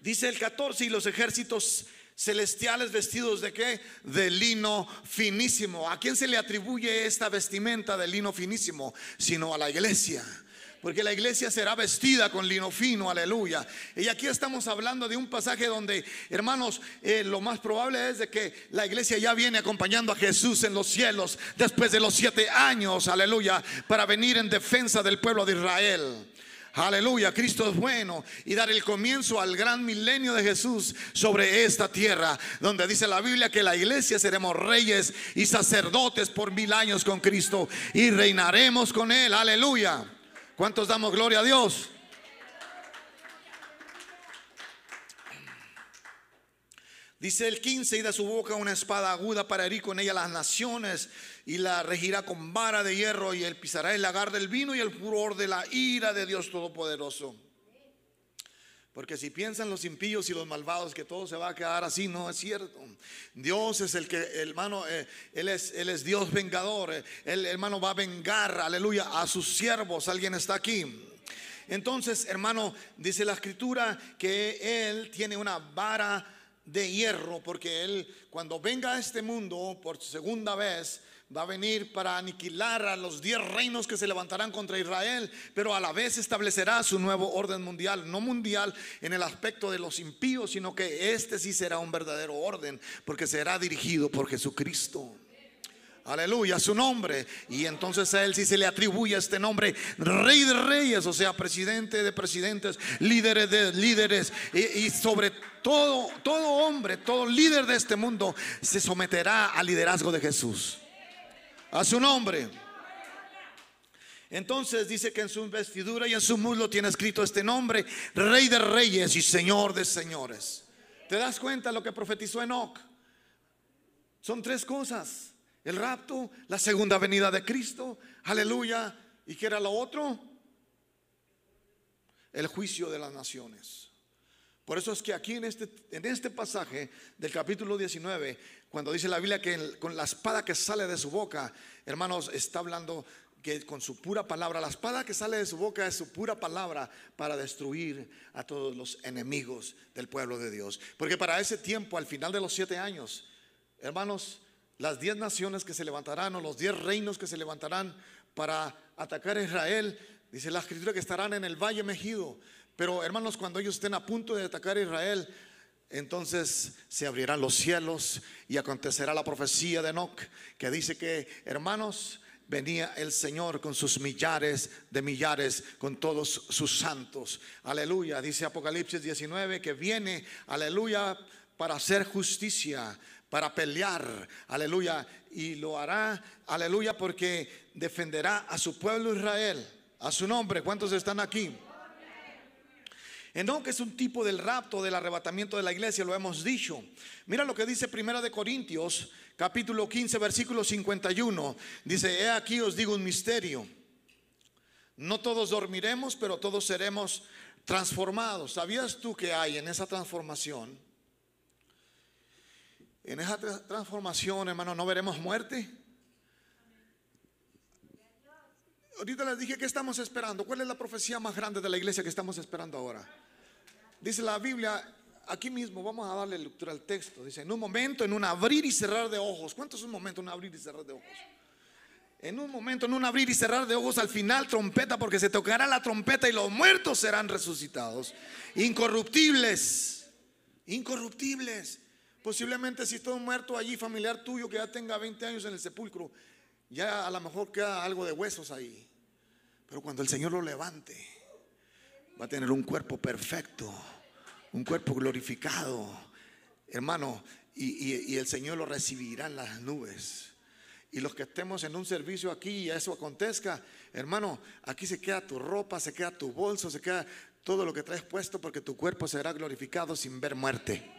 Dice 0.00 0.28
el 0.28 0.38
14, 0.38 0.84
y 0.84 0.88
los 0.90 1.06
ejércitos 1.06 1.86
celestiales 2.16 2.92
vestidos 2.92 3.40
de 3.40 3.52
qué? 3.52 3.80
De 4.02 4.30
lino 4.30 4.86
finísimo. 5.04 5.90
¿A 5.90 5.98
quién 5.98 6.14
se 6.14 6.28
le 6.28 6.36
atribuye 6.36 7.06
esta 7.06 7.28
vestimenta 7.28 7.96
de 7.96 8.06
lino 8.06 8.32
finísimo? 8.32 8.94
Sino 9.18 9.54
a 9.54 9.58
la 9.58 9.70
iglesia. 9.70 10.22
Porque 10.84 11.02
la 11.02 11.14
iglesia 11.14 11.50
será 11.50 11.74
vestida 11.74 12.30
con 12.30 12.46
lino 12.46 12.70
fino, 12.70 13.08
aleluya. 13.08 13.66
Y 13.96 14.06
aquí 14.08 14.26
estamos 14.26 14.68
hablando 14.68 15.08
de 15.08 15.16
un 15.16 15.28
pasaje 15.28 15.64
donde, 15.66 16.04
hermanos, 16.28 16.82
eh, 17.00 17.24
lo 17.24 17.40
más 17.40 17.58
probable 17.58 18.10
es 18.10 18.18
de 18.18 18.28
que 18.28 18.52
la 18.70 18.84
iglesia 18.84 19.16
ya 19.16 19.32
viene 19.32 19.56
acompañando 19.56 20.12
a 20.12 20.14
Jesús 20.14 20.62
en 20.62 20.74
los 20.74 20.86
cielos 20.86 21.38
después 21.56 21.90
de 21.90 22.00
los 22.00 22.12
siete 22.12 22.50
años, 22.50 23.08
aleluya, 23.08 23.64
para 23.88 24.04
venir 24.04 24.36
en 24.36 24.50
defensa 24.50 25.02
del 25.02 25.18
pueblo 25.20 25.46
de 25.46 25.54
Israel. 25.54 26.26
Aleluya, 26.74 27.32
Cristo 27.32 27.70
es 27.70 27.76
bueno 27.76 28.22
y 28.44 28.54
dar 28.54 28.70
el 28.70 28.84
comienzo 28.84 29.40
al 29.40 29.56
gran 29.56 29.86
milenio 29.86 30.34
de 30.34 30.42
Jesús 30.42 30.94
sobre 31.14 31.64
esta 31.64 31.90
tierra, 31.90 32.38
donde 32.60 32.86
dice 32.86 33.06
la 33.06 33.22
Biblia 33.22 33.48
que 33.48 33.62
la 33.62 33.74
iglesia 33.74 34.18
seremos 34.18 34.54
reyes 34.54 35.14
y 35.34 35.46
sacerdotes 35.46 36.28
por 36.28 36.52
mil 36.52 36.74
años 36.74 37.04
con 37.04 37.20
Cristo 37.20 37.70
y 37.94 38.10
reinaremos 38.10 38.92
con 38.92 39.10
Él. 39.12 39.32
Aleluya. 39.32 40.04
¿Cuántos 40.56 40.86
damos 40.86 41.12
gloria 41.12 41.40
a 41.40 41.42
Dios? 41.42 41.88
Dice 47.18 47.48
el 47.48 47.60
15, 47.60 47.98
y 47.98 48.02
de 48.02 48.12
su 48.12 48.24
boca 48.24 48.54
una 48.54 48.70
espada 48.70 49.10
aguda 49.10 49.48
para 49.48 49.66
herir 49.66 49.82
con 49.82 49.98
ella 49.98 50.14
las 50.14 50.30
naciones, 50.30 51.08
y 51.44 51.58
la 51.58 51.82
regirá 51.82 52.24
con 52.24 52.52
vara 52.52 52.84
de 52.84 52.94
hierro, 52.94 53.34
y 53.34 53.42
él 53.42 53.56
pisará 53.56 53.94
el 53.94 54.02
lagar 54.02 54.30
del 54.30 54.46
vino 54.46 54.76
y 54.76 54.80
el 54.80 54.92
furor 54.92 55.34
de 55.34 55.48
la 55.48 55.64
ira 55.72 56.12
de 56.12 56.26
Dios 56.26 56.50
Todopoderoso. 56.50 57.34
Porque 58.94 59.16
si 59.16 59.30
piensan 59.30 59.68
los 59.68 59.84
impíos 59.84 60.30
y 60.30 60.34
los 60.34 60.46
malvados 60.46 60.94
que 60.94 61.04
todo 61.04 61.26
se 61.26 61.36
va 61.36 61.48
a 61.48 61.54
quedar 61.54 61.82
así, 61.82 62.06
no 62.06 62.30
es 62.30 62.36
cierto. 62.36 62.80
Dios 63.34 63.80
es 63.80 63.96
el 63.96 64.06
que, 64.06 64.18
hermano, 64.40 64.86
eh, 64.86 65.08
él, 65.32 65.48
es, 65.48 65.72
él 65.74 65.88
es 65.88 66.04
Dios 66.04 66.30
vengador. 66.30 66.94
Eh, 66.94 67.02
el 67.24 67.44
hermano, 67.44 67.80
va 67.80 67.90
a 67.90 67.94
vengar, 67.94 68.60
aleluya, 68.60 69.20
a 69.20 69.26
sus 69.26 69.56
siervos. 69.56 70.06
Alguien 70.06 70.34
está 70.34 70.54
aquí. 70.54 71.08
Entonces, 71.66 72.26
hermano, 72.26 72.72
dice 72.96 73.24
la 73.24 73.32
escritura 73.32 73.98
que 74.16 74.88
Él 74.88 75.10
tiene 75.10 75.36
una 75.36 75.58
vara 75.58 76.24
de 76.64 76.88
hierro, 76.88 77.42
porque 77.42 77.82
Él 77.82 78.06
cuando 78.30 78.60
venga 78.60 78.94
a 78.94 79.00
este 79.00 79.22
mundo 79.22 79.78
por 79.82 80.00
segunda 80.00 80.54
vez, 80.54 81.00
va 81.34 81.42
a 81.42 81.46
venir 81.46 81.92
para 81.92 82.16
aniquilar 82.16 82.86
a 82.86 82.96
los 82.96 83.20
diez 83.20 83.38
reinos 83.38 83.86
que 83.86 83.96
se 83.96 84.06
levantarán 84.06 84.52
contra 84.52 84.78
Israel, 84.78 85.30
pero 85.52 85.74
a 85.74 85.80
la 85.80 85.92
vez 85.92 86.18
establecerá 86.18 86.82
su 86.82 86.98
nuevo 86.98 87.32
orden 87.34 87.62
mundial, 87.62 88.10
no 88.10 88.20
mundial 88.20 88.74
en 89.00 89.12
el 89.12 89.22
aspecto 89.22 89.70
de 89.70 89.78
los 89.78 89.98
impíos, 89.98 90.52
sino 90.52 90.74
que 90.74 91.12
este 91.12 91.38
sí 91.38 91.52
será 91.52 91.78
un 91.78 91.90
verdadero 91.90 92.34
orden, 92.34 92.80
porque 93.04 93.26
será 93.26 93.58
dirigido 93.58 94.10
por 94.10 94.28
Jesucristo. 94.28 95.12
Aleluya, 96.04 96.58
su 96.58 96.74
nombre. 96.74 97.26
Y 97.48 97.64
entonces 97.64 98.12
a 98.12 98.24
él 98.24 98.34
sí 98.34 98.44
se 98.44 98.58
le 98.58 98.66
atribuye 98.66 99.16
este 99.16 99.38
nombre, 99.38 99.74
rey 99.96 100.44
de 100.44 100.52
reyes, 100.52 101.06
o 101.06 101.14
sea, 101.14 101.32
presidente 101.32 102.02
de 102.02 102.12
presidentes, 102.12 102.78
líderes 103.00 103.50
de 103.50 103.72
líderes. 103.72 104.32
Y, 104.52 104.90
sobre 104.90 105.32
todo, 105.62 106.08
todo 106.22 106.46
hombre, 106.46 106.98
todo 106.98 107.26
líder 107.26 107.64
de 107.64 107.76
este 107.76 107.96
mundo 107.96 108.34
se 108.60 108.80
someterá 108.80 109.46
al 109.46 109.66
liderazgo 109.66 110.12
de 110.12 110.20
Jesús. 110.20 110.78
A 111.74 111.84
su 111.84 112.00
nombre. 112.00 112.48
Entonces 114.30 114.88
dice 114.88 115.12
que 115.12 115.20
en 115.20 115.28
su 115.28 115.48
vestidura 115.50 116.08
y 116.08 116.14
en 116.14 116.20
su 116.20 116.38
muslo 116.38 116.68
tiene 116.68 116.88
escrito 116.88 117.22
este 117.22 117.44
nombre, 117.44 117.84
rey 118.14 118.48
de 118.48 118.58
reyes 118.58 119.14
y 119.14 119.22
señor 119.22 119.74
de 119.74 119.84
señores. 119.84 120.64
¿Te 121.08 121.16
das 121.16 121.38
cuenta 121.38 121.70
lo 121.70 121.82
que 121.82 121.92
profetizó 121.92 122.42
Enoch? 122.42 122.80
Son 124.20 124.40
tres 124.40 124.64
cosas 124.64 125.34
el 125.64 125.76
rapto, 125.76 126.30
la 126.48 126.58
segunda 126.58 126.98
venida 126.98 127.30
de 127.30 127.42
Cristo, 127.42 127.98
aleluya. 128.24 128.94
¿Y 129.26 129.34
qué 129.34 129.46
era 129.46 129.58
lo 129.58 129.70
otro? 129.70 130.20
El 132.32 132.46
juicio 132.48 132.90
de 132.90 132.98
las 132.98 133.12
naciones. 133.12 133.90
Por 134.64 134.78
eso 134.78 134.92
es 134.92 135.02
que 135.02 135.12
aquí 135.12 135.34
en 135.34 135.44
este, 135.44 135.68
en 135.90 136.06
este 136.06 136.30
pasaje 136.30 136.90
del 137.18 137.30
capítulo 137.30 137.76
19, 137.76 138.38
cuando 138.70 138.92
dice 138.92 139.08
la 139.08 139.18
Biblia 139.18 139.40
que 139.40 139.78
con 139.78 139.94
la 139.94 140.04
espada 140.04 140.44
que 140.44 140.54
sale 140.54 140.86
de 140.86 140.96
su 140.96 141.10
boca, 141.10 141.52
hermanos, 141.84 142.30
está 142.32 142.60
hablando 142.60 143.04
que 143.44 143.66
con 143.66 143.82
su 143.82 144.00
pura 144.00 144.26
palabra, 144.26 144.58
la 144.58 144.68
espada 144.68 145.04
que 145.04 145.12
sale 145.12 145.36
de 145.36 145.44
su 145.44 145.58
boca 145.58 145.86
es 145.86 145.94
su 145.94 146.10
pura 146.10 146.40
palabra 146.40 146.90
para 147.14 147.36
destruir 147.36 148.10
a 148.32 148.42
todos 148.42 148.74
los 148.74 148.98
enemigos 149.02 149.76
del 149.94 150.08
pueblo 150.08 150.38
de 150.38 150.50
Dios. 150.50 150.80
Porque 150.96 151.18
para 151.18 151.38
ese 151.38 151.58
tiempo, 151.58 151.98
al 151.98 152.06
final 152.06 152.32
de 152.32 152.40
los 152.40 152.54
siete 152.54 152.78
años, 152.78 153.28
hermanos, 153.80 154.40
las 154.78 154.98
diez 154.98 155.16
naciones 155.16 155.62
que 155.62 155.74
se 155.74 155.84
levantarán 155.84 156.34
o 156.36 156.40
los 156.40 156.56
diez 156.56 156.74
reinos 156.74 157.18
que 157.18 157.26
se 157.26 157.36
levantarán 157.36 157.94
para 158.34 158.74
atacar 158.96 159.36
a 159.36 159.42
Israel, 159.42 159.98
dice 160.32 160.50
la 160.50 160.60
escritura 160.60 160.94
que 160.94 161.00
estarán 161.00 161.34
en 161.34 161.44
el 161.44 161.56
valle 161.56 161.82
Mejido. 161.82 162.38
Pero 162.76 163.04
hermanos, 163.04 163.36
cuando 163.36 163.58
ellos 163.58 163.76
estén 163.76 163.94
a 163.94 164.04
punto 164.04 164.34
de 164.34 164.44
atacar 164.44 164.76
a 164.76 164.82
Israel, 164.82 165.28
entonces 165.90 166.74
se 166.88 167.06
abrirán 167.06 167.40
los 167.40 167.54
cielos 167.54 168.20
y 168.48 168.56
acontecerá 168.56 169.14
la 169.14 169.22
profecía 169.22 169.80
de 169.80 169.90
Enoch 169.90 170.20
que 170.58 170.70
dice 170.70 170.96
que, 170.96 171.28
hermanos, 171.44 172.20
venía 172.48 172.92
el 172.96 173.12
Señor 173.12 173.60
con 173.60 173.74
sus 173.74 174.00
millares 174.00 174.70
de 174.90 175.02
millares, 175.02 175.62
con 175.78 175.96
todos 175.96 176.46
sus 176.48 176.78
santos. 176.78 177.40
Aleluya, 177.62 178.20
dice 178.20 178.44
Apocalipsis 178.44 179.02
19 179.02 179.60
que 179.60 179.72
viene, 179.72 180.24
aleluya, 180.48 181.16
para 181.56 181.76
hacer 181.76 182.04
justicia, 182.04 182.98
para 183.30 183.54
pelear, 183.54 184.28
aleluya, 184.48 185.06
y 185.30 185.56
lo 185.56 185.78
hará, 185.78 186.22
aleluya, 186.46 186.96
porque 186.96 187.68
defenderá 187.74 188.38
a 188.48 188.58
su 188.58 188.78
pueblo 188.78 189.14
Israel, 189.14 189.64
a 190.00 190.12
su 190.12 190.26
nombre. 190.28 190.62
¿Cuántos 190.62 190.92
están 190.92 191.20
aquí? 191.20 191.56
Que 193.34 193.70
es 193.70 193.80
un 193.80 193.96
tipo 193.96 194.24
del 194.24 194.38
rapto, 194.38 194.80
del 194.80 194.94
arrebatamiento 194.94 195.56
de 195.56 195.64
la 195.64 195.72
iglesia, 195.72 196.04
lo 196.04 196.14
hemos 196.14 196.44
dicho. 196.44 196.84
Mira 197.26 197.44
lo 197.44 197.52
que 197.52 197.66
dice 197.66 197.88
Primera 197.88 198.22
de 198.22 198.30
Corintios, 198.30 199.10
capítulo 199.34 199.88
15, 199.88 200.18
versículo 200.18 200.62
51. 200.62 201.56
Dice, 201.84 202.22
he 202.22 202.30
aquí 202.30 202.60
os 202.60 202.76
digo 202.76 202.94
un 202.94 203.02
misterio. 203.02 203.66
No 204.96 205.18
todos 205.18 205.50
dormiremos, 205.50 206.14
pero 206.14 206.38
todos 206.38 206.64
seremos 206.64 207.24
transformados. 207.64 208.52
¿Sabías 208.52 208.98
tú 208.98 209.16
que 209.16 209.32
hay 209.32 209.58
en 209.58 209.66
esa 209.66 209.86
transformación? 209.86 210.78
En 213.02 213.18
esa 213.18 213.36
transformación, 213.66 214.48
hermano, 214.48 214.76
no 214.76 214.86
veremos 214.86 215.18
muerte. 215.18 215.68
Ahorita 218.98 219.24
les 219.24 219.38
dije 219.38 219.56
que 219.56 219.64
estamos 219.64 219.98
esperando. 219.98 220.44
¿Cuál 220.44 220.60
es 220.60 220.66
la 220.66 220.76
profecía 220.76 221.18
más 221.18 221.34
grande 221.34 221.60
de 221.60 221.68
la 221.68 221.76
iglesia 221.76 222.02
que 222.02 222.08
estamos 222.08 222.38
esperando 222.38 222.78
ahora? 222.78 223.04
Dice 224.00 224.22
la 224.22 224.38
Biblia, 224.38 224.82
aquí 225.26 225.50
mismo, 225.50 225.82
vamos 225.82 226.08
a 226.08 226.14
darle 226.14 226.38
lectura 226.38 226.72
al 226.72 226.82
texto. 226.82 227.24
Dice, 227.24 227.42
en 227.42 227.50
un 227.50 227.58
momento, 227.58 228.04
en 228.04 228.12
un 228.12 228.24
abrir 228.24 228.64
y 228.64 228.70
cerrar 228.70 229.08
de 229.08 229.18
ojos. 229.18 229.54
¿Cuánto 229.54 229.76
es 229.76 229.82
un 229.82 229.90
momento, 229.90 230.20
un 230.20 230.28
abrir 230.28 230.54
y 230.54 230.58
cerrar 230.58 230.84
de 230.84 230.92
ojos? 230.92 231.08
En 232.20 232.38
un 232.38 232.50
momento, 232.50 232.86
en 232.86 232.94
un 232.94 233.04
abrir 233.04 233.28
y 233.28 233.34
cerrar 233.34 233.66
de 233.66 233.74
ojos, 233.74 233.98
al 233.98 234.08
final 234.08 234.46
trompeta, 234.46 234.96
porque 234.96 235.18
se 235.18 235.28
tocará 235.28 235.66
la 235.66 235.82
trompeta 235.82 236.28
y 236.28 236.32
los 236.32 236.50
muertos 236.50 236.98
serán 237.00 237.28
resucitados. 237.28 238.14
Incorruptibles, 238.54 240.06
incorruptibles. 240.66 241.80
Posiblemente 242.22 242.86
si 242.86 242.94
está 242.94 243.10
un 243.10 243.24
muerto 243.24 243.58
allí, 243.58 243.76
familiar 243.76 244.24
tuyo 244.24 244.48
que 244.48 244.56
ya 244.56 244.70
tenga 244.70 244.96
20 244.96 245.26
años 245.26 245.44
en 245.44 245.52
el 245.52 245.60
sepulcro, 245.60 246.10
ya 246.74 247.06
a 247.06 247.10
lo 247.10 247.20
mejor 247.20 247.52
queda 247.52 247.84
algo 247.84 248.04
de 248.04 248.12
huesos 248.12 248.50
ahí. 248.50 248.88
Pero 249.66 249.80
cuando 249.80 250.02
el 250.02 250.08
Señor 250.08 250.32
lo 250.32 250.42
levante, 250.42 250.94
va 252.20 252.26
a 252.26 252.28
tener 252.28 252.50
un 252.50 252.62
cuerpo 252.62 252.98
perfecto, 252.98 253.72
un 254.52 254.64
cuerpo 254.64 254.94
glorificado, 254.94 255.88
hermano, 256.68 257.22
y, 257.56 258.16
el 258.16 258.26
Señor 258.26 258.58
lo 258.58 258.66
recibirá 258.66 259.26
en 259.26 259.36
las 259.36 259.60
nubes. 259.60 260.32
Y 260.90 261.00
los 261.00 261.14
que 261.14 261.24
estemos 261.24 261.64
en 261.64 261.74
un 261.74 261.84
servicio 261.84 262.30
aquí 262.30 262.50
y 262.50 262.70
eso 262.70 262.92
acontezca, 262.92 263.62
hermano, 263.92 264.40
aquí 264.62 264.86
se 264.86 265.00
queda 265.00 265.26
tu 265.26 265.38
ropa, 265.38 265.80
se 265.80 265.92
queda 265.92 266.16
tu 266.16 266.32
bolso, 266.32 266.70
se 266.70 266.80
queda 266.80 267.06
todo 267.42 267.64
lo 267.64 267.72
que 267.72 267.82
traes 267.82 268.02
puesto 268.02 268.40
porque 268.40 268.60
tu 268.60 268.76
cuerpo 268.76 269.08
será 269.08 269.32
glorificado 269.32 269.96
sin 269.96 270.20
ver 270.20 270.34
muerte. 270.34 270.93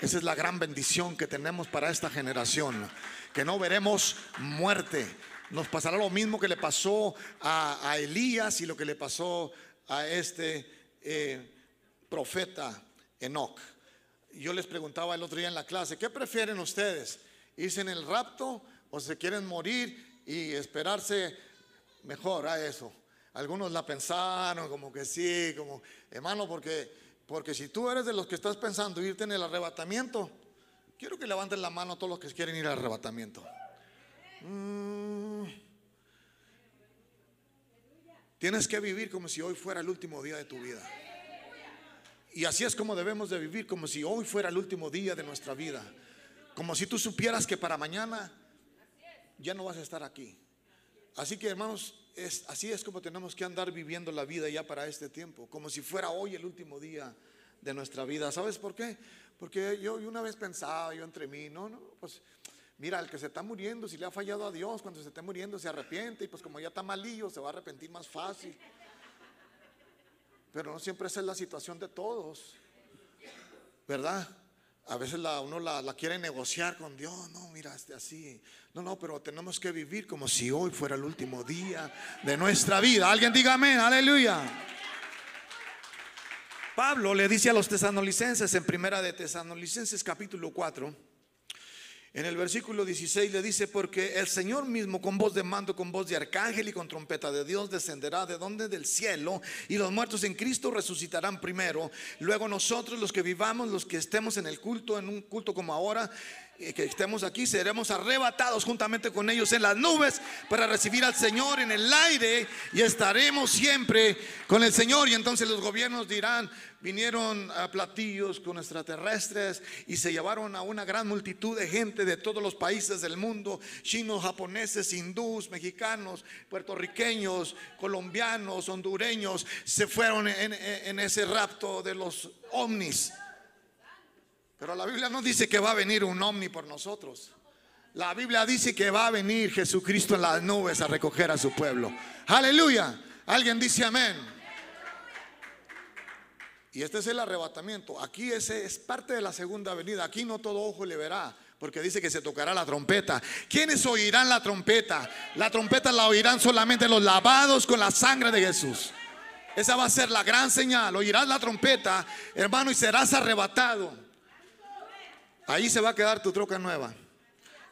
Esa 0.00 0.18
es 0.18 0.22
la 0.22 0.36
gran 0.36 0.60
bendición 0.60 1.16
que 1.16 1.26
tenemos 1.26 1.66
para 1.66 1.90
esta 1.90 2.08
generación, 2.08 2.88
que 3.34 3.44
no 3.44 3.58
veremos 3.58 4.14
muerte. 4.38 5.04
Nos 5.50 5.66
pasará 5.66 5.96
lo 5.96 6.08
mismo 6.08 6.38
que 6.38 6.46
le 6.46 6.56
pasó 6.56 7.16
a, 7.40 7.96
Elías 7.98 8.60
y 8.60 8.66
lo 8.66 8.76
que 8.76 8.84
le 8.84 8.94
pasó 8.94 9.50
a 9.88 10.06
este 10.06 10.94
eh, 11.02 11.52
profeta 12.08 12.80
Enoch. 13.18 13.58
Yo 14.34 14.52
les 14.52 14.68
preguntaba 14.68 15.16
el 15.16 15.22
otro 15.24 15.36
día 15.36 15.48
en 15.48 15.54
la 15.54 15.66
clase, 15.66 15.98
¿qué 15.98 16.08
prefieren 16.08 16.60
ustedes? 16.60 17.18
¿Irse 17.56 17.80
en 17.80 17.88
el 17.88 18.06
rapto 18.06 18.62
o 18.90 19.00
se 19.00 19.18
quieren 19.18 19.44
morir 19.46 20.22
y 20.24 20.52
esperarse 20.52 21.36
mejor 22.04 22.46
a 22.46 22.64
eso? 22.64 22.92
Algunos 23.32 23.72
la 23.72 23.84
pensaron 23.84 24.68
como 24.68 24.92
que 24.92 25.04
sí, 25.04 25.54
como 25.56 25.82
hermano, 26.08 26.46
porque 26.46 27.07
Porque 27.28 27.52
si 27.52 27.68
tú 27.68 27.90
eres 27.90 28.06
de 28.06 28.14
los 28.14 28.26
que 28.26 28.36
estás 28.36 28.56
pensando 28.56 29.02
irte 29.02 29.24
en 29.24 29.32
el 29.32 29.42
arrebatamiento, 29.42 30.30
quiero 30.98 31.18
que 31.18 31.26
levanten 31.26 31.60
la 31.60 31.68
mano 31.68 31.98
todos 31.98 32.08
los 32.08 32.18
que 32.18 32.34
quieren 32.34 32.56
ir 32.56 32.66
al 32.66 32.78
arrebatamiento. 32.78 33.46
Mm. 34.40 35.44
Tienes 38.38 38.66
que 38.66 38.80
vivir 38.80 39.10
como 39.10 39.28
si 39.28 39.42
hoy 39.42 39.54
fuera 39.54 39.80
el 39.80 39.90
último 39.90 40.22
día 40.22 40.38
de 40.38 40.46
tu 40.46 40.58
vida. 40.58 40.80
Y 42.32 42.46
así 42.46 42.64
es 42.64 42.74
como 42.74 42.96
debemos 42.96 43.28
de 43.28 43.38
vivir, 43.38 43.66
como 43.66 43.86
si 43.86 44.02
hoy 44.02 44.24
fuera 44.24 44.48
el 44.48 44.56
último 44.56 44.88
día 44.88 45.14
de 45.14 45.22
nuestra 45.22 45.52
vida. 45.52 45.84
Como 46.54 46.74
si 46.74 46.86
tú 46.86 46.98
supieras 46.98 47.46
que 47.46 47.58
para 47.58 47.76
mañana 47.76 48.32
ya 49.36 49.52
no 49.52 49.64
vas 49.64 49.76
a 49.76 49.82
estar 49.82 50.02
aquí. 50.02 50.38
Así 51.14 51.36
que 51.36 51.48
hermanos, 51.48 51.94
es, 52.16 52.44
así 52.48 52.70
es 52.72 52.84
como 52.84 53.00
tenemos 53.00 53.34
que 53.34 53.44
andar 53.44 53.72
viviendo 53.72 54.10
la 54.12 54.24
vida 54.24 54.48
ya 54.48 54.66
para 54.66 54.86
este 54.86 55.08
tiempo, 55.08 55.46
como 55.48 55.70
si 55.70 55.80
fuera 55.82 56.10
hoy 56.10 56.34
el 56.34 56.44
último 56.44 56.80
día 56.80 57.14
de 57.60 57.74
nuestra 57.74 58.04
vida. 58.04 58.30
¿Sabes 58.32 58.58
por 58.58 58.74
qué? 58.74 58.96
Porque 59.38 59.78
yo 59.80 59.94
una 59.94 60.22
vez 60.22 60.36
pensaba, 60.36 60.94
yo 60.94 61.04
entre 61.04 61.26
mí, 61.26 61.48
no, 61.48 61.68
no, 61.68 61.78
pues 62.00 62.20
mira, 62.78 62.98
el 63.00 63.08
que 63.08 63.18
se 63.18 63.26
está 63.26 63.42
muriendo, 63.42 63.88
si 63.88 63.96
le 63.96 64.06
ha 64.06 64.10
fallado 64.10 64.46
a 64.46 64.52
Dios, 64.52 64.82
cuando 64.82 65.00
se 65.00 65.08
esté 65.08 65.22
muriendo 65.22 65.58
se 65.58 65.68
arrepiente 65.68 66.24
y 66.24 66.28
pues 66.28 66.42
como 66.42 66.58
ya 66.58 66.68
está 66.68 66.82
malillo, 66.82 67.30
se 67.30 67.40
va 67.40 67.48
a 67.48 67.52
arrepentir 67.52 67.90
más 67.90 68.08
fácil. 68.08 68.56
Pero 70.52 70.72
no 70.72 70.78
siempre 70.78 71.06
esa 71.06 71.20
es 71.20 71.26
la 71.26 71.34
situación 71.34 71.78
de 71.78 71.88
todos, 71.88 72.54
¿verdad? 73.86 74.28
A 74.88 74.96
veces 74.96 75.18
la, 75.18 75.40
uno 75.40 75.60
la, 75.60 75.94
quiere 75.94 76.18
negociar 76.18 76.78
con 76.78 76.96
Dios, 76.96 77.30
no, 77.32 77.50
mira, 77.50 77.74
este 77.74 77.92
así. 77.92 78.40
No, 78.72 78.80
no, 78.80 78.98
pero 78.98 79.20
tenemos 79.20 79.60
que 79.60 79.70
vivir 79.70 80.06
como 80.06 80.26
si 80.26 80.50
hoy 80.50 80.70
fuera 80.70 80.94
el 80.94 81.04
último 81.04 81.44
día 81.44 81.92
de 82.22 82.36
nuestra 82.38 82.80
vida. 82.80 83.10
Alguien 83.10 83.32
diga 83.32 83.54
amén, 83.54 83.78
aleluya. 83.78 84.40
Pablo 86.74 87.12
le 87.12 87.28
dice 87.28 87.50
a 87.50 87.52
los 87.52 87.68
tesanolicenses 87.68 88.54
en 88.54 88.64
primera 88.64 89.02
de 89.02 89.12
Tesanolicenses 89.12 90.02
capítulo 90.02 90.52
4, 90.52 90.94
en 92.14 92.24
el 92.24 92.36
versículo 92.36 92.84
16 92.84 93.32
le 93.32 93.42
dice, 93.42 93.68
porque 93.68 94.18
el 94.18 94.26
Señor 94.26 94.66
mismo 94.66 95.00
con 95.00 95.18
voz 95.18 95.34
de 95.34 95.42
mando, 95.42 95.76
con 95.76 95.92
voz 95.92 96.08
de 96.08 96.16
arcángel 96.16 96.68
y 96.68 96.72
con 96.72 96.88
trompeta 96.88 97.30
de 97.30 97.44
Dios 97.44 97.70
descenderá 97.70 98.24
de 98.24 98.38
donde 98.38 98.68
del 98.68 98.86
cielo 98.86 99.42
y 99.68 99.76
los 99.76 99.92
muertos 99.92 100.24
en 100.24 100.34
Cristo 100.34 100.70
resucitarán 100.70 101.40
primero. 101.40 101.90
Luego 102.20 102.48
nosotros 102.48 102.98
los 102.98 103.12
que 103.12 103.22
vivamos, 103.22 103.68
los 103.68 103.84
que 103.84 103.98
estemos 103.98 104.38
en 104.38 104.46
el 104.46 104.58
culto, 104.58 104.98
en 104.98 105.08
un 105.08 105.20
culto 105.22 105.52
como 105.52 105.74
ahora, 105.74 106.10
que 106.58 106.84
estemos 106.84 107.22
aquí, 107.22 107.46
seremos 107.46 107.92
arrebatados 107.92 108.64
juntamente 108.64 109.12
con 109.12 109.30
ellos 109.30 109.52
en 109.52 109.62
las 109.62 109.76
nubes 109.76 110.20
para 110.48 110.66
recibir 110.66 111.04
al 111.04 111.14
Señor 111.14 111.60
en 111.60 111.70
el 111.70 111.92
aire 111.92 112.48
y 112.72 112.80
estaremos 112.80 113.50
siempre 113.50 114.18
con 114.48 114.64
el 114.64 114.72
Señor. 114.72 115.08
Y 115.08 115.14
entonces 115.14 115.48
los 115.48 115.60
gobiernos 115.60 116.08
dirán, 116.08 116.50
vinieron 116.80 117.48
a 117.52 117.70
platillos 117.70 118.40
con 118.40 118.58
extraterrestres 118.58 119.62
y 119.86 119.98
se 119.98 120.10
llevaron 120.10 120.56
a 120.56 120.62
una 120.62 120.84
gran 120.84 121.06
multitud 121.06 121.56
de 121.56 121.68
gente 121.68 122.04
de 122.04 122.16
todos 122.16 122.42
los 122.42 122.56
países 122.56 123.00
del 123.02 123.16
mundo, 123.16 123.60
chinos, 123.82 124.24
japoneses, 124.24 124.92
hindús, 124.92 125.50
mexicanos, 125.50 126.24
puertorriqueños, 126.48 127.54
colombianos, 127.78 128.68
hondureños, 128.68 129.46
se 129.62 129.86
fueron 129.86 130.26
en, 130.26 130.52
en 130.52 130.98
ese 130.98 131.24
rapto 131.24 131.84
de 131.84 131.94
los 131.94 132.30
ovnis. 132.50 133.12
Pero 134.58 134.74
la 134.74 134.86
Biblia 134.86 135.08
no 135.08 135.22
dice 135.22 135.48
que 135.48 135.60
va 135.60 135.70
a 135.70 135.74
venir 135.74 136.02
un 136.02 136.20
ovni 136.20 136.48
por 136.48 136.66
nosotros. 136.66 137.30
La 137.94 138.12
Biblia 138.12 138.44
dice 138.44 138.74
que 138.74 138.90
va 138.90 139.06
a 139.06 139.10
venir 139.10 139.52
Jesucristo 139.52 140.14
en 140.14 140.22
las 140.22 140.42
nubes 140.42 140.80
a 140.80 140.88
recoger 140.88 141.30
a 141.30 141.38
su 141.38 141.52
pueblo. 141.52 141.92
Aleluya. 142.26 143.00
Alguien 143.26 143.58
dice 143.58 143.84
amén. 143.84 144.16
Y 146.72 146.82
este 146.82 146.98
es 146.98 147.06
el 147.06 147.18
arrebatamiento. 147.18 148.00
Aquí 148.00 148.30
ese 148.30 148.64
es 148.64 148.78
parte 148.78 149.12
de 149.14 149.20
la 149.20 149.32
segunda 149.32 149.74
venida. 149.74 150.04
Aquí 150.04 150.24
no 150.24 150.38
todo 150.38 150.60
ojo 150.62 150.84
le 150.84 150.96
verá. 150.96 151.36
Porque 151.58 151.80
dice 151.80 152.00
que 152.00 152.10
se 152.10 152.22
tocará 152.22 152.54
la 152.54 152.64
trompeta. 152.64 153.20
¿Quiénes 153.48 153.84
oirán 153.86 154.28
la 154.28 154.42
trompeta? 154.42 155.08
La 155.36 155.50
trompeta 155.50 155.90
la 155.90 156.06
oirán 156.06 156.38
solamente 156.38 156.88
los 156.88 157.02
lavados 157.02 157.66
con 157.66 157.80
la 157.80 157.90
sangre 157.90 158.30
de 158.30 158.40
Jesús. 158.40 158.90
Esa 159.56 159.74
va 159.74 159.86
a 159.86 159.90
ser 159.90 160.10
la 160.10 160.22
gran 160.22 160.50
señal. 160.50 160.94
Oirás 160.94 161.26
la 161.26 161.40
trompeta, 161.40 162.06
hermano, 162.34 162.70
y 162.70 162.74
serás 162.74 163.12
arrebatado. 163.12 164.07
Ahí 165.48 165.70
se 165.70 165.80
va 165.80 165.88
a 165.88 165.94
quedar 165.94 166.22
tu 166.22 166.30
troca 166.30 166.58
nueva. 166.58 166.94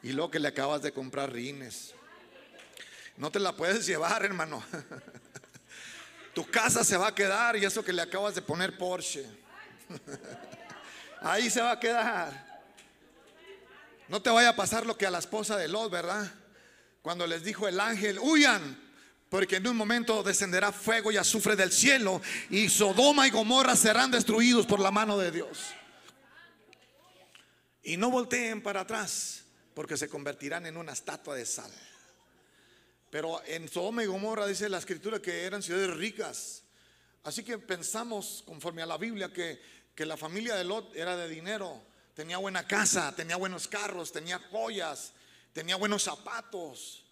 Y 0.03 0.12
lo 0.12 0.31
que 0.31 0.41
le 0.41 0.49
acabas 0.49 0.81
de 0.83 0.93
comprar 0.93 1.31
rines. 1.31 1.95
No 3.18 3.31
te 3.31 3.39
la 3.39 3.55
puedes 3.55 3.87
llevar, 3.87 4.24
hermano. 4.24 4.64
Tu 6.35 6.47
casa 6.51 6.85
se 6.85 6.99
va 6.99 7.07
a 7.07 7.14
quedar 7.14 7.57
y 7.57 7.64
eso 7.64 7.83
que 7.83 7.95
le 7.95 8.03
acabas 8.03 8.35
de 8.35 8.43
poner 8.43 8.77
Porsche. 8.77 9.24
Ahí 11.22 11.49
se 11.49 11.62
va 11.62 11.72
a 11.72 11.81
quedar. 11.81 12.62
No 14.07 14.20
te 14.20 14.29
vaya 14.29 14.51
a 14.51 14.57
pasar 14.57 14.85
lo 14.85 14.99
que 14.99 15.07
a 15.07 15.11
la 15.11 15.18
esposa 15.18 15.57
de 15.57 15.66
Lot, 15.66 15.91
¿verdad? 15.91 16.31
Cuando 17.01 17.27
les 17.27 17.43
dijo 17.43 17.66
el 17.66 17.81
ángel, 17.81 18.18
huyan, 18.18 18.79
porque 19.31 19.57
en 19.57 19.66
un 19.66 19.79
momento 19.79 20.22
descenderá 20.22 20.72
fuego 20.72 21.11
y 21.11 21.16
azufre 21.16 21.57
del 21.57 21.72
cielo 21.72 22.20
y 22.51 22.68
Sodoma 22.68 23.27
y 23.27 23.31
Gomorra 23.31 23.74
serán 23.74 24.11
destruidos 24.11 24.66
por 24.66 24.79
la 24.79 24.91
mano 24.91 25.16
de 25.16 25.31
Dios. 25.31 25.74
Y 27.87 27.97
no 27.97 28.11
volteen 28.11 28.64
para 28.64 28.80
atrás, 28.80 29.45
porque 29.72 29.97
se 29.97 30.09
convertirán 30.09 30.66
en 30.66 30.76
una 30.76 30.93
estatua 30.93 31.37
de 31.37 31.47
sal. 31.47 31.70
Pero 33.11 33.41
en 33.45 33.68
Sodoma 33.68 34.03
y 34.03 34.07
Gomorra 34.07 34.45
dice 34.45 34.68
la 34.68 34.78
escritura 34.78 35.22
que 35.22 35.45
eran 35.45 35.62
ciudades 35.62 35.97
ricas. 35.97 36.64
Así 37.22 37.45
que 37.45 37.59
pensamos, 37.59 38.43
conforme 38.45 38.82
a 38.82 38.87
la 38.87 38.99
Biblia, 38.99 39.32
que, 39.32 39.62
que 39.95 40.05
la 40.05 40.16
familia 40.16 40.57
de 40.57 40.64
Lot 40.64 40.97
era 40.97 41.16
de 41.16 41.28
dinero. 41.28 41.80
Tenía 42.12 42.39
buena 42.39 42.66
casa, 42.66 43.14
tenía 43.14 43.37
buenos 43.37 43.68
carros, 43.68 44.11
tenía 44.11 44.41
joyas, 44.51 45.12
tenía 45.53 45.76
buenos 45.76 46.03
zapatos 46.03 47.05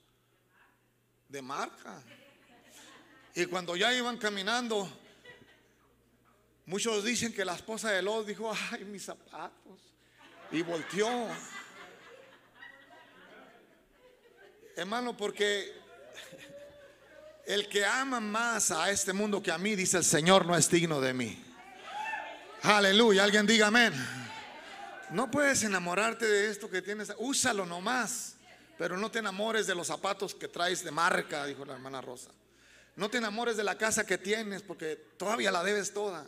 de 1.29 1.41
marca. 1.41 2.03
Y 3.37 3.47
cuando 3.47 3.77
ya 3.77 3.95
iban 3.95 4.19
caminando, 4.19 4.91
muchos 6.67 7.05
dicen 7.05 7.33
que 7.33 7.45
la 7.45 7.55
esposa 7.55 7.93
de 7.93 8.03
Lot 8.03 8.27
dijo, 8.27 8.53
ay, 8.73 8.85
mis 8.87 9.05
zapatos 9.05 9.94
y 10.55 10.63
volteó. 10.63 11.29
Hermano, 14.77 15.17
porque 15.17 15.73
el 17.47 17.69
que 17.69 17.85
ama 17.85 18.21
más 18.21 18.71
a 18.71 18.91
este 18.91 19.13
mundo 19.13 19.43
que 19.43 19.51
a 19.51 19.59
mí, 19.59 19.75
dice 19.75 19.99
el 19.99 20.05
Señor, 20.05 20.47
no 20.47 20.57
es 20.57 20.71
digno 20.71 21.01
de 21.01 21.13
mí. 21.13 21.45
Aleluya, 22.63 23.25
alguien 23.25 23.47
diga 23.47 23.67
amén. 23.67 23.93
No 25.11 25.31
puedes 25.31 25.63
enamorarte 25.65 26.25
de 26.25 26.51
esto 26.51 26.71
que 26.71 26.83
tienes, 26.83 27.13
úsalo 27.19 27.67
nomás, 27.67 28.37
pero 28.79 28.97
no 28.97 29.11
te 29.11 29.19
enamores 29.19 29.67
de 29.67 29.75
los 29.75 29.89
zapatos 29.89 30.35
que 30.35 30.49
traes 30.49 30.85
de 30.85 30.91
marca, 30.91 31.45
dijo 31.47 31.65
la 31.65 31.75
hermana 31.75 32.01
Rosa. 32.01 32.31
No 32.97 33.11
te 33.11 33.19
enamores 33.19 33.57
de 33.57 33.65
la 33.65 33.77
casa 33.77 34.07
que 34.07 34.19
tienes 34.19 34.63
porque 34.63 34.97
todavía 35.17 35.51
la 35.51 35.65
debes 35.65 35.93
toda. 35.93 36.27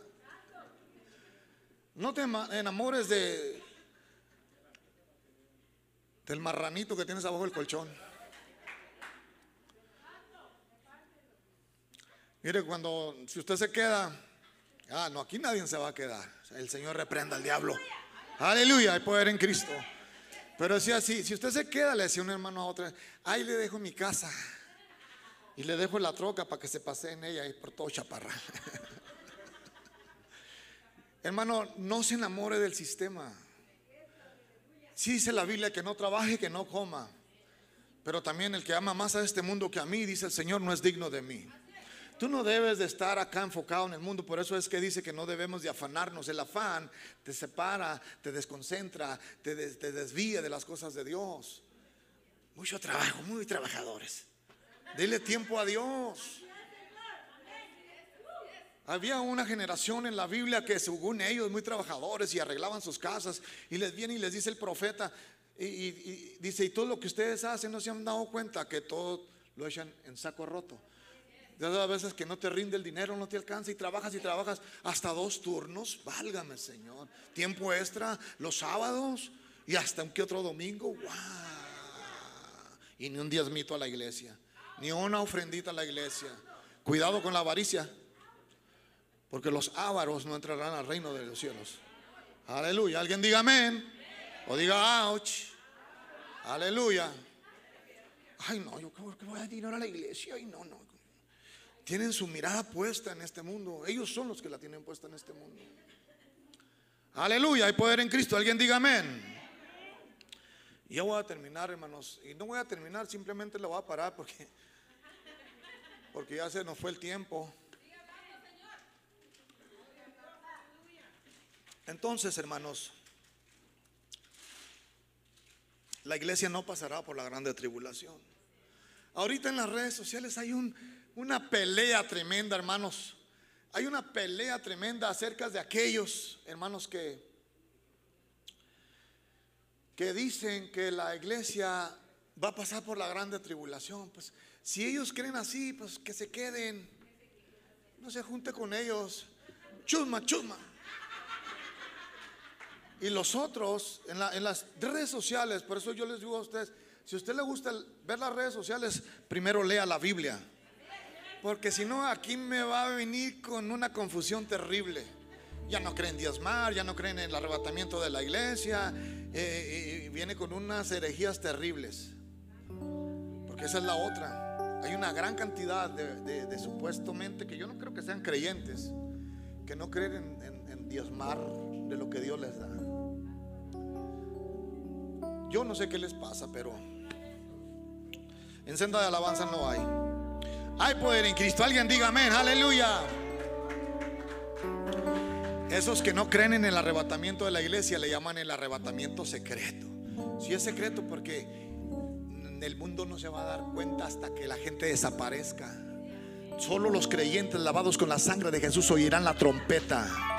No 1.94 2.12
te 2.12 2.22
enamores 2.22 3.08
de 3.08 3.65
del 6.26 6.40
marranito 6.40 6.96
que 6.96 7.04
tienes 7.04 7.24
abajo 7.24 7.44
del 7.44 7.52
colchón. 7.52 7.88
Mire, 12.42 12.64
cuando, 12.64 13.16
si 13.26 13.38
usted 13.38 13.56
se 13.56 13.70
queda, 13.70 14.12
ah, 14.90 15.08
no, 15.12 15.20
aquí 15.20 15.38
nadie 15.38 15.66
se 15.66 15.76
va 15.76 15.88
a 15.88 15.94
quedar. 15.94 16.28
El 16.50 16.68
Señor 16.68 16.96
reprenda 16.96 17.36
al 17.36 17.42
diablo. 17.42 17.74
Aleluya, 18.38 18.94
hay 18.94 19.00
poder 19.00 19.28
en 19.28 19.38
Cristo. 19.38 19.72
Pero 20.58 20.80
si 20.80 20.92
así, 20.92 21.22
si 21.22 21.34
usted 21.34 21.50
se 21.50 21.68
queda, 21.68 21.94
le 21.94 22.04
decía 22.04 22.22
un 22.22 22.30
hermano 22.30 22.62
a 22.62 22.66
otro, 22.66 22.90
ahí 23.24 23.44
le 23.44 23.52
dejo 23.52 23.78
mi 23.78 23.92
casa. 23.92 24.30
Y 25.56 25.64
le 25.64 25.76
dejo 25.76 25.98
la 25.98 26.12
troca 26.12 26.44
para 26.44 26.60
que 26.60 26.68
se 26.68 26.80
pase 26.80 27.12
en 27.12 27.24
ella 27.24 27.46
y 27.46 27.52
por 27.52 27.72
todo 27.72 27.88
chaparral. 27.88 28.32
Hermano, 31.22 31.72
no 31.78 32.02
se 32.02 32.14
enamore 32.14 32.58
del 32.58 32.74
sistema. 32.74 33.32
Sí 34.96 35.12
dice 35.12 35.30
la 35.30 35.44
Biblia 35.44 35.70
que 35.70 35.82
no 35.82 35.94
trabaje, 35.94 36.38
que 36.38 36.48
no 36.48 36.64
coma. 36.64 37.06
Pero 38.02 38.22
también 38.22 38.54
el 38.54 38.64
que 38.64 38.72
ama 38.72 38.94
más 38.94 39.14
a 39.14 39.22
este 39.22 39.42
mundo 39.42 39.70
que 39.70 39.78
a 39.78 39.84
mí, 39.84 40.06
dice 40.06 40.24
el 40.24 40.32
Señor, 40.32 40.62
no 40.62 40.72
es 40.72 40.80
digno 40.80 41.10
de 41.10 41.20
mí. 41.20 41.46
Tú 42.18 42.30
no 42.30 42.42
debes 42.42 42.78
de 42.78 42.86
estar 42.86 43.18
acá 43.18 43.42
enfocado 43.42 43.86
en 43.86 43.92
el 43.92 44.00
mundo, 44.00 44.24
por 44.24 44.40
eso 44.40 44.56
es 44.56 44.70
que 44.70 44.80
dice 44.80 45.02
que 45.02 45.12
no 45.12 45.26
debemos 45.26 45.60
de 45.60 45.68
afanarnos. 45.68 46.30
El 46.30 46.40
afán 46.40 46.90
te 47.22 47.34
separa, 47.34 48.00
te 48.22 48.32
desconcentra, 48.32 49.20
te, 49.42 49.54
te 49.54 49.92
desvía 49.92 50.40
de 50.40 50.48
las 50.48 50.64
cosas 50.64 50.94
de 50.94 51.04
Dios. 51.04 51.62
Mucho 52.54 52.80
trabajo, 52.80 53.20
muy 53.24 53.44
trabajadores. 53.44 54.24
Dile 54.96 55.20
tiempo 55.20 55.60
a 55.60 55.66
Dios. 55.66 56.45
Había 58.86 59.20
una 59.20 59.44
generación 59.44 60.06
en 60.06 60.14
la 60.14 60.28
Biblia 60.28 60.64
que 60.64 60.78
según 60.78 61.20
ellos 61.20 61.50
muy 61.50 61.60
trabajadores 61.60 62.32
y 62.34 62.38
arreglaban 62.38 62.80
sus 62.80 62.98
casas 62.98 63.42
y 63.68 63.78
les 63.78 63.94
viene 63.94 64.14
y 64.14 64.18
les 64.18 64.32
dice 64.32 64.48
el 64.48 64.56
profeta 64.56 65.12
y, 65.58 65.90
dice, 66.38 66.66
y 66.66 66.68
todo 66.68 66.86
lo 66.86 67.00
que 67.00 67.08
ustedes 67.08 67.42
hacen 67.42 67.72
no 67.72 67.80
se 67.80 67.90
han 67.90 68.04
dado 68.04 68.26
cuenta 68.26 68.68
que 68.68 68.82
todo 68.82 69.26
lo 69.56 69.66
echan 69.66 69.92
en 70.04 70.16
saco 70.16 70.46
roto. 70.46 70.78
a 71.60 71.86
veces 71.86 72.14
que 72.14 72.24
no 72.26 72.38
te 72.38 72.48
rinde 72.48 72.76
el 72.76 72.84
dinero, 72.84 73.16
no 73.16 73.26
te 73.26 73.36
alcanza 73.36 73.72
y 73.72 73.74
trabajas 73.74 74.14
y 74.14 74.20
trabajas 74.20 74.60
hasta 74.84 75.08
dos 75.12 75.40
turnos. 75.40 75.98
Válgame, 76.04 76.56
Señor. 76.56 77.08
Tiempo 77.32 77.72
extra, 77.72 78.16
los 78.38 78.58
sábados 78.58 79.32
y 79.66 79.74
hasta 79.74 80.04
un 80.04 80.10
que 80.10 80.22
otro 80.22 80.42
domingo. 80.42 80.94
¡Wow! 80.94 81.10
Y 82.98 83.10
ni 83.10 83.18
un 83.18 83.28
diezmito 83.28 83.74
a 83.74 83.78
la 83.78 83.88
iglesia, 83.88 84.38
ni 84.80 84.92
una 84.92 85.20
ofrendita 85.20 85.70
a 85.70 85.74
la 85.74 85.84
iglesia. 85.84 86.28
Cuidado 86.84 87.20
con 87.20 87.32
la 87.32 87.40
avaricia, 87.40 87.90
porque 89.30 89.50
los 89.50 89.72
ávaros 89.76 90.26
no 90.26 90.34
entrarán 90.36 90.74
al 90.74 90.86
reino 90.86 91.12
de 91.12 91.26
los 91.26 91.38
cielos. 91.38 91.78
Aleluya. 92.46 93.00
Alguien 93.00 93.20
diga 93.20 93.40
amén 93.40 93.84
o 94.46 94.56
diga 94.56 95.08
ouch. 95.08 95.52
Aleluya. 96.44 97.12
Ay, 98.48 98.60
no, 98.60 98.78
yo 98.78 98.90
creo 98.90 99.16
que 99.16 99.24
voy 99.24 99.40
a 99.40 99.46
dinero 99.46 99.74
a 99.76 99.78
la 99.78 99.86
iglesia. 99.86 100.34
Ay, 100.34 100.46
no, 100.46 100.64
no. 100.64 100.80
Tienen 101.84 102.12
su 102.12 102.26
mirada 102.26 102.62
puesta 102.62 103.12
en 103.12 103.22
este 103.22 103.42
mundo. 103.42 103.84
Ellos 103.86 104.12
son 104.12 104.28
los 104.28 104.42
que 104.42 104.48
la 104.48 104.58
tienen 104.58 104.82
puesta 104.82 105.06
en 105.06 105.14
este 105.14 105.32
mundo. 105.32 105.62
Aleluya, 107.14 107.66
hay 107.66 107.72
poder 107.72 108.00
en 108.00 108.08
Cristo. 108.08 108.36
Alguien 108.36 108.58
diga 108.58 108.76
amén. 108.76 109.34
Y 110.88 110.96
ya 110.96 111.02
voy 111.02 111.18
a 111.18 111.24
terminar, 111.24 111.70
hermanos. 111.70 112.20
Y 112.24 112.34
no 112.34 112.46
voy 112.46 112.58
a 112.58 112.64
terminar, 112.64 113.06
simplemente 113.06 113.58
lo 113.58 113.68
voy 113.68 113.78
a 113.78 113.86
parar 113.86 114.14
porque, 114.14 114.48
porque 116.12 116.36
ya 116.36 116.50
se 116.50 116.62
nos 116.62 116.78
fue 116.78 116.90
el 116.90 116.98
tiempo. 116.98 117.52
Entonces, 121.86 122.36
hermanos, 122.38 122.90
la 126.02 126.16
iglesia 126.16 126.48
no 126.48 126.66
pasará 126.66 127.02
por 127.02 127.16
la 127.16 127.24
grande 127.24 127.54
tribulación. 127.54 128.14
Ahorita 129.14 129.48
en 129.48 129.56
las 129.56 129.68
redes 129.68 129.94
sociales 129.94 130.36
hay 130.36 130.52
una 131.14 131.48
pelea 131.48 132.06
tremenda, 132.06 132.56
hermanos. 132.56 133.16
Hay 133.72 133.86
una 133.86 134.12
pelea 134.12 134.60
tremenda 134.60 135.08
acerca 135.08 135.48
de 135.48 135.58
aquellos, 135.58 136.40
hermanos, 136.46 136.88
que, 136.88 137.24
que 139.94 140.12
dicen 140.12 140.70
que 140.72 140.90
la 140.90 141.14
iglesia 141.14 141.90
va 142.42 142.48
a 142.48 142.54
pasar 142.54 142.84
por 142.84 142.98
la 142.98 143.08
grande 143.08 143.38
tribulación. 143.38 144.10
Pues 144.10 144.32
si 144.62 144.84
ellos 144.84 145.12
creen 145.12 145.36
así, 145.36 145.72
pues 145.72 145.98
que 145.98 146.12
se 146.12 146.30
queden. 146.30 146.88
No 148.00 148.10
se 148.10 148.22
junte 148.22 148.52
con 148.52 148.74
ellos. 148.74 149.26
Chusma, 149.84 150.24
chusma. 150.24 150.56
Y 153.00 153.10
los 153.10 153.34
otros, 153.34 154.00
en, 154.08 154.18
las 154.18 154.64
redes 154.80 155.10
sociales, 155.10 155.62
por 155.62 155.78
eso 155.78 155.92
yo 155.92 156.06
les 156.06 156.20
digo 156.20 156.36
a 156.36 156.40
ustedes, 156.40 156.72
si 157.04 157.14
a 157.14 157.18
usted 157.18 157.34
le 157.34 157.42
gusta 157.42 157.72
ver 158.06 158.18
las 158.18 158.34
redes 158.34 158.54
sociales, 158.54 159.02
primero 159.28 159.62
lea 159.62 159.84
la 159.84 159.98
Biblia. 159.98 160.38
Porque 161.42 161.70
si 161.70 161.84
no, 161.84 162.06
aquí 162.06 162.36
me 162.36 162.62
va 162.62 162.86
a 162.86 162.88
venir 162.88 163.40
con 163.42 163.70
una 163.70 163.92
confusión 163.92 164.46
terrible. 164.46 165.04
Ya 165.68 165.78
no 165.78 165.94
creen 165.94 166.16
diezmar, 166.16 166.72
ya 166.72 166.84
no 166.84 166.96
creen 166.96 167.18
en 167.18 167.30
el 167.30 167.34
arrebatamiento 167.34 168.00
de 168.00 168.08
la 168.08 168.22
iglesia, 168.22 168.92
eh, 169.32 170.04
y 170.06 170.08
viene 170.08 170.34
con 170.34 170.52
unas 170.52 170.90
herejías 170.90 171.40
terribles. 171.40 172.12
Porque 173.46 173.66
esa 173.66 173.78
es 173.78 173.84
la 173.84 173.94
otra. 173.94 174.80
Hay 174.82 174.94
una 174.94 175.12
gran 175.12 175.34
cantidad 175.34 175.90
de, 175.90 176.58
supuestamente 176.58 177.46
que 177.46 177.58
yo 177.58 177.66
no 177.66 177.76
creo 177.76 177.92
que 177.92 178.02
sean 178.02 178.22
creyentes, 178.22 178.90
que 179.66 179.76
no 179.76 179.90
creen 179.90 180.40
en, 180.42 180.70
en 180.70 180.88
diezmar 180.88 181.38
de 181.88 181.96
lo 181.96 182.08
que 182.08 182.20
Dios 182.20 182.40
les 182.40 182.58
da. 182.58 182.85
Yo 185.56 185.64
no 185.64 185.74
sé 185.74 185.88
qué 185.88 185.96
les 185.96 186.12
pasa, 186.12 186.48
pero 186.52 186.70
en 188.66 188.76
senda 188.76 189.00
de 189.00 189.06
alabanza 189.06 189.46
no 189.46 189.70
hay. 189.70 189.80
Hay 190.78 190.96
poder 190.96 191.24
en 191.24 191.34
Cristo. 191.34 191.64
Alguien 191.64 191.88
diga 191.88 192.08
amén, 192.08 192.30
aleluya. 192.30 193.00
Esos 195.70 196.02
que 196.02 196.12
no 196.12 196.28
creen 196.28 196.52
en 196.52 196.66
el 196.66 196.76
arrebatamiento 196.76 197.46
de 197.46 197.52
la 197.52 197.62
iglesia 197.62 197.98
le 197.98 198.10
llaman 198.10 198.36
el 198.36 198.50
arrebatamiento 198.50 199.24
secreto. 199.24 199.86
Si 200.42 200.52
es 200.52 200.62
secreto 200.62 201.00
porque 201.08 201.46
el 202.60 202.76
mundo 202.76 203.06
no 203.06 203.18
se 203.18 203.30
va 203.30 203.40
a 203.40 203.44
dar 203.46 203.64
cuenta 203.72 204.04
hasta 204.04 204.34
que 204.34 204.46
la 204.46 204.56
gente 204.56 204.84
desaparezca. 204.84 205.74
Solo 206.58 206.90
los 206.90 207.08
creyentes 207.08 207.58
lavados 207.62 207.96
con 207.96 208.10
la 208.10 208.18
sangre 208.18 208.50
de 208.50 208.60
Jesús 208.60 208.90
oirán 208.90 209.24
la 209.24 209.32
trompeta. 209.32 210.35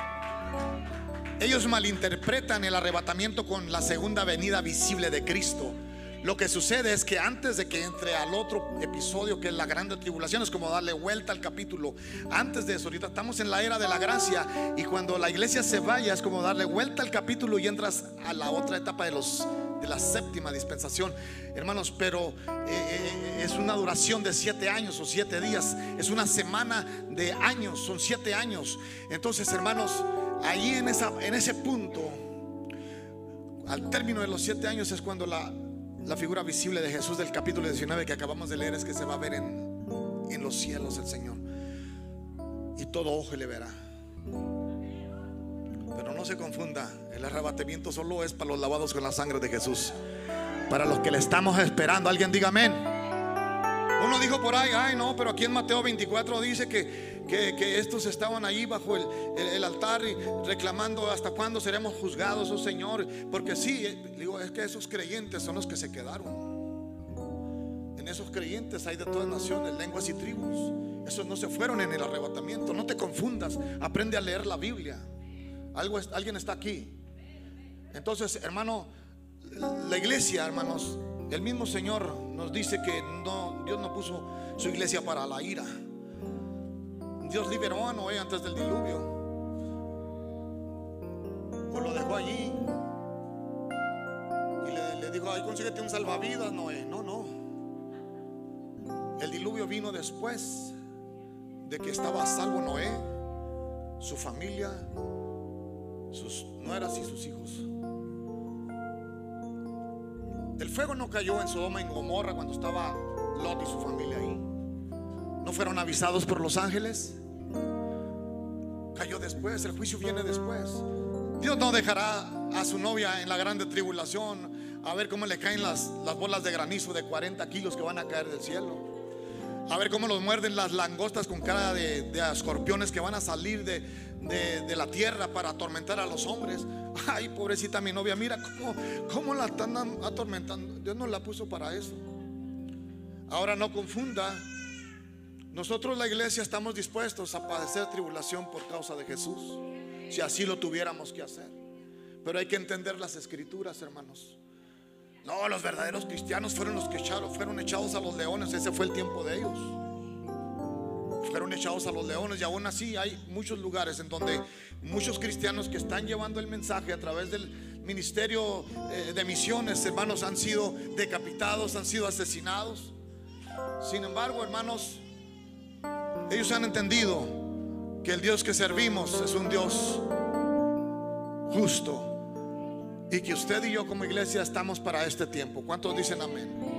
Ellos 1.40 1.68
malinterpretan 1.68 2.64
el 2.64 2.74
arrebatamiento 2.74 3.46
con 3.46 3.72
la 3.72 3.84
segunda 3.84 4.24
venida 4.24 4.60
visible 4.62 5.12
de 5.12 5.24
Cristo. 5.24 5.72
Lo 6.24 6.36
que 6.36 6.48
sucede 6.48 6.94
es 6.94 7.06
que 7.06 7.20
antes 7.20 7.58
de 7.58 7.68
que 7.68 7.84
entre 7.84 8.16
al 8.16 8.34
otro 8.34 8.80
episodio 8.82 9.40
que 9.40 9.50
es 9.50 9.54
la 9.54 9.68
grande 9.68 9.98
tribulación, 9.98 10.42
es 10.42 10.50
como 10.50 10.68
darle 10.68 10.94
vuelta 10.94 11.32
al 11.32 11.40
capítulo. 11.40 11.94
Antes 12.32 12.66
de 12.66 12.74
eso, 12.74 12.86
ahorita 12.86 13.08
estamos 13.08 13.40
en 13.40 13.52
la 13.52 13.62
era 13.62 13.78
de 13.78 13.88
la 13.88 14.00
gracia 14.00 14.48
y 14.76 14.84
cuando 14.84 15.20
la 15.20 15.30
iglesia 15.30 15.62
se 15.62 15.80
vaya 15.80 16.12
es 16.16 16.24
como 16.24 16.42
darle 16.42 16.66
vuelta 16.66 17.04
al 17.04 17.12
capítulo 17.12 17.60
y 17.60 17.68
entras 17.68 18.06
a 18.26 18.34
la 18.34 18.50
otra 18.50 18.78
etapa 18.78 19.06
de 19.06 19.12
los 19.12 19.48
de 19.80 19.88
la 19.88 20.00
séptima 20.00 20.52
dispensación, 20.52 21.14
hermanos. 21.54 21.94
Pero 21.96 22.34
eh, 22.48 22.66
eh, 22.68 23.42
es 23.44 23.52
una 23.52 23.74
duración 23.74 24.24
de 24.24 24.34
siete 24.34 24.70
años 24.70 25.00
o 25.00 25.06
siete 25.06 25.40
días, 25.40 25.78
es 26.00 26.10
una 26.10 26.26
semana 26.26 26.84
de 27.12 27.32
años, 27.32 27.86
son 27.86 28.00
siete 28.00 28.34
años. 28.34 28.80
Entonces, 29.12 29.48
hermanos 29.54 30.04
Allí 30.44 30.76
en, 30.76 30.88
ese 30.88 31.54
punto, 31.56 32.02
al 33.68 33.90
término 33.90 34.22
de 34.22 34.28
los 34.28 34.42
siete 34.42 34.68
años 34.68 34.92
es 34.92 35.02
cuando 35.02 35.26
la, 35.26 35.52
la 36.06 36.16
figura 36.18 36.44
visible 36.44 36.82
de 36.82 36.92
Jesús 36.92 37.18
del 37.18 37.32
capítulo 37.32 37.68
19 37.68 38.06
que 38.06 38.14
acabamos 38.14 38.50
de 38.50 38.58
leer 38.58 38.74
es 38.74 38.86
que 38.86 38.94
se 38.94 39.06
va 39.06 39.16
a 39.16 39.18
ver 39.18 39.34
en, 39.34 39.78
en 40.30 40.44
los 40.44 40.56
cielos 40.56 40.98
el 40.98 41.08
Señor. 41.08 41.36
Y 42.78 42.86
todo 42.86 43.12
ojo 43.14 43.36
le 43.36 43.46
verá. 43.46 43.70
Pero 45.96 46.14
no 46.14 46.26
se 46.26 46.38
confunda, 46.38 46.92
el 47.14 47.26
arrebatamiento 47.26 47.92
solo 47.92 48.24
es 48.24 48.34
para 48.34 48.50
los 48.50 48.60
lavados 48.60 48.94
con 48.94 49.04
la 49.04 49.12
sangre 49.12 49.40
de 49.40 49.50
Jesús. 49.50 49.94
Para 50.70 50.86
los 50.86 51.00
que 51.00 51.12
le 51.12 51.18
estamos 51.18 51.58
esperando, 51.60 52.10
alguien 52.10 52.32
diga 52.32 52.50
amén. 52.50 52.97
Uno 54.06 54.20
dijo 54.20 54.42
por 54.42 54.56
ahí, 54.56 54.70
ay 54.74 54.96
no, 54.96 55.16
pero 55.16 55.32
aquí 55.32 55.46
en 55.46 55.52
Mateo 55.52 55.82
24 55.82 56.42
dice 56.42 56.70
que, 56.70 57.24
que, 57.28 57.80
estos 57.80 58.06
estaban 58.06 58.46
ahí 58.46 58.66
bajo 58.66 58.96
el, 58.96 59.04
el, 59.38 59.64
altar 59.64 60.02
reclamando 60.46 61.10
hasta 61.10 61.32
cuándo 61.32 61.60
seremos 61.60 61.94
juzgados, 61.96 62.52
oh 62.52 62.58
Señor. 62.58 63.08
Porque 63.32 63.56
sí, 63.56 63.86
eh, 63.86 64.16
digo, 64.18 64.40
es 64.40 64.52
que 64.52 64.64
esos 64.64 64.88
creyentes 64.88 65.44
son 65.44 65.56
los 65.56 65.66
que 65.66 65.76
se 65.76 65.92
quedaron. 65.92 66.48
En 67.98 68.08
esos 68.08 68.30
creyentes 68.30 68.86
hay 68.88 68.96
de 68.96 69.06
todas 69.06 69.28
naciones, 69.28 69.74
lenguas 69.76 70.08
y 70.10 70.14
tribus. 70.14 71.08
Esos 71.08 71.26
no 71.26 71.36
se 71.36 71.48
fueron 71.48 71.82
en 71.82 71.92
el 71.92 72.02
arrebatamiento. 72.02 72.74
No 72.74 72.86
te 72.86 72.96
confundas, 72.96 73.58
aprende 73.82 74.18
a 74.18 74.22
leer 74.22 74.46
la 74.46 74.58
Biblia. 74.58 75.00
Algo, 75.74 76.00
alguien 76.14 76.36
está 76.36 76.54
aquí. 76.54 76.94
Entonces, 77.94 78.40
hermano, 78.44 78.88
la 79.90 79.98
iglesia, 79.98 80.46
hermanos, 80.46 80.98
el 81.32 81.42
mismo 81.42 81.66
Señor 81.66 82.16
nos 82.32 82.52
dice 82.52 82.82
que 82.82 83.02
no, 83.24 83.64
Dios 83.66 83.80
no 83.80 83.94
puso 83.94 84.22
su 84.58 84.70
iglesia 84.70 85.02
para 85.02 85.28
la 85.28 85.42
ira. 85.42 85.66
Dios 87.30 87.50
liberó 87.50 87.88
a 87.88 87.94
Noé 87.94 88.18
antes 88.18 88.42
del 88.42 88.56
diluvio. 88.56 89.18
Pues 91.72 91.84
lo 91.84 91.94
dejó 91.94 92.16
allí. 92.16 92.54
Y 94.68 95.02
le, 95.02 95.12
dijo, 95.12 95.30
ay, 95.30 95.44
consíguete 95.44 95.82
un 95.82 95.90
salvavidas, 95.90 96.52
Noé. 96.54 96.86
No, 96.86 97.04
no. 97.04 97.26
El 99.20 99.32
diluvio 99.32 99.68
vino 99.68 99.92
después 99.92 100.74
de 101.68 101.78
que 101.80 101.90
estaba 101.90 102.24
a 102.24 102.26
salvo 102.26 102.62
Noé, 102.62 102.88
su 104.00 104.16
familia, 104.16 104.72
sus 106.12 106.46
nueras 106.62 106.98
y 106.98 107.04
sus 107.04 107.26
hijos. 107.26 107.68
Fuego 110.78 110.94
no 110.94 111.10
cayó 111.10 111.42
en 111.42 111.48
Sodoma 111.48 111.82
y 111.82 111.86
en 111.86 111.90
Gomorra 111.90 112.36
cuando 112.36 112.54
estaba 112.54 112.94
Lot 113.42 113.64
y 113.64 113.66
su 113.66 113.82
familia 113.82 114.18
ahí. 114.18 114.40
¿No 115.44 115.52
fueron 115.52 115.80
avisados 115.80 116.24
por 116.28 116.40
los 116.40 116.56
ángeles? 116.56 117.16
Cayó 118.96 119.18
después, 119.18 119.66
el 119.66 119.72
juicio 119.72 119.98
viene 119.98 120.22
después. 120.22 120.70
Dios 121.42 121.58
no 121.58 121.72
dejará 121.72 122.30
a 122.54 122.64
su 122.64 122.78
novia 122.78 123.24
en 123.24 123.30
la 123.30 123.38
grande 123.38 123.66
tribulación 123.66 124.52
a 124.84 124.94
ver 124.94 125.10
cómo 125.10 125.26
le 125.26 125.40
caen 125.40 125.64
las, 125.64 125.90
las 126.06 126.16
bolas 126.16 126.44
de 126.44 126.52
granizo 126.52 126.94
de 126.94 127.02
40 127.02 127.50
kilos 127.50 127.76
que 127.76 127.82
van 127.82 127.98
a 127.98 128.08
caer 128.08 128.28
del 128.28 128.40
cielo. 128.40 128.78
A 129.70 129.78
ver 129.78 129.90
cómo 129.90 130.08
los 130.08 130.22
muerden 130.22 130.56
las 130.56 130.72
langostas 130.72 131.28
con 131.28 131.42
cara 131.42 131.74
de, 131.74 132.10
escorpiones 132.32 132.92
que 132.92 133.00
van 133.00 133.16
a 133.16 133.22
salir 133.22 133.66
de, 133.66 134.76
la 134.76 134.88
tierra 134.88 135.28
para 135.28 135.50
atormentar 135.50 136.00
a 136.00 136.06
los 136.06 136.26
hombres. 136.26 136.66
Ay, 137.08 137.30
pobrecita 137.30 137.82
mi 137.82 137.92
novia, 137.92 138.16
mira 138.16 138.42
cómo, 138.42 138.76
cómo 139.12 139.34
la 139.34 139.46
están 139.46 139.76
atormentando. 140.04 140.80
Dios 140.80 140.96
no 140.96 141.06
la 141.06 141.22
puso 141.22 141.48
para 141.48 141.76
eso. 141.76 141.94
Ahora 143.30 143.56
no 143.56 143.72
confunda. 143.74 144.34
Nosotros 145.52 145.98
la 145.98 146.08
iglesia 146.08 146.44
estamos 146.44 146.76
dispuestos 146.76 147.36
a 147.36 147.48
padecer 147.48 147.90
tribulación 147.90 148.50
por 148.50 148.68
causa 148.68 148.96
de 148.96 149.04
Jesús. 149.04 149.60
Si 150.10 150.22
así 150.22 150.46
lo 150.46 150.58
tuviéramos 150.58 151.12
que 151.12 151.24
hacer. 151.24 151.50
Pero 152.24 152.40
hay 152.40 152.46
que 152.46 152.56
entender 152.56 153.00
las 153.00 153.16
escrituras, 153.16 153.82
hermanos. 153.82 154.38
No, 155.28 155.50
los 155.50 155.62
verdaderos 155.62 156.06
cristianos 156.06 156.56
fueron 156.56 156.76
los 156.76 156.88
que 156.88 157.00
fueron 157.36 157.60
echados 157.60 157.96
a 157.96 158.00
los 158.00 158.16
leones. 158.16 158.54
Ese 158.54 158.72
fue 158.72 158.86
el 158.86 158.94
tiempo 158.94 159.26
de 159.26 159.36
ellos. 159.36 159.60
fueron 161.30 161.52
echados 161.52 161.86
a 161.86 161.92
los 161.92 162.06
leones 162.06 162.40
y 162.40 162.46
aún 162.46 162.66
así 162.66 162.96
hay 162.96 163.22
muchos 163.28 163.60
lugares 163.60 164.00
en 164.00 164.08
donde 164.08 164.42
muchos 164.82 165.20
cristianos 165.20 165.68
que 165.68 165.76
están 165.76 166.08
llevando 166.08 166.40
el 166.40 166.48
mensaje 166.48 166.94
a 166.94 167.00
través 167.02 167.30
del 167.30 167.50
ministerio 167.84 168.64
eh, 168.90 169.12
de 169.14 169.26
misiones, 169.26 169.86
hermanos, 169.86 170.24
han 170.24 170.38
sido 170.38 170.74
decapitados, 170.96 171.76
han 171.76 171.86
sido 171.86 172.08
asesinados. 172.08 172.94
Sin 173.82 174.06
embargo, 174.06 174.42
hermanos, 174.46 175.02
ellos 176.32 176.50
han 176.54 176.64
entendido 176.64 177.28
que 178.02 178.14
el 178.14 178.22
Dios 178.22 178.46
que 178.46 178.54
servimos 178.54 179.20
es 179.20 179.36
un 179.36 179.50
Dios 179.50 180.00
justo 181.52 182.07
y 183.12 183.22
que 183.22 183.34
usted 183.34 183.64
y 183.64 183.72
yo 183.72 183.88
como 183.88 184.06
iglesia 184.06 184.42
estamos 184.42 184.80
para 184.80 185.06
este 185.06 185.26
tiempo. 185.28 185.64
¿Cuántos 185.66 185.96
dicen 185.96 186.22
amén? 186.22 186.77